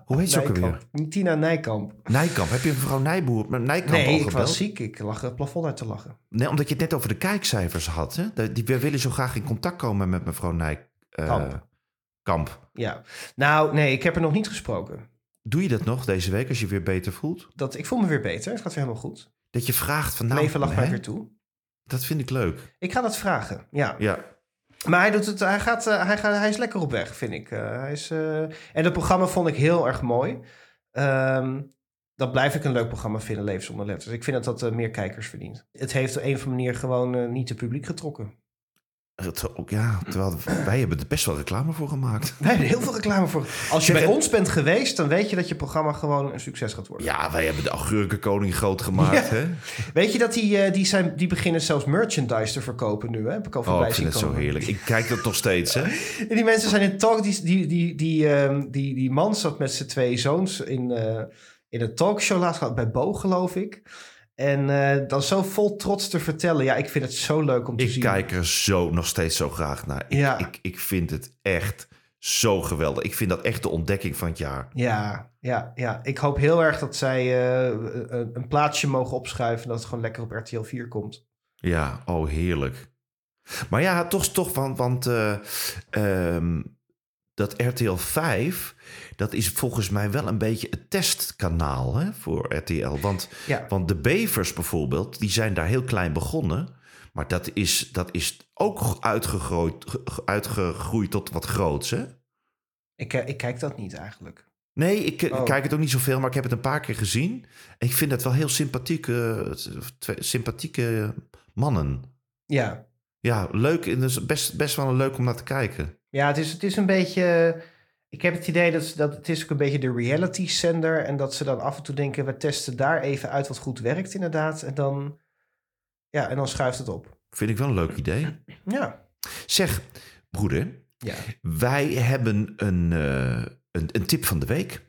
Hoe 0.05 0.21
heet 0.21 0.31
ze 0.31 0.41
ook 0.41 0.49
alweer? 0.49 0.79
Tina 1.09 1.35
Nijkamp. 1.35 2.09
Nijkamp. 2.09 2.51
Heb 2.51 2.63
je 2.63 2.69
mevrouw 2.69 2.99
Nijboer 2.99 3.47
met 3.49 3.63
Nijkamp 3.63 3.91
Nee, 3.93 4.07
al 4.07 4.13
ik 4.13 4.19
gebeld? 4.23 4.33
was 4.47 4.57
ziek. 4.57 4.79
Ik 4.79 4.99
lag 4.99 5.21
het 5.21 5.37
plafond 5.37 5.67
uit 5.67 5.77
te 5.77 5.87
lachen. 5.87 6.17
Nee, 6.29 6.49
omdat 6.49 6.69
je 6.69 6.75
het 6.75 6.83
net 6.83 6.95
over 6.95 7.09
de 7.09 7.17
kijkcijfers 7.17 7.87
had. 7.87 8.17
Hè? 8.17 8.53
Die, 8.53 8.65
we 8.65 8.79
willen 8.79 8.99
zo 8.99 9.11
graag 9.11 9.37
in 9.37 9.45
contact 9.45 9.77
komen 9.77 10.09
met 10.09 10.25
mevrouw 10.25 10.51
Nijkamp. 10.53 10.89
Kamp. 11.11 11.67
Kamp. 12.23 12.69
Ja. 12.73 13.03
Nou, 13.37 13.75
nee, 13.75 13.93
ik 13.93 14.03
heb 14.03 14.15
er 14.15 14.21
nog 14.21 14.33
niet 14.33 14.49
gesproken. 14.49 15.09
Doe 15.43 15.63
je 15.63 15.69
dat 15.69 15.85
nog 15.85 16.05
deze 16.05 16.31
week 16.31 16.49
als 16.49 16.61
je 16.61 16.67
weer 16.67 16.83
beter 16.83 17.13
voelt? 17.13 17.49
Dat, 17.55 17.77
ik 17.77 17.87
voel 17.87 17.99
me 17.99 18.07
weer 18.07 18.21
beter. 18.21 18.53
Het 18.53 18.61
gaat 18.61 18.75
weer 18.75 18.85
helemaal 18.85 19.03
goed. 19.03 19.33
Dat 19.53 19.67
je 19.67 19.73
vraagt 19.73 20.15
van 20.15 20.27
nou... 20.27 20.41
Leven 20.41 20.61
lag 20.61 20.75
mij 20.75 20.91
weer 20.91 21.01
toe. 21.01 21.29
Dat 21.85 22.05
vind 22.05 22.21
ik 22.21 22.31
leuk. 22.31 22.77
Ik 22.79 22.93
ga 22.93 23.01
dat 23.01 23.17
vragen, 23.17 23.67
ja. 23.71 23.97
Ja. 23.99 24.25
Maar 24.87 25.01
hij, 25.01 25.11
doet 25.11 25.27
het, 25.27 25.41
hij, 25.41 25.61
gaat, 25.61 25.87
eh, 25.87 26.07
hij, 26.07 26.19
gaat, 26.19 26.37
hij 26.37 26.49
is 26.49 26.57
lekker 26.57 26.81
op 26.81 26.91
weg, 26.91 27.17
vind 27.17 27.33
ik. 27.33 27.51
Eh, 27.51 27.81
hij 27.81 27.93
is, 27.93 28.11
eh, 28.11 28.43
En 28.43 28.85
het 28.85 28.93
programma 28.93 29.27
vond 29.27 29.49
ik 29.49 29.55
heel 29.55 29.87
erg 29.87 30.03
mooi. 30.03 30.39
Ehm, 30.91 31.63
dat 32.15 32.33
blijf 32.33 32.55
ik 32.55 32.65
een 32.65 32.73
leuk 32.73 32.89
programma 32.89 33.21
vinden, 33.21 33.45
Leven 33.45 33.65
zonder 33.65 33.87
letters. 33.87 34.15
Ik 34.15 34.25
vind 34.25 34.45
dat 34.45 34.59
dat 34.59 34.75
meer 34.75 34.91
kijkers 34.91 35.29
verdient. 35.29 35.69
Het 35.73 35.93
heeft 35.93 36.17
op 36.17 36.23
een 36.23 36.35
of 36.35 36.45
andere 36.45 36.57
manier 36.57 36.75
gewoon 36.75 37.33
niet 37.33 37.49
het 37.49 37.59
publiek 37.59 37.87
getrokken. 37.87 38.42
Het, 39.15 39.43
ja, 39.67 39.99
terwijl 40.09 40.37
wij 40.65 40.79
hebben 40.79 40.99
er 40.99 41.07
best 41.07 41.25
wel 41.25 41.37
reclame 41.37 41.73
voor 41.73 41.89
gemaakt. 41.89 42.35
Wij 42.39 42.49
hebben 42.49 42.67
er 42.67 42.73
heel 42.73 42.83
veel 42.83 42.95
reclame 42.95 43.27
voor. 43.27 43.47
Als 43.71 43.87
je 43.87 43.93
Zeg, 43.93 44.03
bij 44.03 44.13
ons 44.15 44.29
bent 44.29 44.49
geweest, 44.49 44.97
dan 44.97 45.09
weet 45.09 45.31
je 45.31 45.37
dat 45.37 45.49
je 45.49 45.55
programma 45.55 45.93
gewoon 45.93 46.33
een 46.33 46.41
succes 46.41 46.73
gaat 46.73 46.87
worden. 46.87 47.07
Ja, 47.07 47.31
wij 47.33 47.45
hebben 47.45 47.63
de 47.63 47.71
augurkenkoning 47.71 48.55
groot 48.55 48.83
gemaakt. 48.83 49.29
Ja. 49.29 49.35
Hè? 49.35 49.45
Weet 49.95 50.13
je 50.13 50.19
dat 50.19 50.33
die, 50.33 50.59
eh, 50.59 50.73
die, 50.73 50.87
zijn, 50.87 51.13
die 51.17 51.27
beginnen 51.27 51.61
zelfs 51.61 51.85
merchandise 51.85 52.53
te 52.53 52.61
verkopen 52.61 53.11
nu? 53.11 53.27
Hè? 53.27 53.33
Heb 53.33 53.47
ik 53.47 53.57
al 53.57 53.63
Oh, 53.63 53.87
ik 53.87 53.95
vind 53.95 54.09
het 54.09 54.19
zo 54.19 54.35
heerlijk. 54.35 54.67
Ik 54.67 54.81
kijk 54.85 55.09
dat 55.09 55.25
nog 55.25 55.35
steeds. 55.35 55.75
Hè? 55.75 55.83
En 56.29 56.37
die 56.37 56.45
mensen 56.45 56.71
zijn 56.71 56.83
in 56.83 56.99
talk. 56.99 57.23
Die, 57.23 57.43
die, 57.43 57.67
die, 57.67 57.95
die, 57.95 58.35
ehm, 58.35 58.71
die, 58.71 58.95
die 58.95 59.11
man 59.11 59.35
zat 59.35 59.59
met 59.59 59.73
zijn 59.73 59.89
twee 59.89 60.17
zoons 60.17 60.61
in, 60.61 60.91
eh, 60.91 61.23
in 61.69 61.81
een 61.81 61.95
talkshow 61.95 62.41
laatst 62.41 62.59
gehad, 62.59 62.75
bij 62.75 62.91
Bo 62.91 63.13
geloof 63.13 63.57
ik. 63.57 63.83
En 64.35 64.71
eh, 64.71 65.09
dan 65.09 65.23
zo 65.23 65.43
vol 65.43 65.77
trots 65.77 66.09
te 66.09 66.21
vertellen. 66.21 66.65
Ja, 66.65 66.75
ik 66.75 66.89
vind 66.89 67.05
het 67.05 67.15
zo 67.15 67.41
leuk 67.41 67.69
om 67.69 67.77
te 67.77 67.85
Ik 67.85 67.91
zien. 67.91 68.03
kijk 68.03 68.33
er 68.33 68.47
zo 68.47 68.91
nog 68.91 69.07
steeds 69.07 69.37
zo 69.37 69.49
graag 69.49 69.87
naar. 69.87 70.05
Ik, 70.09 70.19
Ja. 70.19 70.39
ik, 70.39 70.59
ik 70.63 70.79
vind 70.79 71.11
het 71.11 71.35
echt 71.43 71.89
zo 72.19 72.63
geweldig. 72.63 73.03
Ik 73.05 73.15
vind 73.15 73.31
dat 73.31 73.41
echt 73.43 73.63
de 73.63 73.69
ontdekking 73.69 74.17
van 74.17 74.29
het 74.29 74.39
jaar. 74.39 74.69
Ja, 74.73 75.31
ja, 75.41 75.73
ja. 75.75 76.01
Ik 76.03 76.19
hoop 76.19 76.37
heel 76.37 76.63
erg 76.63 76.79
dat 76.79 76.97
zij 76.97 77.21
eh, 77.21 77.67
een, 78.09 78.31
een 78.33 78.49
plaatsje 78.49 78.87
mogen 78.89 79.17
opschuiven. 79.17 79.63
En 79.63 79.69
dat 79.69 79.79
het 79.79 79.87
gewoon 79.87 80.03
lekker 80.05 80.23
op 80.23 80.31
RTL 80.31 80.63
4 80.63 80.89
komt. 80.89 81.27
Ja, 81.55 82.03
oh 82.05 82.29
heerlijk. 82.29 82.91
Maar 83.71 83.83
ja, 83.83 84.07
toch, 84.07 84.27
toch 84.27 84.55
want, 84.55 84.79
want 84.79 85.07
eh, 85.07 85.37
ehm, 85.91 86.63
dat 87.35 87.63
RTL 87.63 87.95
5, 87.95 88.75
dat 89.17 89.33
is 89.33 89.49
volgens 89.49 89.91
mij 89.91 90.11
wel 90.11 90.27
een 90.29 90.39
beetje 90.39 90.67
het 90.71 90.91
testkanaal 90.91 91.97
hè, 91.97 92.13
voor 92.13 92.55
RTL. 92.55 92.99
Want, 93.01 93.29
Ja. 93.47 93.67
want 93.69 93.89
de 93.89 93.97
bevers 93.97 94.53
bijvoorbeeld, 94.53 95.19
die 95.19 95.31
zijn 95.31 95.55
daar 95.55 95.67
heel 95.67 95.85
klein 95.85 96.13
begonnen. 96.13 96.69
Maar 97.13 97.29
dat 97.29 97.51
is, 97.55 97.89
dat 97.93 98.09
is 98.13 98.51
ook 98.55 98.97
uitgegroeid, 99.01 99.85
ge- 100.05 100.23
uitgegroeid 100.25 101.11
tot 101.11 101.31
wat 101.31 101.45
groots, 101.45 101.91
hè? 101.91 102.05
Ik, 102.95 103.13
eh, 103.13 103.29
ik 103.29 103.37
kijk 103.37 103.61
dat 103.61 103.79
niet 103.79 103.95
eigenlijk. 103.95 104.51
Nee, 104.75 105.05
ik 105.05 105.23
eh, 105.23 105.33
Oh. 105.33 105.45
kijk 105.45 105.63
het 105.65 105.73
ook 105.73 105.79
niet 105.81 105.91
zoveel, 105.91 106.19
maar 106.19 106.29
ik 106.29 106.35
heb 106.35 106.45
het 106.45 106.53
een 106.53 106.61
paar 106.61 106.81
keer 106.81 106.95
gezien. 106.95 107.45
En 107.79 107.87
ik 107.89 107.93
vind 107.95 108.11
het 108.11 108.23
wel 108.23 108.33
heel 108.33 108.49
sympathieke, 108.49 109.57
twee- 109.99 110.23
sympathieke 110.23 111.15
mannen. 111.55 112.03
Ja, 112.47 112.87
Ja, 113.23 113.49
leuk. 113.51 113.87
En 113.87 114.01
dus 114.01 114.27
best, 114.27 114.57
best 114.57 114.77
wel 114.77 114.95
leuk 114.95 115.19
om 115.19 115.25
naar 115.25 115.37
te 115.37 115.43
kijken. 115.43 115.99
ja 116.09 116.27
het, 116.27 116.39
is, 116.39 116.53
het 116.53 116.63
is 116.63 116.77
een 116.77 116.87
beetje... 116.87 117.57
Ik 118.09 118.23
heb 118.23 118.35
het 118.35 118.49
idee 118.49 118.73
dat, 118.73 118.93
dat 118.97 119.15
het 119.15 119.29
is 119.29 119.43
ook 119.43 119.51
een 119.51 119.57
beetje 119.57 119.79
de 119.79 119.93
reality 119.93 120.49
zender. 120.49 121.05
En 121.05 121.17
dat 121.17 121.35
ze 121.35 121.45
dan 121.45 121.61
af 121.61 121.77
en 121.77 121.83
toe 121.83 121.95
denken, 121.95 122.25
we 122.25 122.37
testen 122.37 122.77
daar 122.77 123.01
even 123.01 123.31
uit 123.31 123.49
wat 123.49 123.59
goed 123.59 123.81
werkt 123.81 124.15
inderdaad. 124.15 124.63
En 124.63 124.75
dan, 124.75 125.21
ja, 126.09 126.29
en 126.29 126.37
dan 126.37 126.49
schuift 126.49 126.79
het 126.79 126.89
op. 126.89 127.19
Vind 127.31 127.51
ik 127.51 127.59
wel 127.59 127.69
een 127.69 127.75
leuk 127.75 127.97
idee. 127.97 128.27
Ja, 128.65 129.03
Zeg, 129.47 129.81
broeder, 130.31 130.83
ja. 130.99 131.15
wij 131.41 131.87
hebben 131.93 132.53
een, 132.57 132.93
eh, 132.93 133.45
een, 133.71 133.89
een 133.93 134.07
tip 134.07 134.25
van 134.25 134.39
de 134.39 134.47
week. 134.47 134.83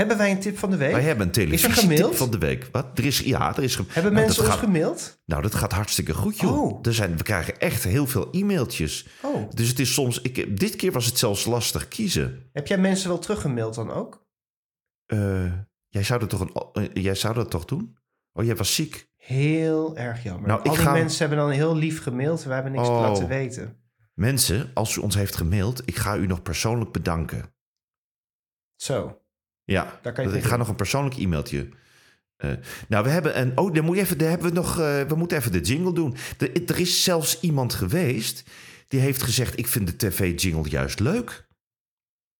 Hebben 0.00 0.18
wij 0.18 0.30
een 0.30 0.40
tip 0.40 0.58
van 0.58 0.70
de 0.70 0.76
week? 0.76 0.92
Wij 0.92 1.02
hebben 1.02 1.26
een 1.26 1.32
Is 1.32 1.60
televisietip 1.60 2.14
van 2.14 2.30
de 2.30 2.38
week. 2.38 2.68
Wat? 2.72 2.98
Er 2.98 3.04
is, 3.04 3.18
ja, 3.18 3.56
er 3.56 3.62
is 3.62 3.74
Hebben 3.76 3.94
nou, 4.02 4.14
mensen 4.14 4.42
ons 4.42 4.50
gaat, 4.52 4.58
gemaild? 4.58 5.20
Nou, 5.24 5.42
dat 5.42 5.54
gaat 5.54 5.72
hartstikke 5.72 6.14
goed, 6.14 6.38
joh. 6.40 6.62
Oh. 6.62 6.78
Er 6.86 6.94
zijn, 6.94 7.16
we 7.16 7.22
krijgen 7.22 7.58
echt 7.60 7.84
heel 7.84 8.06
veel 8.06 8.28
e-mailtjes. 8.32 9.06
Oh, 9.22 9.50
Dus 9.54 9.68
het 9.68 9.78
is 9.78 9.94
soms... 9.94 10.20
Ik, 10.20 10.60
dit 10.60 10.76
keer 10.76 10.92
was 10.92 11.06
het 11.06 11.18
zelfs 11.18 11.44
lastig 11.44 11.88
kiezen. 11.88 12.48
heb 12.52 12.66
jij 12.66 12.78
mensen 12.78 13.08
wel 13.08 13.18
teruggemaild 13.18 13.74
dan 13.74 13.90
ook? 13.90 14.26
Eh, 15.06 15.52
jij, 15.88 16.02
zou 16.02 16.20
dat 16.20 16.28
toch 16.30 16.40
een, 16.40 16.52
eh, 16.92 17.02
jij 17.02 17.14
zou 17.14 17.34
dat 17.34 17.50
toch 17.50 17.64
doen? 17.64 17.96
Oh, 18.32 18.44
jij 18.44 18.56
was 18.56 18.74
ziek. 18.74 19.08
Heel 19.16 19.96
erg 19.96 20.22
jammer. 20.22 20.48
Nou, 20.48 20.62
Al 20.62 20.72
die 20.74 20.82
ga- 20.82 20.92
mensen 20.92 21.18
hebben 21.18 21.38
dan 21.46 21.50
heel 21.56 21.76
lief 21.76 22.02
gemaild. 22.02 22.44
We 22.44 22.52
hebben 22.52 22.72
niks 22.72 22.84
te 22.86 22.90
Oh. 22.92 23.00
laten 23.00 23.28
weten. 23.28 23.76
Mensen, 24.14 24.70
als 24.74 24.96
u 24.96 25.00
ons 25.00 25.14
heeft 25.14 25.36
gemaild, 25.36 25.82
ik 25.84 25.96
ga 25.96 26.16
u 26.16 26.26
nog 26.26 26.42
persoonlijk 26.42 26.92
bedanken. 26.92 27.54
Zo. 28.76 29.19
Ja, 29.70 29.98
Daar 30.02 30.12
kan 30.12 30.28
je 30.30 30.36
ik 30.36 30.44
ga 30.44 30.56
nog 30.56 30.68
een 30.68 30.74
persoonlijk 30.74 31.16
e-mailtje. 31.16 31.68
eh, 32.36 32.50
nou, 32.88 33.04
we 33.04 33.10
hebben 33.10 33.40
een. 33.40 33.58
Oh, 33.58 33.74
dan 33.74 33.84
moet 33.84 33.96
je 33.96 34.02
even. 34.02 34.18
Daar 34.18 34.28
hebben 34.28 34.48
we 34.48 34.54
nog. 34.54 34.78
eh, 34.78 35.00
we 35.02 35.14
moeten 35.14 35.38
even 35.38 35.52
de 35.52 35.60
jingle 35.60 35.92
doen. 35.92 36.16
Er, 36.38 36.64
er 36.66 36.80
is 36.80 37.02
zelfs 37.04 37.40
iemand 37.40 37.74
geweest 37.74 38.50
die 38.88 39.00
heeft 39.00 39.22
gezegd: 39.22 39.58
ik 39.58 39.66
vind 39.66 39.86
de 39.86 39.96
tv-jingle 39.96 40.70
juist 40.70 41.00
leuk. 41.00 41.46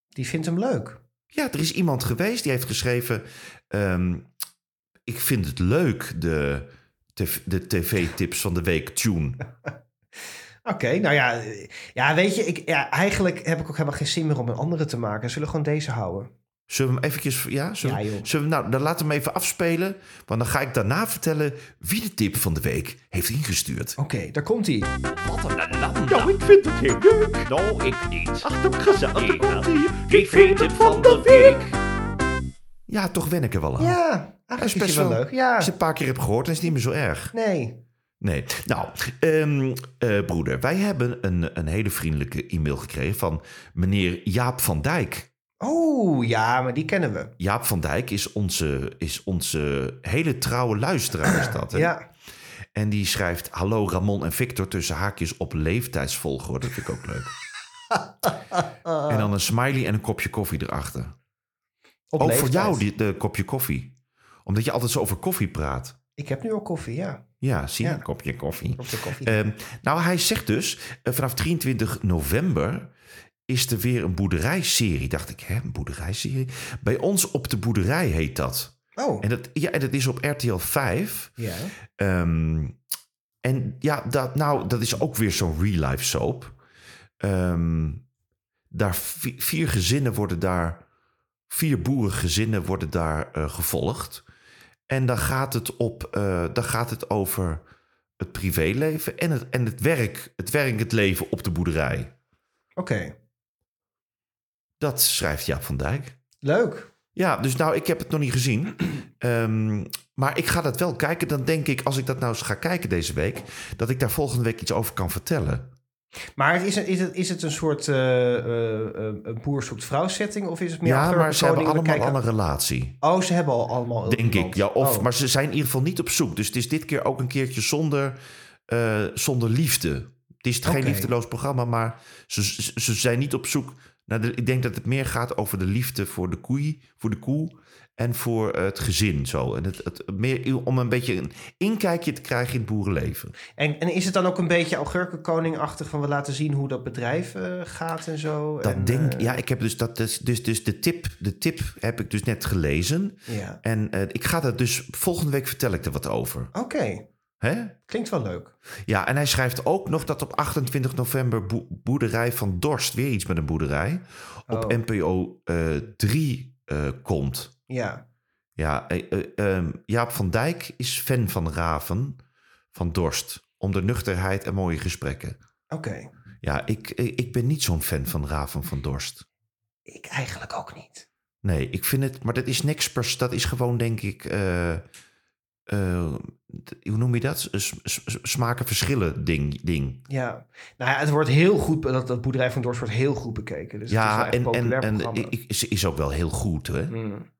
Die 0.08 0.26
vindt 0.26 0.46
hem 0.46 0.58
leuk. 0.58 1.00
Ja, 1.26 1.52
er 1.52 1.58
is 1.60 1.72
iemand 1.72 2.04
geweest 2.04 2.42
die 2.42 2.52
heeft 2.52 2.64
geschreven: 2.66 3.22
ehm, 3.68 4.16
ik 5.04 5.20
vind 5.20 5.46
het 5.46 5.58
leuk 5.58 6.14
de, 6.20 6.66
de 7.44 7.66
tv-tips 7.66 8.40
van 8.40 8.54
de 8.54 8.62
week 8.62 8.88
tune. 8.88 9.32
Oké, 10.62 10.98
nou 10.98 11.14
ja. 11.14 11.42
Ja, 11.94 12.14
weet 12.14 12.36
je, 12.36 12.42
ik, 12.42 12.68
ja, 12.68 12.90
eigenlijk 12.90 13.46
heb 13.46 13.60
ik 13.60 13.68
ook 13.68 13.76
helemaal 13.76 13.98
geen 13.98 14.06
zin 14.06 14.26
meer 14.26 14.38
om 14.38 14.48
een 14.48 14.54
andere 14.54 14.84
te 14.84 14.98
maken. 14.98 15.28
Zullen 15.30 15.48
we 15.48 15.54
gewoon 15.56 15.74
deze 15.74 15.90
houden? 15.90 16.30
Zullen 16.70 16.94
we 16.94 17.00
hem 17.00 17.10
eventjes... 17.10 17.46
Ja, 17.48 17.74
zullen, 17.74 17.96
Ja, 17.96 18.02
we- 18.04 18.10
joh. 18.14 18.20
zullen 18.24 18.48
we, 18.48 18.54
nou, 18.54 18.70
dan 18.70 18.80
laten 18.82 19.06
we 19.06 19.12
hem 19.12 19.20
even 19.20 19.34
afspelen. 19.34 19.96
Want 20.26 20.40
dan 20.40 20.48
ga 20.48 20.60
ik 20.60 20.74
daarna 20.74 21.06
vertellen 21.08 21.52
wie 21.78 22.00
de 22.02 22.14
tip 22.14 22.36
van 22.36 22.54
de 22.54 22.60
week 22.60 22.96
heeft 23.08 23.28
ingestuurd. 23.28 23.92
Oké, 23.96 24.30
daar 24.30 24.42
komt 24.42 24.66
hij. 24.66 24.82
Nou, 26.08 26.32
ik 26.32 26.40
vind 26.42 26.64
het 26.64 26.74
heel 26.74 26.98
leuk. 27.00 27.48
Nou, 27.48 27.84
ik 27.86 27.96
niet. 28.10 28.28
Ach, 28.42 28.62
dat 28.62 28.74
gezellig. 28.74 29.36
Daar 29.36 29.36
komt 29.62 29.66
ie. 29.66 29.86
Wie 30.08 30.28
vindt 30.28 30.60
het 30.60 30.72
van 30.72 31.02
de 31.02 31.20
week? 31.24 31.78
Ja, 32.84 33.08
toch 33.08 33.28
wen 33.28 33.42
ik 33.44 33.54
er 33.54 33.60
wel 33.60 33.78
aan. 33.78 33.84
Ja, 33.84 34.38
eigenlijk 34.46 34.88
is, 34.90 34.96
hij 34.96 35.04
wel 35.08 35.18
leuk. 35.18 35.30
Ja, 35.30 35.54
Als 35.56 35.64
je 35.64 35.70
het 35.70 35.80
een 35.80 35.86
paar 35.86 35.94
keer 35.94 36.06
hebt 36.06 36.18
gehoord, 36.18 36.44
dan 36.46 36.54
is 36.54 36.60
het 36.60 36.72
niet 36.72 36.84
meer 36.84 36.92
zo 36.92 36.98
erg. 37.00 37.32
nee. 37.32 37.88
Nee. 38.18 38.44
Nou, 38.66 38.88
ehm, 39.20 39.72
eh, 39.98 40.24
broeder, 40.24 40.60
wij 40.60 40.76
hebben 40.76 41.18
een, 41.20 41.58
een 41.58 41.66
hele 41.66 41.90
vriendelijke 41.90 42.46
e-mail 42.46 42.76
gekregen 42.76 43.18
van 43.18 43.42
meneer 43.74 44.20
Jaap 44.28 44.60
van 44.60 44.82
Dijk. 44.82 45.29
Oh, 45.64 46.26
ja, 46.26 46.62
maar 46.62 46.74
die 46.74 46.84
kennen 46.84 47.12
we. 47.12 47.28
Jaap 47.36 47.64
van 47.64 47.80
Dijk 47.80 48.10
is 48.10 48.32
onze, 48.32 48.92
is 48.98 49.22
onze 49.24 49.94
hele 50.02 50.38
trouwe 50.38 50.78
luisteraar, 50.78 51.38
is 51.40 51.52
dat, 51.52 51.72
hè? 51.72 51.78
Ja, 51.78 52.10
En 52.72 52.88
die 52.88 53.06
schrijft: 53.06 53.48
Hallo 53.50 53.88
Ramon 53.88 54.24
en 54.24 54.32
Victor 54.32 54.68
tussen 54.68 54.96
haakjes 54.96 55.36
op 55.36 55.52
leeftijdsvolgorde. 55.52 56.66
Dat 56.66 56.70
vind 56.74 56.88
ik 56.88 56.94
ook 56.94 57.06
leuk. 57.06 57.26
en 59.12 59.18
dan 59.18 59.32
een 59.32 59.40
smiley 59.40 59.86
en 59.86 59.94
een 59.94 60.00
kopje 60.00 60.30
koffie 60.30 60.62
erachter. 60.62 61.16
op 62.08 62.20
ook 62.20 62.28
leeftijd. 62.28 62.38
voor 62.52 62.62
jou 62.62 62.78
die, 62.78 62.94
de 62.94 63.14
kopje 63.18 63.44
koffie. 63.44 63.98
Omdat 64.44 64.64
je 64.64 64.70
altijd 64.70 64.90
zo 64.90 65.00
over 65.00 65.16
koffie 65.16 65.48
praat. 65.48 66.00
Ik 66.14 66.28
heb 66.28 66.42
nu 66.42 66.52
al 66.52 66.62
koffie, 66.62 66.94
ja. 66.94 67.26
Ja, 67.38 67.66
zie 67.66 67.84
je, 67.84 67.90
Ja. 67.90 67.96
kopje 67.96 68.36
koffie. 68.36 68.74
Kopje 68.76 68.98
koffie. 68.98 69.26
Ehm, 69.26 69.50
nou, 69.82 70.00
hij 70.00 70.18
zegt 70.18 70.46
dus, 70.46 70.78
eh, 71.02 71.12
vanaf 71.14 71.34
23 71.34 72.02
november 72.02 72.90
is 73.50 73.70
er 73.70 73.78
weer 73.78 74.04
een 74.04 74.14
boerderijserie. 74.14 75.08
Dacht 75.08 75.30
ik, 75.30 75.40
hè, 75.40 75.54
een 75.54 75.72
boerderijserie? 75.72 76.48
Bij 76.80 76.98
ons 76.98 77.30
op 77.30 77.48
de 77.48 77.56
boerderij 77.56 78.06
heet 78.08 78.36
dat. 78.36 78.80
oh, 78.94 79.24
En 79.24 79.28
dat, 79.28 79.50
ja, 79.52 79.70
en 79.70 79.80
dat 79.80 79.92
is 79.92 80.06
op 80.06 80.24
RTL 80.24 80.56
5. 80.56 81.30
ja. 81.34 81.54
Ehm, 81.96 82.68
en 83.40 83.76
ja, 83.78 84.00
dat, 84.10 84.34
nou, 84.34 84.66
dat 84.68 84.80
is 84.80 85.00
ook 85.00 85.16
weer 85.16 85.32
zo'n 85.32 85.60
real-life 85.62 86.04
soap. 86.04 86.54
Ehm, 87.16 87.90
daar 88.68 88.94
vi- 88.96 89.34
vier 89.38 89.68
gezinnen 89.68 90.12
worden 90.12 90.38
daar, 90.38 90.86
vier 91.48 91.82
boerengezinnen 91.82 92.64
worden 92.64 92.90
daar 92.90 93.30
eh, 93.32 93.48
gevolgd. 93.50 94.24
En 94.86 95.06
dan 95.06 95.18
gaat 95.18 95.52
het 95.52 95.76
op, 95.76 96.04
eh, 96.10 96.44
dan 96.52 96.64
gaat 96.64 96.90
het 96.90 97.10
over 97.10 97.62
het 98.16 98.32
privéleven 98.32 99.18
en 99.18 99.30
het, 99.30 99.48
en 99.50 99.64
het 99.64 99.80
werk, 99.80 100.32
het 100.36 100.50
werk, 100.50 100.78
het 100.78 100.92
leven 100.92 101.26
op 101.30 101.42
de 101.42 101.50
boerderij. 101.50 102.16
Oké, 102.74 103.14
Dat 104.80 105.00
schrijft 105.00 105.46
Jaap 105.46 105.62
van 105.62 105.76
Dijk. 105.76 106.18
leuk. 106.38 106.92
Ja, 107.12 107.36
dus 107.36 107.56
nou, 107.56 107.74
ik 107.74 107.86
heb 107.86 107.98
het 107.98 108.10
nog 108.10 108.20
niet 108.20 108.32
gezien. 108.32 108.76
Ehm, 109.18 109.84
maar 110.14 110.38
ik 110.38 110.46
ga 110.46 110.60
dat 110.60 110.78
wel 110.78 110.96
kijken. 110.96 111.28
Dan 111.28 111.44
denk 111.44 111.66
ik, 111.66 111.80
als 111.84 111.96
ik 111.96 112.06
dat 112.06 112.18
nou 112.18 112.32
eens 112.32 112.42
ga 112.42 112.54
kijken 112.54 112.88
deze 112.88 113.12
week... 113.12 113.42
dat 113.76 113.90
ik 113.90 114.00
daar 114.00 114.10
volgende 114.10 114.44
week 114.44 114.60
iets 114.60 114.72
over 114.72 114.94
kan 114.94 115.10
vertellen. 115.10 115.70
Maar 116.34 116.66
is, 116.66 116.74
het, 116.74 116.88
is, 116.88 117.00
het, 117.00 117.14
is 117.14 117.28
het 117.28 117.42
een 117.42 117.50
soort 117.50 117.88
eh, 117.88 118.32
een 119.22 119.38
boer 119.42 119.62
zoekt 119.62 119.84
vrouw 119.84 120.08
setting? 120.08 120.46
Of 120.46 120.60
is 120.60 120.72
het 120.72 120.80
meer 120.80 120.92
ja, 120.92 121.10
maar 121.10 121.34
ze 121.34 121.44
hebben 121.44 121.66
allemaal 121.66 122.00
al 122.00 122.14
een 122.14 122.22
relatie. 122.22 122.96
Oh, 123.00 123.20
ze 123.20 123.32
hebben 123.32 123.54
al 123.54 123.68
allemaal 123.68 124.08
Denk 124.08 124.34
ik. 124.34 124.54
Ja, 124.54 124.66
of, 124.66 124.96
Oh. 124.96 125.02
Maar 125.02 125.14
ze 125.14 125.28
zijn 125.28 125.44
in 125.44 125.50
ieder 125.50 125.66
geval 125.66 125.82
niet 125.82 126.00
op 126.00 126.08
zoek. 126.08 126.36
Dus 126.36 126.46
het 126.46 126.56
is 126.56 126.68
dit 126.68 126.84
keer 126.84 127.04
ook 127.04 127.20
een 127.20 127.28
keertje 127.28 127.60
zonder, 127.60 128.18
zonder 129.14 129.50
liefde. 129.50 129.92
Het 130.36 130.46
is 130.46 130.58
geen 130.58 130.84
liefdeloos 130.84 131.28
programma, 131.28 131.64
maar 131.64 132.00
ze, 132.26 132.44
ze, 132.44 132.72
ze 132.80 132.94
zijn 132.94 133.18
niet 133.18 133.34
op 133.34 133.46
zoek... 133.46 133.72
de, 134.18 134.34
ik 134.34 134.46
denk 134.46 134.62
dat 134.62 134.74
het 134.74 134.86
meer 134.86 135.06
gaat 135.06 135.36
over 135.36 135.58
de 135.58 135.64
liefde 135.64 136.06
voor 136.06 136.30
de 136.30 136.36
koei, 136.36 136.80
voor 136.96 137.10
de 137.10 137.18
koe... 137.18 137.50
en 137.94 138.14
voor 138.14 138.50
eh, 138.50 138.64
het 138.64 138.78
gezin. 138.78 139.26
Zo. 139.26 139.54
En 139.54 139.64
het, 139.64 139.80
het, 139.84 140.02
meer 140.16 140.64
om 140.64 140.78
een 140.78 140.88
beetje 140.88 141.16
een 141.16 141.32
inkijkje 141.56 142.12
te 142.12 142.20
krijgen 142.20 142.54
in 142.54 142.60
het 142.60 142.68
boerenleven. 142.68 143.30
En, 143.54 143.80
en 143.80 143.94
is 143.94 144.04
het 144.04 144.14
dan 144.14 144.26
ook 144.26 144.38
een 144.38 144.48
beetje 144.48 144.76
Augurkenkoning-achtig 144.76 145.88
van 145.88 146.00
we 146.00 146.08
laten 146.08 146.32
zien 146.32 146.52
hoe 146.52 146.68
dat 146.68 146.84
bedrijf 146.84 147.34
eh, 147.34 147.60
gaat 147.64 148.06
en 148.06 148.18
zo? 148.18 148.58
Dat 148.60 148.72
en, 148.72 148.84
denk 148.84 149.12
eh, 149.12 149.20
ja, 149.20 149.34
ik 149.34 149.48
heb 149.48 149.60
dus 149.60 149.76
dat 149.76 149.96
dus, 149.96 150.18
dus, 150.18 150.42
dus 150.42 150.64
de 150.64 150.78
tip, 150.78 151.06
de 151.18 151.38
tip 151.38 151.60
heb 151.78 152.00
ik 152.00 152.10
dus 152.10 152.22
net 152.22 152.44
gelezen. 152.44 153.18
ja. 153.24 153.58
En 153.62 153.90
ik 154.12 154.24
ga 154.24 154.40
dat 154.40 154.58
dus 154.58 154.88
volgende 154.90 155.30
week 155.30 155.46
vertel 155.46 155.72
ik 155.72 155.84
er 155.84 155.92
wat 155.92 156.08
over. 156.08 156.48
Oké, 156.52 157.06
Hè? 157.40 157.64
klinkt 157.86 158.08
wel 158.08 158.22
leuk. 158.22 158.56
Ja, 158.84 159.06
en 159.06 159.16
hij 159.16 159.26
schrijft 159.26 159.64
ook 159.66 159.88
nog 159.88 160.04
dat 160.04 160.22
op 160.22 160.32
28 160.36 160.94
november 160.94 161.46
boe- 161.46 161.66
boerderij 161.68 162.32
van 162.32 162.58
Dorst, 162.60 162.94
weer 162.94 163.10
iets 163.10 163.26
met 163.26 163.36
een 163.36 163.46
boerderij, 163.46 164.00
op. 164.46 164.72
NPO 164.72 165.40
3 165.96 166.58
eh, 166.64 166.88
komt. 167.02 167.60
Ja, 167.66 168.08
Ja, 168.52 168.88
eh, 168.88 169.12
eh, 169.12 169.56
ehm, 169.56 169.70
Jaap 169.86 170.10
van 170.10 170.30
Dijk 170.30 170.74
is 170.76 170.98
fan 170.98 171.28
van 171.28 171.52
Raven 171.52 172.16
van 172.70 172.92
Dorst. 172.92 173.48
Om 173.56 173.72
de 173.72 173.82
nuchterheid 173.82 174.44
en 174.44 174.54
mooie 174.54 174.78
gesprekken. 174.78 175.36
oké. 175.68 176.10
Ja, 176.40 176.66
ik, 176.66 176.90
ik 176.90 177.18
ik 177.20 177.32
ben 177.32 177.46
niet 177.46 177.62
zo'n 177.62 177.82
fan 177.82 178.06
van 178.06 178.26
Raven 178.26 178.64
van 178.64 178.80
Dorst. 178.80 179.28
Ik 179.82 180.06
eigenlijk 180.06 180.52
ook 180.56 180.74
niet. 180.74 181.10
Nee, 181.40 181.70
ik 181.70 181.84
vind 181.84 182.02
het, 182.02 182.22
maar 182.22 182.34
dat 182.34 182.46
is 182.46 182.62
niks 182.62 182.92
pers. 182.92 183.18
Dat 183.18 183.32
is 183.32 183.44
gewoon, 183.44 183.76
denk 183.76 184.00
ik, 184.00 184.24
eh, 184.24 184.72
eh, 185.62 186.14
hoe 186.82 186.96
noem 186.96 187.14
je 187.14 187.20
dat? 187.20 187.48
Smaken 188.22 188.66
verschillen 188.66 189.24
ding. 189.24 189.60
ding. 189.62 190.00
Ja, 190.06 190.46
nou 190.76 190.90
ja, 190.90 190.98
het 190.98 191.10
wordt 191.10 191.28
heel 191.28 191.58
goed, 191.58 191.82
dat, 191.82 192.06
dat 192.06 192.20
boerderij 192.20 192.50
van 192.50 192.62
Dorst 192.62 192.80
wordt 192.80 192.94
heel 192.94 193.14
goed 193.14 193.34
bekeken. 193.34 193.78
Dus 193.78 193.90
het 193.90 193.98
is 193.98 194.04
ja, 194.04 194.30
en, 194.30 194.44
en, 194.44 194.72
en 194.72 195.54
ze 195.54 195.68
is 195.68 195.86
ook 195.86 195.96
wel 195.96 196.10
heel 196.10 196.30
goed, 196.30 196.66
hè? 196.66 196.86
Mm. 196.86 197.30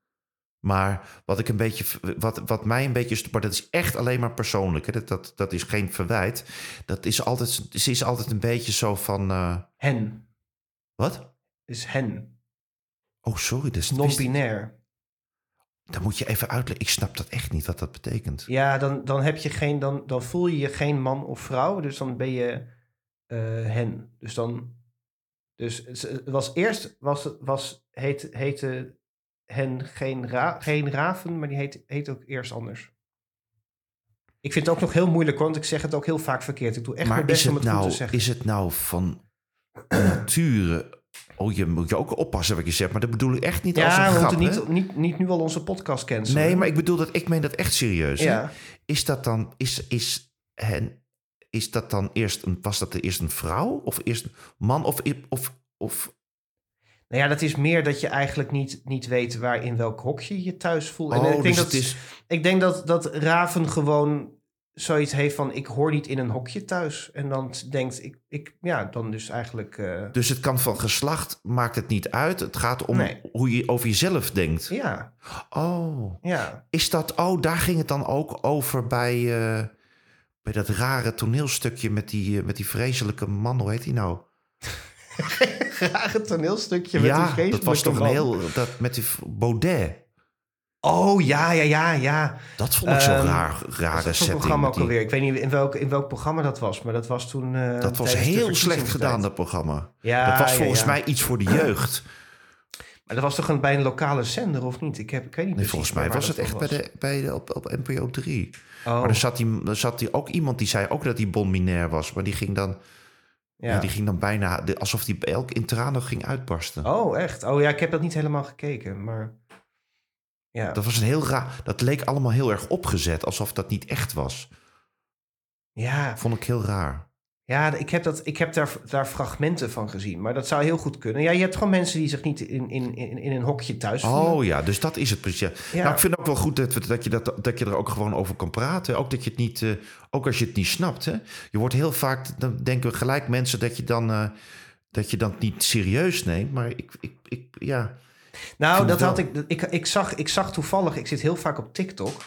Maar 0.60 1.22
wat 1.24 1.38
ik 1.38 1.48
een 1.48 1.56
beetje, 1.56 1.84
wat, 2.18 2.42
wat 2.46 2.64
mij 2.64 2.84
een 2.84 2.92
beetje, 2.92 3.28
maar 3.32 3.40
dat 3.40 3.52
is 3.52 3.70
echt 3.70 3.96
alleen 3.96 4.20
maar 4.20 4.34
persoonlijk. 4.34 4.86
Hè? 4.86 4.92
Dat, 4.92 5.08
dat, 5.08 5.32
dat 5.36 5.52
is 5.52 5.62
geen 5.62 5.92
verwijt. 5.92 6.44
Dat 6.84 7.06
is 7.06 7.24
altijd, 7.24 7.48
ze 7.70 7.90
is 7.90 8.04
altijd 8.04 8.30
een 8.30 8.40
beetje 8.40 8.72
zo 8.72 8.94
van, 8.94 9.30
eh, 9.30 9.56
Hen 9.76 10.28
wat? 10.94 11.34
is 11.64 11.84
hen, 11.84 12.40
Oh, 13.20 13.36
sorry, 13.36 13.70
dat 13.70 13.82
is 13.82 13.90
non-binair. 13.90 14.79
Dan 15.90 16.02
moet 16.02 16.18
je 16.18 16.28
even 16.28 16.48
uitleggen. 16.48 16.86
Ik 16.86 16.92
snap 16.92 17.16
dat 17.16 17.28
echt 17.28 17.52
niet 17.52 17.66
wat 17.66 17.78
dat 17.78 17.92
betekent. 17.92 18.44
Ja, 18.46 18.78
dan, 18.78 19.04
dan, 19.04 19.22
heb 19.22 19.36
je 19.36 19.50
geen, 19.50 19.78
dan, 19.78 20.02
dan 20.06 20.22
voel 20.22 20.46
je 20.46 20.58
je 20.58 20.68
geen 20.68 21.02
man 21.02 21.24
of 21.24 21.40
vrouw, 21.40 21.80
dus 21.80 21.98
dan 21.98 22.16
ben 22.16 22.30
je 22.30 22.66
eh, 23.26 23.38
hen. 23.64 24.14
Dus 24.18 24.34
dan, 24.34 24.74
dus 25.56 25.86
het 25.86 26.28
was 26.28 26.54
eerst, 26.54 26.96
was, 27.00 27.28
was, 27.40 27.86
heet, 27.90 28.28
heette 28.30 28.98
hen 29.44 29.84
geen, 29.84 30.28
ra, 30.28 30.60
geen 30.60 30.90
raven, 30.90 31.38
maar 31.38 31.48
die 31.48 31.56
heet, 31.56 31.82
heet 31.86 32.08
ook 32.08 32.22
eerst 32.26 32.52
anders. 32.52 32.92
Ik 34.40 34.52
vind 34.52 34.66
het 34.66 34.74
ook 34.74 34.80
nog 34.80 34.92
heel 34.92 35.10
moeilijk, 35.10 35.38
want 35.38 35.56
ik 35.56 35.64
zeg 35.64 35.82
het 35.82 35.94
ook 35.94 36.06
heel 36.06 36.18
vaak 36.18 36.42
verkeerd. 36.42 36.76
Ik 36.76 36.84
doe 36.84 36.94
echt 36.94 37.06
mijn 37.08 37.18
maar 37.18 37.28
best 37.28 37.40
is 37.42 37.48
om 37.48 37.54
het, 37.54 37.64
goed 37.64 37.72
nou, 37.72 37.88
te 37.88 37.96
zeggen. 37.96 38.18
is 38.18 38.26
het 38.26 38.44
nou 38.44 38.72
van 38.72 39.24
nature... 39.88 40.98
Oh, 41.36 41.52
je 41.52 41.66
moet 41.66 41.88
je 41.88 41.96
ook 41.96 42.18
oppassen 42.18 42.56
wat 42.56 42.66
je 42.66 42.72
zegt. 42.72 42.92
Maar 42.92 43.00
dat 43.00 43.10
bedoel 43.10 43.34
ik 43.34 43.44
echt 43.44 43.62
niet 43.62 43.76
als 43.76 43.96
ja, 43.96 44.06
een 44.06 44.12
we 44.12 44.18
grap, 44.18 44.38
moeten 44.38 44.52
hè? 44.52 44.70
niet, 44.72 44.86
niet, 44.88 44.96
niet 44.96 45.18
nu 45.18 45.28
al 45.28 45.40
onze 45.40 45.62
podcast 45.62 46.04
cancelen. 46.04 46.42
Nee, 46.42 46.56
maar 46.56 46.66
ik 46.66 46.74
bedoel 46.74 46.96
dat 46.96 47.08
ik 47.12 47.28
meen 47.28 47.40
dat 47.40 47.54
echt 47.54 47.74
serieus. 47.74 48.20
hè? 48.20 48.26
Ja. 48.26 48.52
Is 48.84 49.04
dat 49.04 49.24
dan 49.24 49.52
is 49.56 49.86
is 49.86 50.34
hen 50.54 51.02
is 51.50 51.70
dat 51.70 51.90
dan 51.90 52.10
eerst 52.12 52.42
een 52.42 52.58
was 52.60 52.78
dat 52.78 52.94
eerst 52.94 53.20
een 53.20 53.30
vrouw 53.30 53.80
of 53.84 53.98
eerst 54.04 54.24
een 54.24 54.32
man 54.58 54.84
of 54.84 55.00
of 55.28 55.54
of 55.76 56.14
Nou 57.08 57.22
ja, 57.22 57.28
dat 57.28 57.42
is 57.42 57.56
meer 57.56 57.84
dat 57.84 58.00
je 58.00 58.06
eigenlijk 58.06 58.50
niet, 58.50 58.80
niet 58.84 59.06
weet 59.06 59.38
waar 59.38 59.64
in 59.64 59.76
welk 59.76 60.00
hokje 60.00 60.34
je 60.34 60.44
je 60.44 60.56
thuis 60.56 60.90
voelt. 60.90 61.12
oh, 61.12 61.26
en 61.26 61.36
ik 61.36 61.42
denk, 61.42 61.44
dus 61.44 61.56
dat, 61.56 61.64
het 61.64 61.74
is 61.74 61.96
ik 62.26 62.42
denk 62.42 62.60
dat, 62.60 62.86
dat 62.86 63.14
Raven 63.14 63.68
gewoon 63.68 64.30
zoiets 64.80 65.12
heeft 65.12 65.34
van... 65.34 65.52
ik 65.52 65.66
hoor 65.66 65.90
niet 65.90 66.06
in 66.06 66.18
een 66.18 66.30
hokje 66.30 66.64
thuis. 66.64 67.10
En 67.12 67.28
dan 67.28 67.54
denkt, 67.70 68.04
ik, 68.04 68.18
ik 68.28 68.54
ja, 68.60 68.84
dan 68.84 69.10
dus 69.10 69.28
eigenlijk... 69.28 69.78
eh, 69.78 70.02
dus 70.12 70.28
het 70.28 70.40
kan 70.40 70.58
van 70.58 70.80
geslacht 70.80 71.40
maakt 71.42 71.76
het 71.76 71.88
niet 71.88 72.10
uit. 72.10 72.40
Het 72.40 72.56
gaat 72.56 72.84
om 72.84 72.96
Nee. 72.96 73.20
hoe 73.32 73.56
je 73.56 73.68
over 73.68 73.86
jezelf 73.86 74.30
denkt. 74.30 74.66
ja, 74.68 75.12
Oh, 75.50 76.14
ja. 76.22 76.66
is 76.70 76.90
dat 76.90 77.14
oh 77.14 77.40
daar 77.40 77.56
ging 77.56 77.78
het 77.78 77.88
dan 77.88 78.06
ook 78.06 78.38
over 78.40 78.86
bij 78.86 79.16
eh, 79.16 79.64
bij 80.42 80.52
dat 80.52 80.68
rare 80.68 81.14
toneelstukje 81.14 81.90
met 81.90 82.08
die 82.08 82.38
eh, 82.38 82.44
met 82.44 82.56
die 82.56 82.66
vreselijke 82.66 83.26
man 83.26 83.60
hoe 83.60 83.70
heet 83.70 83.84
hij 83.84 83.92
nou? 83.92 84.18
Graag 85.80 86.14
een 86.14 86.24
toneelstukje 86.24 87.00
met 87.00 87.08
ja, 87.08 87.38
een 87.38 87.50
dat 87.50 87.64
was 87.64 87.82
toch 87.82 87.98
een 88.00 88.06
vreselijke 88.06 88.38
heel 88.40 88.52
dat 88.54 88.68
met 88.80 88.94
die 88.94 89.04
Baudet. 89.26 89.99
Oh, 90.80 91.22
ja, 91.26 91.50
ja, 91.52 91.62
ja, 91.62 91.92
ja. 91.92 92.36
Dat 92.56 92.74
vond 92.76 92.90
ik 92.90 93.00
zo'n 93.00 93.14
Ehm, 93.14 93.26
raar, 93.26 93.58
Dat 93.66 93.74
rare 93.78 94.12
setting. 94.12 94.38
programma 94.38 94.66
ook 94.66 94.72
die- 94.72 94.82
alweer. 94.82 95.00
Ik 95.00 95.10
weet 95.10 95.20
niet 95.20 95.34
in 95.36 95.50
welk, 95.50 95.74
in 95.74 95.88
welk 95.88 96.08
programma 96.08 96.42
dat 96.42 96.58
was, 96.58 96.82
maar 96.82 96.92
dat 96.92 97.06
was 97.06 97.28
toen... 97.30 97.54
eh, 97.56 97.80
Dat 97.80 97.96
was 97.96 98.14
heel 98.16 98.54
slecht 98.54 98.88
gedaan, 98.88 99.22
dat 99.22 99.34
programma. 99.34 99.90
Ja, 100.00 100.30
dat 100.30 100.38
was 100.38 100.52
volgens 100.54 100.80
ja. 100.80 100.86
mij 100.86 101.04
iets 101.04 101.22
voor 101.22 101.38
de 101.38 101.44
jeugd. 101.44 102.02
Maar 103.04 103.18
dat 103.20 103.28
was 103.28 103.34
toch 103.38 103.48
een, 103.48 103.60
bij 103.60 103.74
een 103.74 103.82
lokale 103.82 104.24
zender, 104.24 104.64
of 104.66 104.80
niet? 104.80 104.98
Ik, 104.98 105.10
heb, 105.10 105.24
ik 105.26 105.34
weet 105.34 105.46
niet 105.46 105.56
Nee, 105.56 105.68
volgens 105.68 105.92
mij 105.92 106.08
was 106.10 106.26
het 106.26 106.36
dat 106.36 106.44
echt 106.44 106.54
was. 106.54 106.68
bij 106.68 106.78
de, 106.78 106.90
bij 106.98 107.20
de, 107.22 107.34
op, 107.34 107.56
op 107.56 107.76
NPO 107.84 108.10
3. 108.10 108.50
Oh, 108.86 109.00
Maar 109.00 109.08
er 109.08 109.14
zat, 109.14 109.36
die, 109.36 109.60
er 109.66 109.76
zat 109.76 109.98
die 109.98 110.12
ook 110.14 110.28
iemand 110.28 110.58
die 110.58 110.66
zei 110.66 110.86
ook 110.88 111.04
dat 111.04 111.16
hij 111.18 111.30
bon-minair 111.30 111.88
was. 111.88 112.12
Maar 112.12 112.24
die 112.24 112.32
ging 112.32 112.54
dan, 112.54 112.76
ja. 113.56 113.68
ja. 113.72 113.78
die 113.80 113.90
ging 113.90 114.06
dan 114.06 114.18
bijna 114.18 114.62
alsof 114.78 115.06
hij 115.06 115.16
elk 115.20 115.50
in 115.50 115.64
tranen 115.64 116.02
ging 116.02 116.26
uitbarsten. 116.26 116.86
Oh, 116.86 117.18
echt? 117.18 117.42
Oh 117.44 117.60
ja, 117.60 117.68
ik 117.68 117.80
heb 117.80 117.90
dat 117.90 118.00
niet 118.00 118.14
helemaal 118.14 118.44
gekeken, 118.44 119.04
maar... 119.04 119.32
Ja, 120.52 120.72
Dat 120.72 120.84
was 120.84 120.96
een 120.96 121.02
heel 121.06 121.26
raar. 121.26 121.60
Dat 121.64 121.80
leek 121.80 122.02
allemaal 122.02 122.32
heel 122.32 122.50
erg 122.50 122.68
opgezet, 122.68 123.24
alsof 123.26 123.52
dat 123.52 123.70
niet 123.70 123.84
echt 123.84 124.12
was. 124.12 124.48
ja, 125.72 126.16
Vond 126.16 126.34
ik 126.36 126.44
heel 126.44 126.64
raar. 126.64 127.08
ja 127.44 127.74
ik 127.74 127.90
heb, 127.90 128.02
dat, 128.02 128.20
ik 128.26 128.36
heb 128.36 128.52
daar, 128.52 128.70
daar 128.88 129.06
fragmenten 129.06 129.70
van 129.70 129.90
gezien, 129.90 130.20
maar 130.20 130.34
dat 130.34 130.46
zou 130.48 130.64
heel 130.64 130.76
goed 130.78 130.98
kunnen. 130.98 131.22
Ja, 131.22 131.30
je 131.30 131.40
hebt 131.40 131.54
gewoon 131.54 131.70
mensen 131.70 131.98
die 131.98 132.08
zich 132.08 132.22
niet 132.22 132.40
in, 132.40 132.70
in, 132.70 132.94
in, 132.94 133.18
in 133.18 133.32
een 133.32 133.42
hokje 133.42 133.76
thuis 133.76 134.02
voelen. 134.02 134.20
Oh 134.22 134.44
ja, 134.44 134.62
dus 134.62 134.80
dat 134.80 134.96
is 134.96 135.10
het 135.10 135.20
precies. 135.20 135.40
Ja. 135.72 135.82
Nou, 135.82 135.94
ik 135.94 136.00
vind 136.00 136.18
ook 136.18 136.26
wel 136.26 136.36
goed 136.36 136.56
dat, 136.56 136.74
we- 136.74 136.86
dat, 136.86 137.04
je 137.04 137.10
dat, 137.10 137.32
dat 137.42 137.58
je 137.58 137.64
er 137.64 137.76
ook 137.76 137.88
gewoon 137.88 138.14
over 138.14 138.34
kan 138.34 138.50
praten. 138.50 138.98
Ook 138.98 139.10
dat 139.10 139.24
je 139.24 139.30
het 139.30 139.38
niet, 139.38 139.62
eh, 139.62 139.70
ook 140.10 140.26
als 140.26 140.38
je 140.38 140.44
het 140.46 140.56
niet 140.56 140.66
snapt. 140.66 141.04
Hè? 141.04 141.14
Je 141.50 141.58
wordt 141.58 141.74
heel 141.74 141.92
vaak, 141.92 142.26
dan 142.40 142.56
denken 142.62 142.94
gelijk 142.94 143.28
mensen 143.28 143.58
dat 143.60 143.76
je 143.76 143.84
dan, 143.84 144.10
eh, 144.10 144.24
dat 144.90 145.10
je 145.10 145.16
dan 145.16 145.34
niet 145.38 145.62
serieus 145.62 146.24
neemt. 146.24 146.52
Maar 146.52 146.66
ik, 146.68 146.92
ik, 147.00 147.12
ik 147.28 147.42
ja. 147.58 147.96
Nou, 148.58 148.86
dat 148.86 149.00
had 149.00 149.18
ik, 149.18 149.44
ik, 149.46 149.62
ik, 149.62 149.86
zag, 149.86 150.14
ik 150.14 150.28
zag 150.28 150.52
toevallig, 150.52 150.96
ik 150.96 151.06
zit 151.06 151.20
heel 151.20 151.36
vaak 151.36 151.58
op 151.58 151.74
TikTok. 151.74 152.22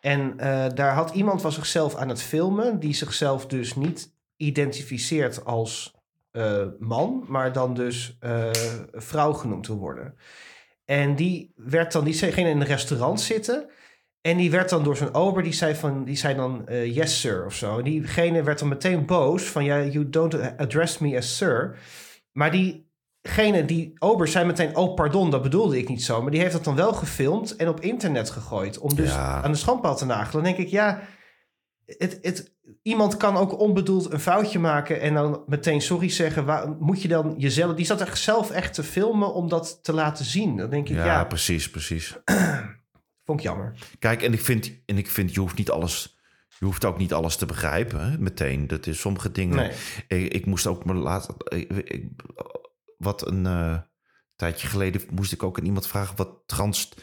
En 0.00 0.38
eh, 0.38 0.66
daar 0.74 0.94
had 0.94 1.10
iemand 1.14 1.42
was 1.42 1.54
zichzelf 1.54 1.94
aan 1.94 2.08
het 2.08 2.22
filmen, 2.22 2.80
die 2.80 2.94
zichzelf 2.94 3.46
dus 3.46 3.74
niet 3.74 4.14
identificeert 4.36 5.44
als 5.44 5.94
eh, 6.30 6.62
man, 6.78 7.24
maar 7.28 7.52
dan 7.52 7.74
dus 7.74 8.16
eh, 8.20 8.50
vrouw 8.92 9.32
genoemd 9.32 9.66
wil 9.66 9.76
worden. 9.76 10.14
En 10.84 11.16
die 11.16 11.52
werd 11.56 11.92
dan, 11.92 12.04
die 12.04 12.14
ging 12.14 12.48
in 12.48 12.60
een 12.60 12.66
restaurant 12.66 13.20
zitten. 13.20 13.70
En 14.20 14.36
die 14.36 14.50
werd 14.50 14.68
dan 14.68 14.84
door 14.84 14.96
zijn 14.96 15.14
ober, 15.14 15.42
die 15.42 15.52
zei, 15.52 15.74
van, 15.74 16.04
die 16.04 16.16
zei 16.16 16.34
dan 16.34 16.64
yes 16.68 17.20
sir 17.20 17.44
of 17.44 17.54
zo. 17.54 17.78
En 17.78 17.84
diegene 17.84 18.42
werd 18.42 18.58
dan 18.58 18.68
meteen 18.68 19.06
boos 19.06 19.42
van 19.42 19.64
ja, 19.64 19.82
you 19.82 20.10
don't 20.10 20.56
address 20.56 20.98
me 20.98 21.16
as 21.16 21.36
sir. 21.36 21.78
Maar 22.32 22.50
diegene, 23.26 23.64
die 23.64 23.92
ober 23.98 24.28
zei 24.28 24.44
meteen 24.46 24.76
oh 24.76 24.94
pardon, 24.94 25.30
dat 25.30 25.42
bedoelde 25.42 25.78
ik 25.78 25.88
niet 25.88 26.04
zo. 26.04 26.22
Maar 26.22 26.30
die 26.30 26.40
heeft 26.40 26.52
dat 26.52 26.64
dan 26.64 26.74
wel 26.74 26.92
gefilmd 26.92 27.56
en 27.56 27.68
op 27.68 27.80
internet 27.80 28.30
gegooid. 28.30 28.78
Om 28.78 28.94
dus 28.94 29.10
Ja. 29.10 29.42
aan 29.42 29.52
de 29.52 29.58
schandpaal 29.58 29.96
te 29.96 30.04
nagelen. 30.06 30.32
Dan 30.32 30.52
denk 30.52 30.56
ik 30.66 30.68
ja, 30.68 31.00
het, 31.84 32.18
het, 32.22 32.54
iemand 32.82 33.16
kan 33.16 33.36
ook 33.36 33.58
onbedoeld 33.60 34.12
een 34.12 34.20
foutje 34.20 34.58
maken 34.58 35.00
en 35.00 35.14
dan 35.14 35.42
meteen 35.46 35.80
sorry 35.80 36.08
zeggen. 36.08 36.44
Waar, 36.44 36.68
moet 36.78 37.02
je 37.02 37.08
dan 37.08 37.34
jezelf... 37.38 37.74
Die 37.74 37.86
zat 37.86 38.00
echt 38.00 38.18
zelf 38.18 38.50
echt 38.50 38.74
te 38.74 38.82
filmen 38.82 39.34
om 39.34 39.48
dat 39.48 39.78
te 39.82 39.92
laten 39.92 40.24
zien. 40.24 40.56
Dan 40.56 40.70
denk 40.70 40.88
ik 40.88 40.96
Ja, 40.96 41.04
ja, 41.04 41.24
precies, 41.24 41.70
precies. 41.70 42.16
vond 43.24 43.38
ik 43.40 43.46
jammer. 43.46 43.72
Kijk, 43.98 44.22
en 44.22 44.32
ik 44.32 44.40
vind, 44.40 44.72
en 44.86 44.98
ik 44.98 45.08
vind 45.10 45.34
je 45.34 45.40
hoeft 45.40 45.56
niet 45.58 45.70
alles. 45.70 46.14
Je 46.58 46.64
hoeft 46.64 46.84
ook 46.84 46.98
niet 46.98 47.12
alles 47.12 47.36
te 47.36 47.46
begrijpen, 47.46 48.10
hè, 48.10 48.18
meteen. 48.18 48.66
Dat 48.66 48.86
is 48.86 49.00
sommige 49.00 49.32
dingen. 49.32 49.56
Nee. 49.56 49.70
Ik, 50.24 50.32
ik 50.32 50.46
moest 50.46 50.66
ook 50.66 50.84
me 50.84 50.94
laten. 50.94 51.34
ik- 51.48 51.70
ik- 51.72 52.10
wat 52.96 53.26
een 53.26 53.46
eh, 53.46 53.78
tijdje 54.36 54.66
geleden 54.66 55.02
moest 55.10 55.32
ik 55.32 55.42
ook 55.42 55.58
aan 55.58 55.64
iemand 55.64 55.86
vragen 55.86 56.16
wat 56.16 56.42
trans, 56.46 56.94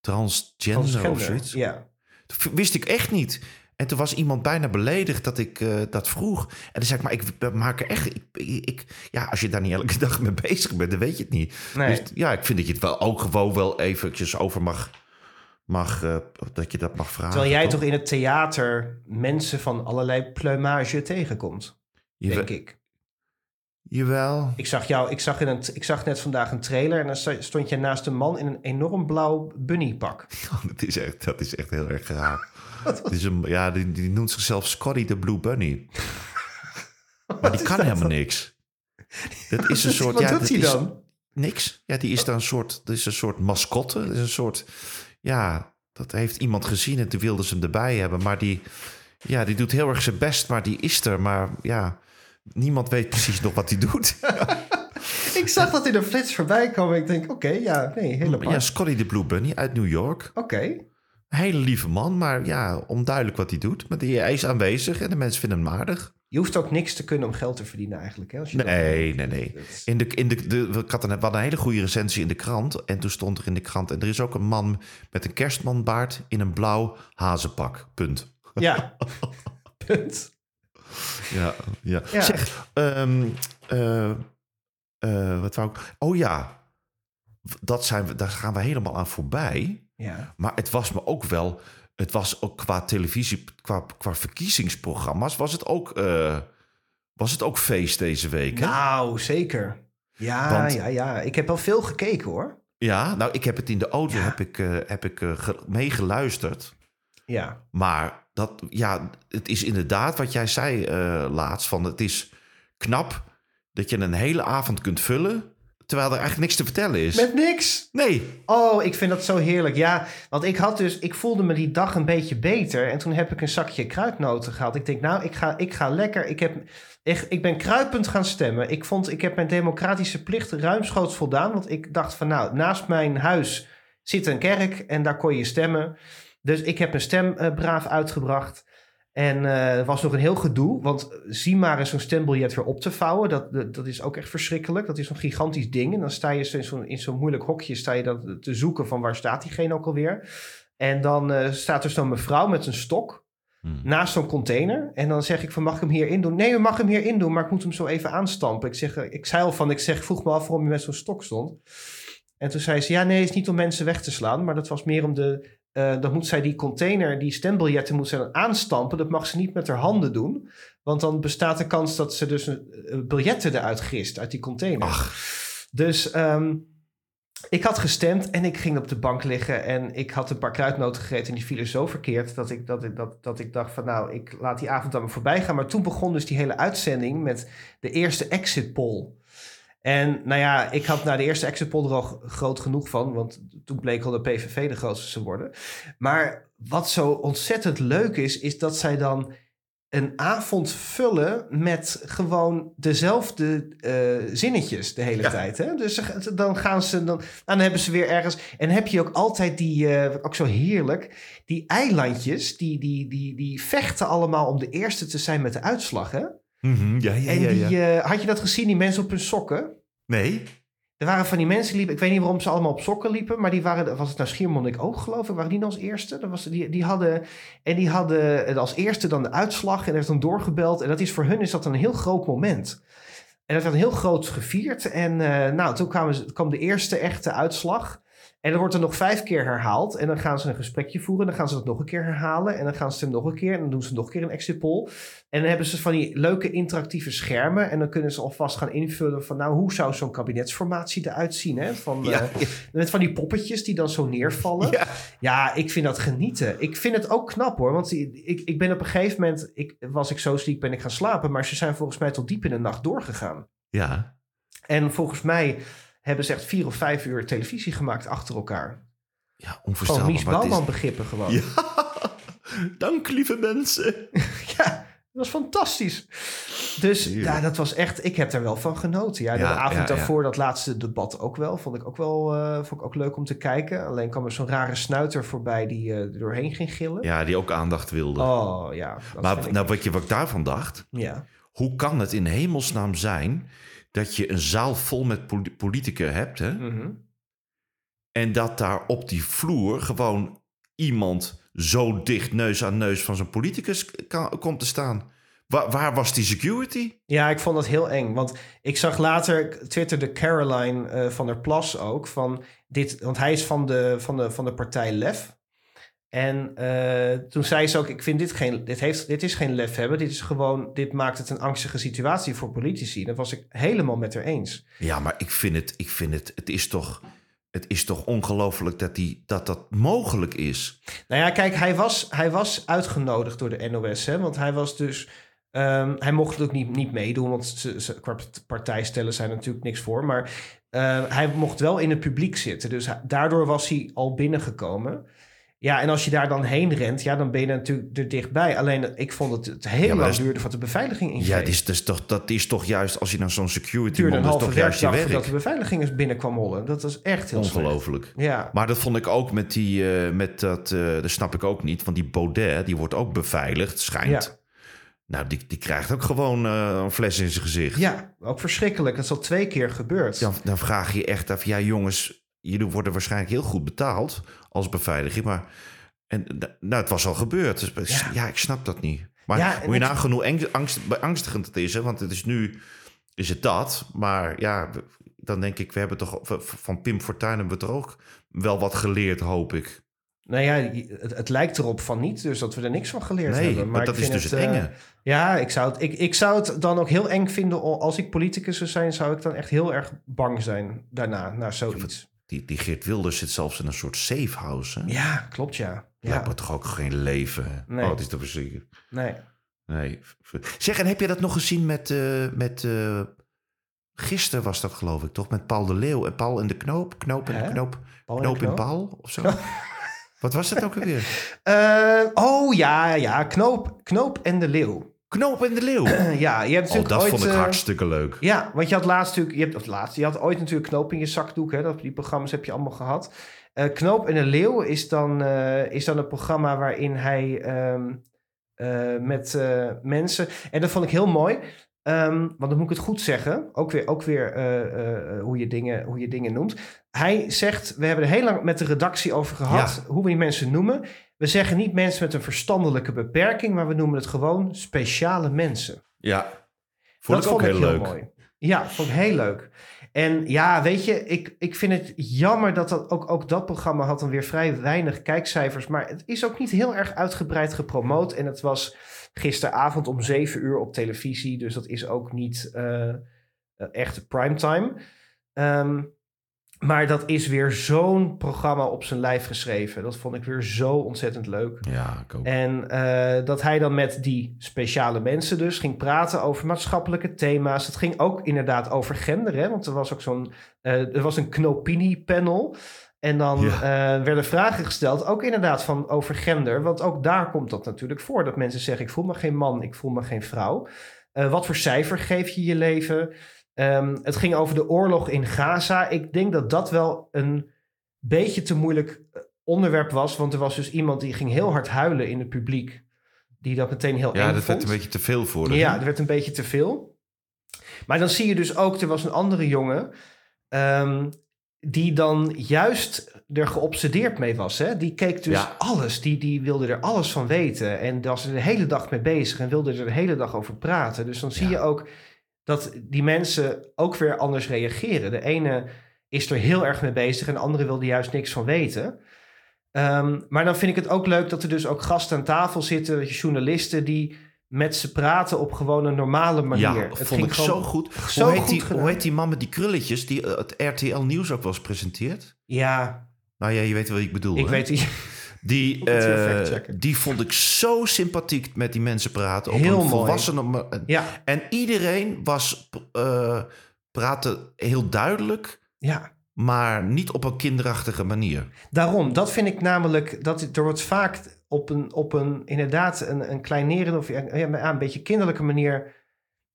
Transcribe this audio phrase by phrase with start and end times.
[0.00, 1.52] transgender, of Transgender, zoiets.
[1.52, 1.86] Ja.
[2.26, 3.40] Dat wist ik echt niet.
[3.76, 6.46] En toen was iemand bijna beledigd dat ik eh, dat vroeg.
[6.48, 8.06] En dan zei ik, maar ik maak er echt...
[8.06, 8.24] Ik,
[8.64, 11.32] ik, ja, als je daar niet elke dag mee bezig bent, dan weet je het
[11.32, 11.54] niet.
[11.74, 11.88] Nee.
[11.88, 14.90] Dus ja, ik vind dat je het wel ook gewoon wel eventjes over mag...
[15.64, 16.16] mag eh,
[16.52, 17.32] dat je dat mag vragen.
[17.32, 21.78] Terwijl jij toch in het theater mensen van allerlei plumage tegenkomt,
[22.18, 22.75] denk ik.
[23.88, 24.52] Jawel.
[24.56, 27.42] Ik zag, jou, ik, zag in een, ik zag net vandaag een trailer en dan
[27.42, 30.26] stond je naast een man in een enorm blauw bunnypak.
[30.72, 32.48] dat, is echt, dat is echt heel erg raar.
[33.10, 35.86] Is een, ja, die, die noemt zichzelf Scotty de Blue Bunny.
[37.40, 38.54] maar die kan helemaal niks.
[39.50, 40.14] Dat is een soort...
[40.14, 41.02] Wat ja, doet dat hij dan?
[41.32, 41.82] Niks.
[41.86, 43.98] Ja, die is dan een soort, dat is een soort mascotte.
[43.98, 44.64] Dat is een soort,
[45.20, 48.22] ja, dat heeft iemand gezien en toen wilden ze hem erbij hebben.
[48.22, 48.62] Maar die,
[49.18, 51.20] ja, die doet heel erg zijn best, maar die is er.
[51.20, 51.98] Maar ja,
[52.52, 54.16] niemand weet precies nog wat hij doet.
[55.34, 56.96] Ik zag dat in een flits voorbij komen.
[56.96, 58.50] Ik denk, oké, ja, nee, helemaal.
[58.50, 60.30] ja, Scotty de Blue Bunny uit New York.
[60.34, 60.60] Oké.
[61.28, 63.88] Een hele lieve man, maar ja, onduidelijk wat hij doet.
[63.88, 66.14] Maar hij is aanwezig en de mensen vinden hem aardig.
[66.28, 68.32] Je hoeft ook niks te kunnen om geld te verdienen eigenlijk.
[68.32, 69.54] Hè, als je Nee, nee, nee.
[69.84, 72.84] In de, in de, de, we hadden een hele goede recensie in de krant.
[72.84, 73.90] En toen stond er in de krant...
[73.90, 74.80] en er is ook een man
[75.10, 77.88] met een kerstmanbaard in een blauw hazenpak.
[77.94, 78.34] Punt.
[78.54, 78.96] Ja.
[79.86, 80.35] Punt.
[81.32, 82.02] Ja, ja.
[82.12, 82.20] Ja.
[82.20, 82.68] Zeg,
[84.98, 85.94] eh, wat wou ik...
[85.98, 86.60] Oh ja,
[87.60, 89.84] dat zijn we, daar gaan we helemaal aan voorbij.
[89.96, 90.34] Ja.
[90.36, 91.60] Maar het was me ook wel...
[91.94, 95.36] Het was ook qua televisie, qua, qua verkiezingsprogramma's...
[95.36, 96.38] was het ook, eh,
[97.12, 98.66] was het ook feest deze week, hè?
[98.66, 99.84] Nou, zeker.
[100.12, 101.20] Ja, Want- ja, ja.
[101.20, 102.58] Ik heb wel veel gekeken hoor.
[102.78, 104.22] Ja, nou, ik heb het in de auto Ja.
[104.22, 104.56] heb ik,
[104.86, 106.74] heb ik ge- meegeluisterd.
[107.26, 107.62] Ja.
[107.70, 111.68] Maar dat, ja, het is inderdaad wat jij zei eh, laatst.
[111.68, 112.30] Van het is
[112.76, 113.24] knap
[113.72, 115.54] dat je een hele avond kunt vullen.
[115.86, 117.16] terwijl er eigenlijk niks te vertellen is.
[117.16, 117.88] Met niks.
[117.92, 118.42] Nee.
[118.46, 119.76] Oh, ik vind dat zo heerlijk.
[119.76, 122.90] Ja, want ik had dus, ik voelde me die dag een beetje beter.
[122.90, 124.76] En toen heb ik een zakje kruidnoten gehad.
[124.76, 126.26] Ik denk, nou, ik ga, ik ga lekker.
[126.26, 126.56] Ik, heb,
[127.02, 128.70] ik, ik ben kruipend gaan stemmen.
[128.70, 131.52] Ik vond, ik heb mijn democratische plicht ruimschoots voldaan.
[131.52, 133.66] Want ik dacht van, nou, naast mijn huis
[134.02, 135.96] zit een kerk en daar kon je stemmen.
[136.46, 138.64] Dus ik heb mijn stem eh, braaf uitgebracht.
[139.12, 142.64] En eh, er was nog een heel gedoe, want zie maar eens zo'n stembiljet weer
[142.64, 143.28] op te vouwen.
[143.28, 144.86] Dat, dat, is ook echt verschrikkelijk.
[144.86, 145.94] Dat is zo'n gigantisch ding.
[145.94, 148.86] En dan sta je in zo'n, in zo'n moeilijk hokje sta je dat te zoeken
[148.86, 150.28] van waar staat diegene ook alweer.
[150.76, 153.24] En dan eh, staat er zo'n mevrouw met een stok
[153.66, 153.80] Hmm.
[153.84, 154.90] naast zo'n container.
[154.94, 156.34] En dan zeg ik van, mag ik hem hier in doen?
[156.34, 158.68] Nee, u mag hem hier in doen, maar ik moet hem zo even aanstampen.
[158.68, 160.82] Ik, zeg, eh, ik zei al van, ik zeg, vroeg me af waarom je met
[160.82, 161.52] zo'n stok stond.
[162.38, 164.54] En toen zei ze, ja, nee, het is niet om mensen weg te slaan, maar
[164.54, 165.58] dat was meer om de...
[165.76, 168.98] eh dan moet zij die container, die stembiljetten moet zij dan aanstampen.
[168.98, 170.48] Dat mag ze niet met haar handen doen.
[170.82, 174.40] Want dan bestaat de kans dat ze dus een, eh, biljetten eruit grist uit die
[174.40, 174.88] container.
[174.88, 175.14] Ach,
[175.70, 176.54] Dus ehm,
[177.48, 180.52] ik had gestemd en ik ging op de bank liggen en ik had een paar
[180.52, 183.72] kruidnoten gegeten en die vielen zo verkeerd dat ik, dat, ik, dat, dat ik dacht
[183.72, 185.54] van nou, ik laat die avond aan me voorbij gaan.
[185.54, 187.50] Maar toen begon dus die hele uitzending met
[187.80, 189.08] de eerste exit poll.
[189.86, 193.12] En nou ja, ik had na de eerste exit poll er al groot genoeg van,
[193.12, 195.50] want toen bleek al de PVV de grootste te worden.
[195.98, 199.32] Maar wat zo ontzettend leuk is, is dat zij dan
[199.88, 205.30] een avond vullen met gewoon dezelfde eh, zinnetjes de hele Ja.
[205.30, 205.58] tijd.
[205.58, 205.74] Hè?
[205.74, 208.36] Dus ze- dan gaan ze, dan, dan hebben ze weer ergens.
[208.58, 213.36] En heb je ook altijd die, eh, ook zo heerlijk, die eilandjes, die, die, die,
[213.36, 216.10] die vechten allemaal om de eerste te zijn met de uitslag.
[216.10, 216.24] Hè?
[216.60, 219.20] Mhm, ja, ja, en ja, die, eh, had je dat gezien, die mensen op hun
[219.20, 219.70] sokken?
[220.06, 220.42] Nee?
[220.96, 223.10] Er waren van die mensen die liepen, ik weet niet waarom ze allemaal op sokken
[223.10, 225.80] liepen, maar die waren, was het nou Schiermonnik ook geloof ik, waren die nou als
[225.80, 226.18] eerste?
[226.18, 227.22] Dat was, die, die hadden,
[227.62, 230.80] en die hadden als eerste dan de uitslag en er werd dan doorgebeld.
[230.80, 232.84] En dat is voor hun is dat een heel groot moment.
[233.46, 234.90] En dat werd heel groot gevierd.
[234.90, 238.02] En eh, nou, toen kwamen ze, kwam de eerste echte uitslag.
[238.46, 239.96] En dan wordt er nog vijf keer herhaald.
[239.96, 241.26] En dan gaan ze een gesprekje voeren.
[241.26, 242.58] Dan gaan ze dat nog een keer herhalen.
[242.58, 243.52] En dan gaan ze het nog een keer.
[243.52, 244.88] En dan doen ze nog een keer een exit poll.
[245.30, 247.70] En dan hebben ze van die leuke interactieve schermen.
[247.70, 249.36] En dan kunnen ze alvast gaan invullen van...
[249.36, 251.58] nou, hoe zou zo'n kabinetsformatie eruit zien?
[251.58, 251.74] Hè?
[251.74, 252.48] Van, Ja, eh.
[252.72, 254.70] Met van die poppetjes die dan zo neervallen.
[254.70, 254.86] Ja.
[255.20, 256.60] Ja, ik vind dat genieten.
[256.60, 257.72] Ik vind het ook knap hoor.
[257.72, 259.50] Want ik, ik ben op een gegeven moment...
[259.54, 261.30] Ik, was ik zo ziek ben ik gaan slapen.
[261.30, 263.48] Maar ze zijn volgens mij tot diep in de nacht doorgegaan.
[263.68, 264.16] Ja.
[264.66, 265.58] En volgens mij
[266.06, 268.84] hebben ze echt vier of vijf uur televisie gemaakt achter elkaar.
[269.36, 270.06] Ja, Gewoon onvoorstelbaar.
[270.06, 271.32] Mies het is- Bouwman begrippen gewoon.
[271.32, 271.40] Ja.
[271.56, 272.70] Ja.
[272.78, 273.94] Dank, lieve mensen.
[274.56, 276.06] dat was fantastisch.
[276.80, 277.26] Dus Heerlijk.
[277.26, 278.04] ja, dat was echt...
[278.04, 279.24] Ik heb daar wel van genoten.
[279.24, 279.86] Ja, de Ja, avond ja, ja.
[279.86, 281.56] daarvoor, dat laatste debat ook wel.
[281.56, 283.86] Vond ik ook wel eh, vond ik ook leuk om te kijken.
[283.86, 287.02] Alleen kwam er zo'n rare snuiter voorbij die eh, er doorheen ging gillen.
[287.02, 288.20] Ja, die ook aandacht wilde.
[288.20, 288.96] Oh ja.
[289.20, 290.86] maar nou, wat, je, wat ik daarvan dacht...
[290.90, 291.24] ja.
[291.52, 293.48] Hoe kan het in hemelsnaam zijn
[293.96, 296.38] dat je een zaal vol met poli- politica hebt...
[296.38, 296.52] Hè?
[296.52, 296.90] Mhm.
[298.12, 300.42] en dat daar op die vloer gewoon
[300.74, 305.10] iemand zo dicht neus aan neus van zo'n politicus kan, komt te staan?
[305.46, 306.92] Waar, waar was die security?
[307.06, 308.12] Ja, ik vond dat heel eng.
[308.14, 313.32] Want ik zag later, twitterde Caroline eh, van der Plas ook van dit, want hij
[313.32, 315.36] is van de, van de, van de partij Lef.
[316.16, 319.54] En eh, toen zei ze ook, ik vind dit geen, dit, heeft, dit is geen
[319.54, 319.98] lef hebben.
[319.98, 323.04] Dit is gewoon, dit maakt het een angstige situatie voor politici.
[323.04, 324.66] Dat was ik helemaal met haar eens.
[324.78, 327.02] Ja, maar ik vind het, ik vind het, het is toch,
[327.50, 330.82] het is toch ongelooflijk dat, die, dat dat mogelijk is.
[331.08, 334.06] Nou ja, kijk, hij was, hij was uitgenodigd door de NOS.
[334.06, 335.08] Hè, want hij was dus.
[335.50, 339.80] ehm, hij mocht ook niet, niet meedoen, want ze, ze, qua partijstellen zijn natuurlijk niks
[339.80, 340.04] voor.
[340.04, 340.30] Maar
[340.70, 342.70] eh, hij mocht wel in het publiek zitten.
[342.70, 345.06] Dus daardoor was hij al binnengekomen.
[345.58, 348.58] Ja, en als je daar dan heen rent, ja, dan ben je natuurlijk er dichtbij.
[348.58, 351.10] Alleen ik vond het, het heel Ja, maar lang dat is- duurde voordat de beveiliging
[351.12, 351.28] ingreep.
[351.28, 354.02] Ja, dat is, dat, is toch, dat is toch juist, als je naar zo'n security
[354.02, 355.24] man, dat is toch juist je werk.
[355.24, 356.64] de beveiliging eens binnen kwam rollen.
[356.64, 357.56] Dat was echt heel slecht.
[357.56, 358.12] Ongelooflijk.
[358.16, 361.44] Ja, Maar dat vond ik ook met die, eh, met dat, eh, dat snap ik
[361.44, 361.84] ook niet.
[361.84, 364.38] Want die Baudet, die wordt ook beveiligd, schijnt.
[365.06, 367.78] Nou, die, die krijgt ook gewoon eh, een fles in zijn gezicht.
[367.78, 368.96] Ja, ook verschrikkelijk.
[368.96, 370.20] Dat is al twee keer gebeurd.
[370.20, 374.68] Dan, dan vraag je echt af, ja jongens, jullie worden waarschijnlijk heel goed betaald als
[374.68, 375.44] beveiliging, maar
[376.06, 376.24] en,
[376.60, 377.74] nou, het was al gebeurd.
[377.74, 378.10] Dus, ja.
[378.12, 378.26] Ja.
[378.26, 379.06] ik snap dat niet.
[379.26, 381.82] Maar Ja, hoe je het- nagaan hoe angst, beangstigend het is, hè?
[381.82, 382.60] want het is nu
[383.14, 384.70] is het dat, maar ja,
[385.16, 387.96] dan denk ik, we hebben toch van Pim Fortuyn hebben we toch ook
[388.28, 389.84] wel wat geleerd, hoop ik.
[390.22, 390.52] Nou ja,
[391.00, 393.70] het, het lijkt erop van niet, dus dat we er niks van geleerd Nee, hebben.
[393.70, 394.70] maar dat is dus het eh, enge.
[395.02, 397.60] ja, ik zou, het, ik, ik zou het dan ook heel eng vinden.
[397.62, 401.52] Als ik politicus zou zijn, zou ik dan echt heel erg bang zijn daarna, naar
[401.52, 402.14] zoiets.
[402.26, 404.80] Die, die Geert Wilders zit zelfs in een soort safe house.
[404.80, 404.86] Hè?
[404.86, 405.88] Ja, klopt ja.
[405.98, 406.22] Ja.
[406.24, 407.64] Maar toch ook geen leven.
[407.68, 407.84] Nee.
[407.84, 408.22] Oh, het is toch
[408.90, 409.14] nee.
[409.66, 410.00] Nee.
[410.58, 411.90] Zeg, en heb je dat nog gezien met...
[411.90, 413.00] eh met eh,
[413.94, 415.28] gisteren was dat geloof ik toch?
[415.28, 416.98] Met Paul de Leeuw en Paul en de Knoop.
[416.98, 417.50] Knoop en de?
[417.50, 417.78] Knoop.
[418.04, 418.54] Paul knoop in?
[418.54, 419.22] Paul of zo.
[420.20, 421.06] Wat was dat ook alweer?
[421.42, 424.95] Eh, oh ja, ja, Knoop, Knoop en de Leeuw.
[425.16, 425.86] Knoop en de Leeuw.
[426.26, 427.10] ja, je hebt Oh, natuurlijk dat ooit...
[427.10, 428.16] vond ik eh, hartstikke leuk.
[428.20, 430.92] Ja, want je had laatst natuurlijk, je hebt of laatst, je had ooit natuurlijk Knoop
[430.92, 431.62] in je zakdoek, hè?
[431.62, 433.10] Dat, die programma's heb je allemaal gehad.
[433.56, 437.94] Eh, Knoop en de Leeuw is dan, eh, is dan een programma waarin hij ehm,
[438.54, 439.38] eh, met
[439.82, 441.38] mensen, en dat vond ik heel mooi,
[441.82, 444.32] ehm, want dan moet ik het goed zeggen, ook weer, ook weer
[445.20, 446.54] hoe, je dingen, hoe je dingen noemt.
[446.90, 450.16] Hij zegt, we hebben er heel lang met de redactie over gehad, hoe we die
[450.16, 450.84] mensen noemen.
[451.16, 455.82] We zeggen niet mensen met een verstandelijke beperking, maar we noemen het gewoon speciale mensen.
[455.96, 456.48] Ja.
[457.00, 457.86] Vond dat ik ook vond heel ik leuk.
[457.86, 458.10] mooi.
[458.38, 459.50] Ja, vond ik heel leuk.
[459.92, 463.84] En ja, weet je, ik, ik vind het jammer dat, dat ook, ook dat programma
[463.84, 465.66] had dan weer vrij weinig kijkcijfers.
[465.66, 468.12] Maar het is ook niet heel erg uitgebreid gepromoot.
[468.12, 468.76] En het was
[469.14, 471.38] gisteravond om zeven uur op televisie.
[471.38, 472.94] Dus dat is ook niet eh,
[473.56, 474.72] echt primetime.
[475.32, 475.82] Ehm
[476.58, 479.82] maar dat is weer zo'n programma op zijn lijf geschreven.
[479.82, 481.58] Dat vond ik weer zo ontzettend leuk.
[481.70, 482.24] Ja, ik ook.
[482.26, 487.66] En eh, dat hij dan met die speciale mensen dus ging praten over maatschappelijke thema's.
[487.66, 489.48] Het ging ook inderdaad over gender, hè?
[489.50, 492.56] want er was ook zo'n, eh, er was een Knopini-panel.
[493.00, 493.52] En dan Ja.
[493.96, 496.62] eh, werden vragen gesteld, ook inderdaad van over gender.
[496.62, 498.84] Want ook daar komt dat natuurlijk voor, dat mensen zeggen...
[498.84, 500.66] ik voel me geen man, ik voel me geen vrouw.
[501.12, 503.12] Wat voor cijfer geef je je leven?
[503.56, 505.88] Ehm, het ging over de oorlog in Gaza.
[505.88, 507.50] Ik denk dat dat wel een
[507.98, 510.16] beetje te moeilijk eh, onderwerp was.
[510.16, 512.82] Want er was dus iemand die ging heel hard huilen in het publiek.
[513.38, 514.46] Die dat meteen heel Ja, eng dat vond.
[514.46, 515.54] werd een beetje te veel voor hem.
[515.56, 516.96] Ja, dat werd een beetje te veel.
[517.86, 519.90] Maar dan zie je dus ook, er was een andere jongen...
[520.48, 521.10] ehm,
[521.60, 524.58] die dan juist er geobsedeerd mee was.
[524.58, 524.76] Hè?
[524.76, 525.54] Die keek dus Ja.
[525.58, 526.00] alles.
[526.00, 527.78] Die, die wilde er alles van weten.
[527.80, 529.40] En was er de hele dag mee bezig.
[529.40, 531.06] En wilde er de hele dag over praten.
[531.06, 531.50] Dus dan zie Ja.
[531.50, 531.88] je ook
[532.46, 535.10] dat die mensen ook weer anders reageren.
[535.10, 535.66] De ene
[536.08, 537.28] is er heel erg mee bezig.
[537.28, 538.98] En de andere wil er juist niks van weten.
[539.70, 542.62] Ehm, maar dan vind ik het ook leuk dat er dus ook gasten aan tafel
[542.62, 543.04] zitten.
[543.06, 544.16] Journalisten die
[544.46, 546.62] met ze praten op gewoon een normale manier.
[546.62, 547.94] Ja, Het vond ging ik zo goed.
[548.08, 548.78] zo hoe, heet goed die, gedaan.
[548.80, 552.36] hoe heet die man met die krulletjes die het RTL Nieuws ook wel eens presenteert?
[552.44, 554.36] Ja, Nou ja, je weet wel wie ik bedoel.
[554.38, 554.50] ik hè?
[554.50, 554.88] weet niet.
[555.46, 559.52] Die, eh, die vond ik zo sympathiek met die mensen praten.
[559.52, 559.88] Op Heel een
[560.86, 563.42] Ja, En iedereen was, eh
[563.96, 566.12] praatte heel duidelijk, ja.
[566.32, 568.48] maar niet op een kinderachtige manier.
[568.70, 573.30] Daarom, dat vind ik namelijk, dat er wordt vaak op een, op een inderdaad een,
[573.30, 575.94] een kleinerende of ja, ja, een beetje kinderlijke manier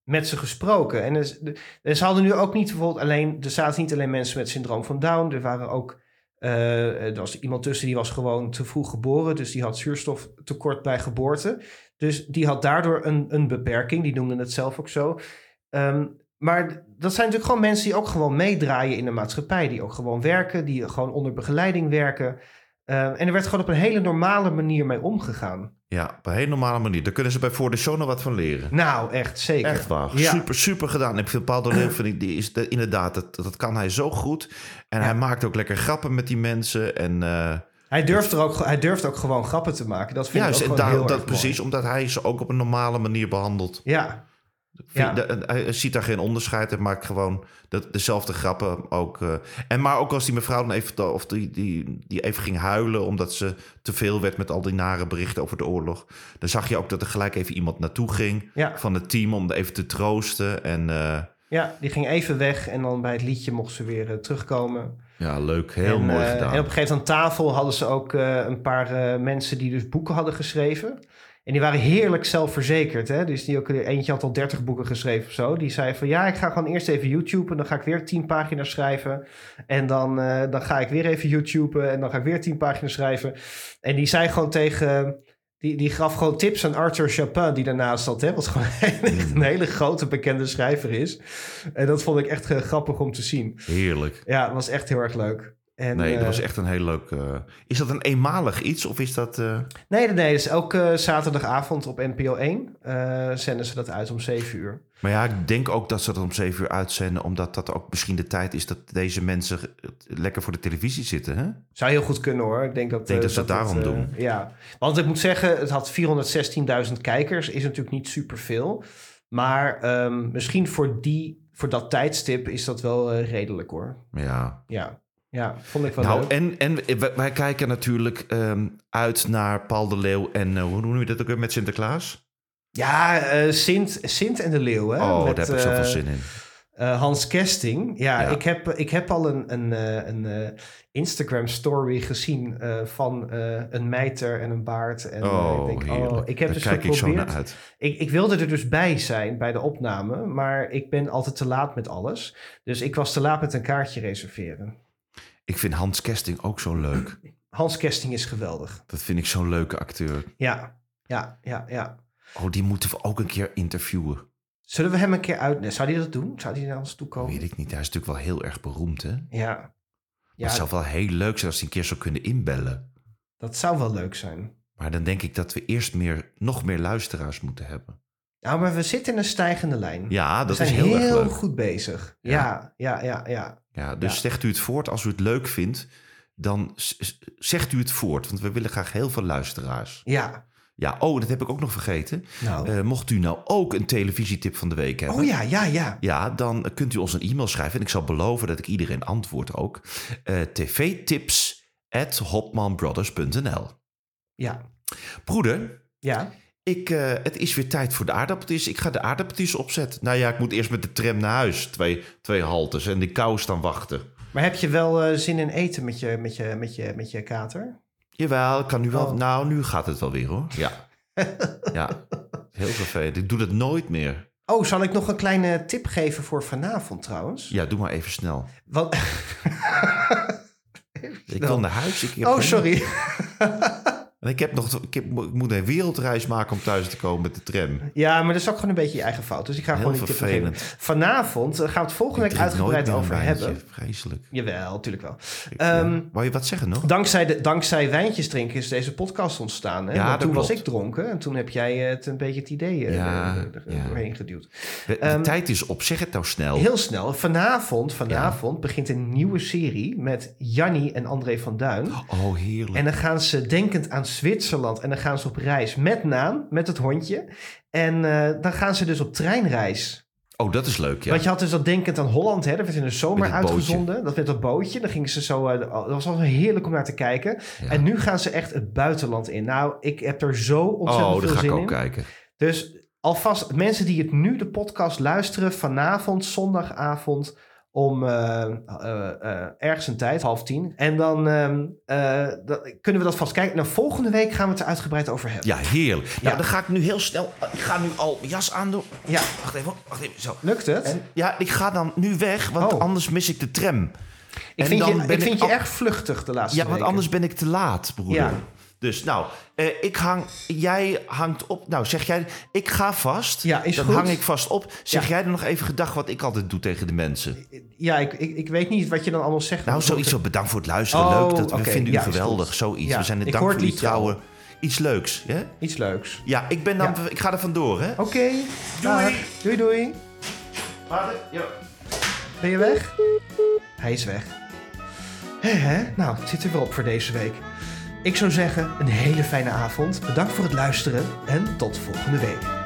[0.04, 1.04] met ze gesproken.
[1.04, 1.38] En er,
[1.82, 4.84] er ze hadden nu ook niet bijvoorbeeld alleen, er zaten niet alleen mensen met syndroom
[4.84, 6.00] van Down, er waren ook,
[6.42, 10.82] eh, er was iemand tussen die was gewoon te vroeg geboren, dus die had zuurstoftekort
[10.82, 11.62] bij geboorte.
[11.98, 15.20] Dus die had daardoor een, een beperking, die noemden het zelf ook zo.
[15.70, 19.68] Ehm, maar dat zijn natuurlijk gewoon mensen die ook gewoon meedraaien in de maatschappij.
[19.68, 22.40] Die ook gewoon werken, die gewoon onder begeleiding werken.
[22.86, 25.81] Ehm, en er werd gewoon op een hele normale manier mee omgegaan.
[25.94, 27.04] Ja, op een hele normale manier.
[27.04, 28.68] Daar kunnen ze bij Voor de Show nog wat van leren.
[28.72, 29.72] Nou, echt zeker.
[29.72, 30.10] Echt waar.
[30.18, 30.30] Ja.
[30.32, 31.18] Super, super gedaan.
[31.18, 34.12] Ik vind Paul de vind ik, die is de- inderdaad, dat, dat kan hij zo
[34.12, 34.50] goed.
[34.90, 36.96] En hij maakt ook lekker grappen met die mensen.
[36.96, 37.54] En uh,
[37.90, 40.16] Hij durft, er ook, hij durft ook gewoon grappen te maken.
[40.16, 41.22] Dat vind ik en ook gewoon daar, heel dat mooi.
[41.24, 43.82] precies, omdat hij ze ook op een normale manier behandelt.
[43.84, 44.24] Ja,
[44.94, 45.14] Ja.
[45.46, 46.70] hij ziet daar geen onderscheid.
[46.70, 49.22] Hij maakt gewoon de, dezelfde grappen ook.
[49.22, 49.34] eh.
[49.68, 53.06] en maar ook als die mevrouw dan even, of die, die, die even ging huilen
[53.06, 56.06] omdat ze te veel werd met al die nare berichten over de oorlog.
[56.40, 58.72] Dan zag je ook dat er gelijk even iemand naartoe ging Ja.
[58.78, 60.64] van het team om even te troosten.
[60.64, 61.18] En eh,
[61.48, 65.00] ja, die ging even weg en dan bij het liedje mocht ze weer eh, terugkomen.
[65.18, 65.74] ja, leuk.
[65.76, 66.54] Heel en, mooi gedaan.
[66.54, 69.58] En op een gegeven moment aan tafel hadden ze ook eh, een paar eh, mensen
[69.58, 71.00] die dus boeken hadden geschreven.
[71.44, 73.08] En die waren heerlijk zelfverzekerd.
[73.08, 73.26] Hè?
[73.26, 75.56] Dus die ook, eentje had al 30 boeken geschreven of zo.
[75.56, 78.06] Die zei van ja, ik ga gewoon eerst even YouTube en dan ga ik weer
[78.06, 79.28] 10 pagina's schrijven.
[79.68, 82.58] En dan, eh, dan ga ik weer even YouTube en dan ga ik weer 10
[82.58, 83.34] pagina's schrijven.
[83.82, 85.16] En die zei gewoon tegen,
[85.58, 88.22] Die, die gaf gewoon tips aan Arthur Chapin, die daarnaast zat.
[88.22, 88.34] Hè?
[88.34, 91.20] Wat gewoon echt een hele grote bekende schrijver is.
[91.74, 93.60] En dat vond ik echt eh, grappig om te zien.
[93.66, 94.22] Heerlijk.
[94.26, 95.54] Ja, het was echt heel erg leuk.
[95.82, 97.12] En, Nee, dat eh, was echt een heel leuk...
[97.12, 97.36] eh,
[97.68, 99.40] is dat een eenmalig iets of is dat...
[99.40, 100.34] eh, Nee, nee, nee.
[100.34, 104.82] Dus elke zaterdagavond op NPO 1 eh, zenden ze dat uit om 7 uur.
[105.00, 107.24] Maar ja, ik denk ook dat ze dat om zeven uur uitzenden...
[107.24, 109.60] omdat dat ook misschien de tijd is dat deze mensen
[110.08, 111.46] lekker voor de televisie zitten, hè?
[111.74, 112.64] Zou heel goed kunnen hoor.
[112.64, 114.14] Ik denk dat, Ik denk dat ze het daarom doen.
[114.18, 115.92] Ja, want ik moet zeggen, het had
[116.88, 117.50] 416.000 kijkers.
[117.50, 118.84] Is natuurlijk niet superveel.
[119.28, 123.96] Maar ehm, misschien voor, die, voor dat tijdstip is dat wel redelijk hoor.
[124.14, 124.64] Ja.
[124.68, 125.00] Ja,
[125.32, 126.32] ja vond ik wel Nou, leuk.
[126.32, 130.82] en, en wij- wij kijken natuurlijk ehm, uit naar Paul de Leeuw en eh, hoe
[130.82, 132.30] noem je dat ook weer met Sinterklaas?
[132.70, 134.90] Ja, eh, Sint, Sint en de Leeuw.
[134.90, 135.02] Hè?
[135.04, 136.20] oh, Met, daar heb ik zoveel eh, zin in.
[136.86, 138.00] Hans Kesting.
[138.00, 138.28] Ja, Ja.
[138.28, 139.72] Ik, heb, ik heb al een, een,
[140.08, 140.54] een
[140.92, 143.32] Instagram story gezien van
[143.70, 145.10] een mijter en een baard.
[145.10, 146.12] En, Oh, ik denk, heerlijk.
[146.12, 147.26] oh, ik heb Daar dus kijk ik zo geprobeerd.
[147.28, 147.56] naar uit.
[147.78, 151.48] Ik, ik wilde er dus bij zijn bij de opname, maar ik ben altijd te
[151.48, 152.36] laat met alles.
[152.64, 154.76] Dus ik was te laat met een kaartje reserveren.
[155.44, 157.20] Ik vind Hans Kesting ook zo leuk.
[157.50, 158.84] Hans Kesting is geweldig.
[158.86, 160.34] Dat vind ik zo'n leuke acteur.
[160.38, 161.98] Ja, ja, ja, ja.
[162.34, 164.30] Oh, die moeten we ook een keer interviewen.
[164.62, 165.74] Zullen we hem een keer uit...
[165.74, 166.40] Zou hij dat doen?
[166.40, 167.32] Zou hij naar ons toe komen?
[167.32, 167.72] Weet ik niet.
[167.72, 169.16] Hij is natuurlijk wel heel erg beroemd, hè?
[169.30, 169.76] Ja.
[170.36, 172.94] Ja, het zou wel heel leuk zijn als hij een keer zou kunnen inbellen.
[173.38, 174.56] dat zou wel leuk zijn.
[174.74, 178.02] Maar dan denk ik dat we eerst meer, nog meer luisteraars moeten hebben.
[178.42, 180.06] Nou, maar we zitten in een stijgende lijn.
[180.10, 181.32] Ja, dat is heel, erg leuk.
[181.32, 182.18] goed bezig.
[182.22, 183.60] Ja, ja, ja, ja.
[183.72, 185.88] Ja, dus zegt u het voort als u het leuk vindt.
[186.36, 186.78] Dan
[187.38, 188.28] zegt u het voort.
[188.28, 190.02] Want we willen graag heel veel luisteraars.
[190.04, 192.26] Ja, Ja, oh, dat heb ik ook nog vergeten.
[192.40, 192.68] nou.
[192.70, 195.18] Eh, mocht u nou ook een televisietip van de week hebben.
[195.18, 195.98] oh ja, ja, ja.
[196.00, 197.76] Ja, dan kunt u ons een e-mail schrijven.
[197.76, 199.82] En ik zal beloven dat ik iedereen antwoord ook.
[200.24, 203.68] Eh tvtips at hopmanbrothers.nl
[204.36, 204.62] Ja,
[205.26, 206.32] Broeder, ja.
[206.64, 208.68] Ik, eh, het is weer tijd voor de aardappeltjes.
[208.68, 210.00] Ik ga de aardappeltjes opzetten.
[210.04, 211.66] Nou ja, ik moet eerst met de tram naar huis.
[211.66, 214.02] Twee, twee haltes en die kou staan wachten.
[214.32, 217.12] Maar heb je wel eh, zin in eten met je, met je, met je, met
[217.12, 217.80] je kater?
[218.10, 219.06] Jawel, ik kan nu wel.
[219.06, 219.14] Oh.
[219.14, 220.46] Nou, nu gaat het wel weer hoor.
[220.56, 220.88] Ja.
[221.74, 222.06] ja,
[222.52, 223.18] heel vervelend.
[223.18, 224.30] Ik doe dat nooit meer.
[224.46, 227.50] Oh, zal ik nog een kleine tip geven voor vanavond trouwens?
[227.50, 228.46] Ja, doe maar even snel.
[228.66, 228.96] Wat...
[231.26, 232.04] Ik wil naar huis.
[232.04, 232.84] Ik Oh, sorry.
[234.22, 237.22] En ik, heb nog, ik, heb, ik moet een wereldreis maken om thuis te komen
[237.22, 237.80] met de tram.
[237.94, 239.46] Ja, maar dat is ook gewoon een beetje je eigen fout.
[239.46, 240.58] Dus ik ga Heel gewoon die tip vervelend.
[240.58, 240.76] geven.
[240.80, 243.46] Vanavond eh, gaan we het volgende week uitgebreid over wijntje.
[243.46, 243.62] hebben.
[243.72, 244.22] Vreselijk.
[244.30, 245.16] Jawel, natuurlijk wel.
[245.50, 246.02] Ik, Ehm, ja.
[246.12, 246.84] Wou je wat zeggen nog?
[246.86, 249.88] Dankzij, de, dankzij wijntjes drinken is deze podcast ontstaan.
[249.88, 249.94] Hè?
[249.94, 252.96] Ja, toen was ik dronken en toen heb jij het een beetje het idee eh,
[252.96, 254.42] Ja, er- er- er doorheen geduwd.
[254.44, 254.50] De,
[254.88, 255.82] de ehm, tijd is op.
[255.82, 256.58] Zeg het nou snel.
[256.58, 261.92] Heel snel, vanavond, vanavond begint een nieuwe serie met Jannie en André van Duin.
[262.08, 262.78] Oh, heerlijk.
[262.78, 266.48] En dan gaan ze denkend aan Zwitserland en dan gaan ze op reis met Naan,
[266.50, 267.34] met het hondje.
[267.70, 270.10] En eh, dan gaan ze dus op treinreis.
[270.38, 271.10] Oh, dat is leuk, ja.
[271.10, 272.56] Want je had dus dat denkend aan Holland, hè?
[272.56, 273.34] dat werd in de zomer bootje.
[273.34, 274.04] uitgezonden.
[274.04, 274.80] Dat werd dat bootje.
[274.80, 277.38] Dan gingen ze zo, eh, dat was al heerlijk om naar te kijken.
[277.62, 277.70] Ja.
[277.70, 279.44] En nu gaan ze echt het buitenland in.
[279.44, 281.68] Nou, ik heb er zo ontzettend oh, veel daar ga zin ik ook in.
[281.68, 282.04] kijken.
[282.38, 287.38] Dus alvast mensen die het nu de podcast luisteren vanavond, zondagavond
[287.74, 288.50] om eh, eh,
[289.22, 290.74] eh, ergens een tijd, half tien.
[290.76, 293.56] En dan, ehm, eh, dan kunnen we dat vast kijken.
[293.56, 295.48] Nou, volgende week gaan we het er uitgebreid over hebben.
[295.48, 296.08] Ja, heerlijk.
[296.22, 296.36] Nou, Ja.
[296.42, 297.34] dan ga ik nu heel snel...
[297.54, 298.84] Ik ga nu al mijn jas aandoen.
[299.06, 299.22] Ja.
[299.42, 300.22] Wacht even, wacht even.
[300.22, 300.36] Zo.
[300.40, 300.84] Lukt het?
[300.84, 302.80] En, ja, ik ga dan nu weg, want Oh.
[302.80, 303.84] anders mis ik de tram.
[303.84, 303.92] ik
[304.56, 306.64] en vind, dan je, ben ik vind ik je al- erg vluchtig de laatste Ja,
[306.64, 306.90] want weken.
[306.90, 308.16] anders ben ik te laat, broeder.
[308.16, 308.32] Ja.
[308.82, 309.26] Dus nou,
[309.56, 311.68] eh, ik hang, jij hangt op.
[311.68, 313.44] Nou, zeg jij, ik ga vast.
[313.44, 313.94] Ja, is dan goed.
[313.94, 314.72] hang ik vast op.
[314.84, 315.10] Zeg Ja.
[315.10, 317.46] jij dan nog even gedag wat ik altijd doe tegen de mensen?
[317.78, 319.66] Ja, ik, ik, ik weet niet wat je dan allemaal zegt.
[319.66, 321.06] Nou, zoiets zo bedankt voor het luisteren.
[321.06, 322.54] Oh, Leuk, dat, we vinden u Ja, geweldig.
[322.54, 322.96] Zoiets.
[322.96, 323.90] We zijn het dank voor het uw lied wel.
[323.92, 324.18] trouwe.
[324.60, 325.44] Iets leuks, hè?
[325.60, 326.22] Iets leuks.
[326.26, 327.92] Ja, ik ben dan, ik ga er vandoor, hè?
[327.98, 328.30] Oké,
[328.82, 329.12] dag.
[329.44, 329.94] doei doei.
[330.88, 331.42] Vader, ja.
[332.42, 332.96] Ben je weg?
[333.78, 334.24] Hij is weg.
[335.42, 335.84] Hè, hè?
[335.96, 337.34] Nou, het zit er weer op voor deze week.
[338.04, 340.00] Ik zou zeggen, een hele fijne avond.
[340.06, 342.61] Bedankt voor het luisteren en tot volgende week.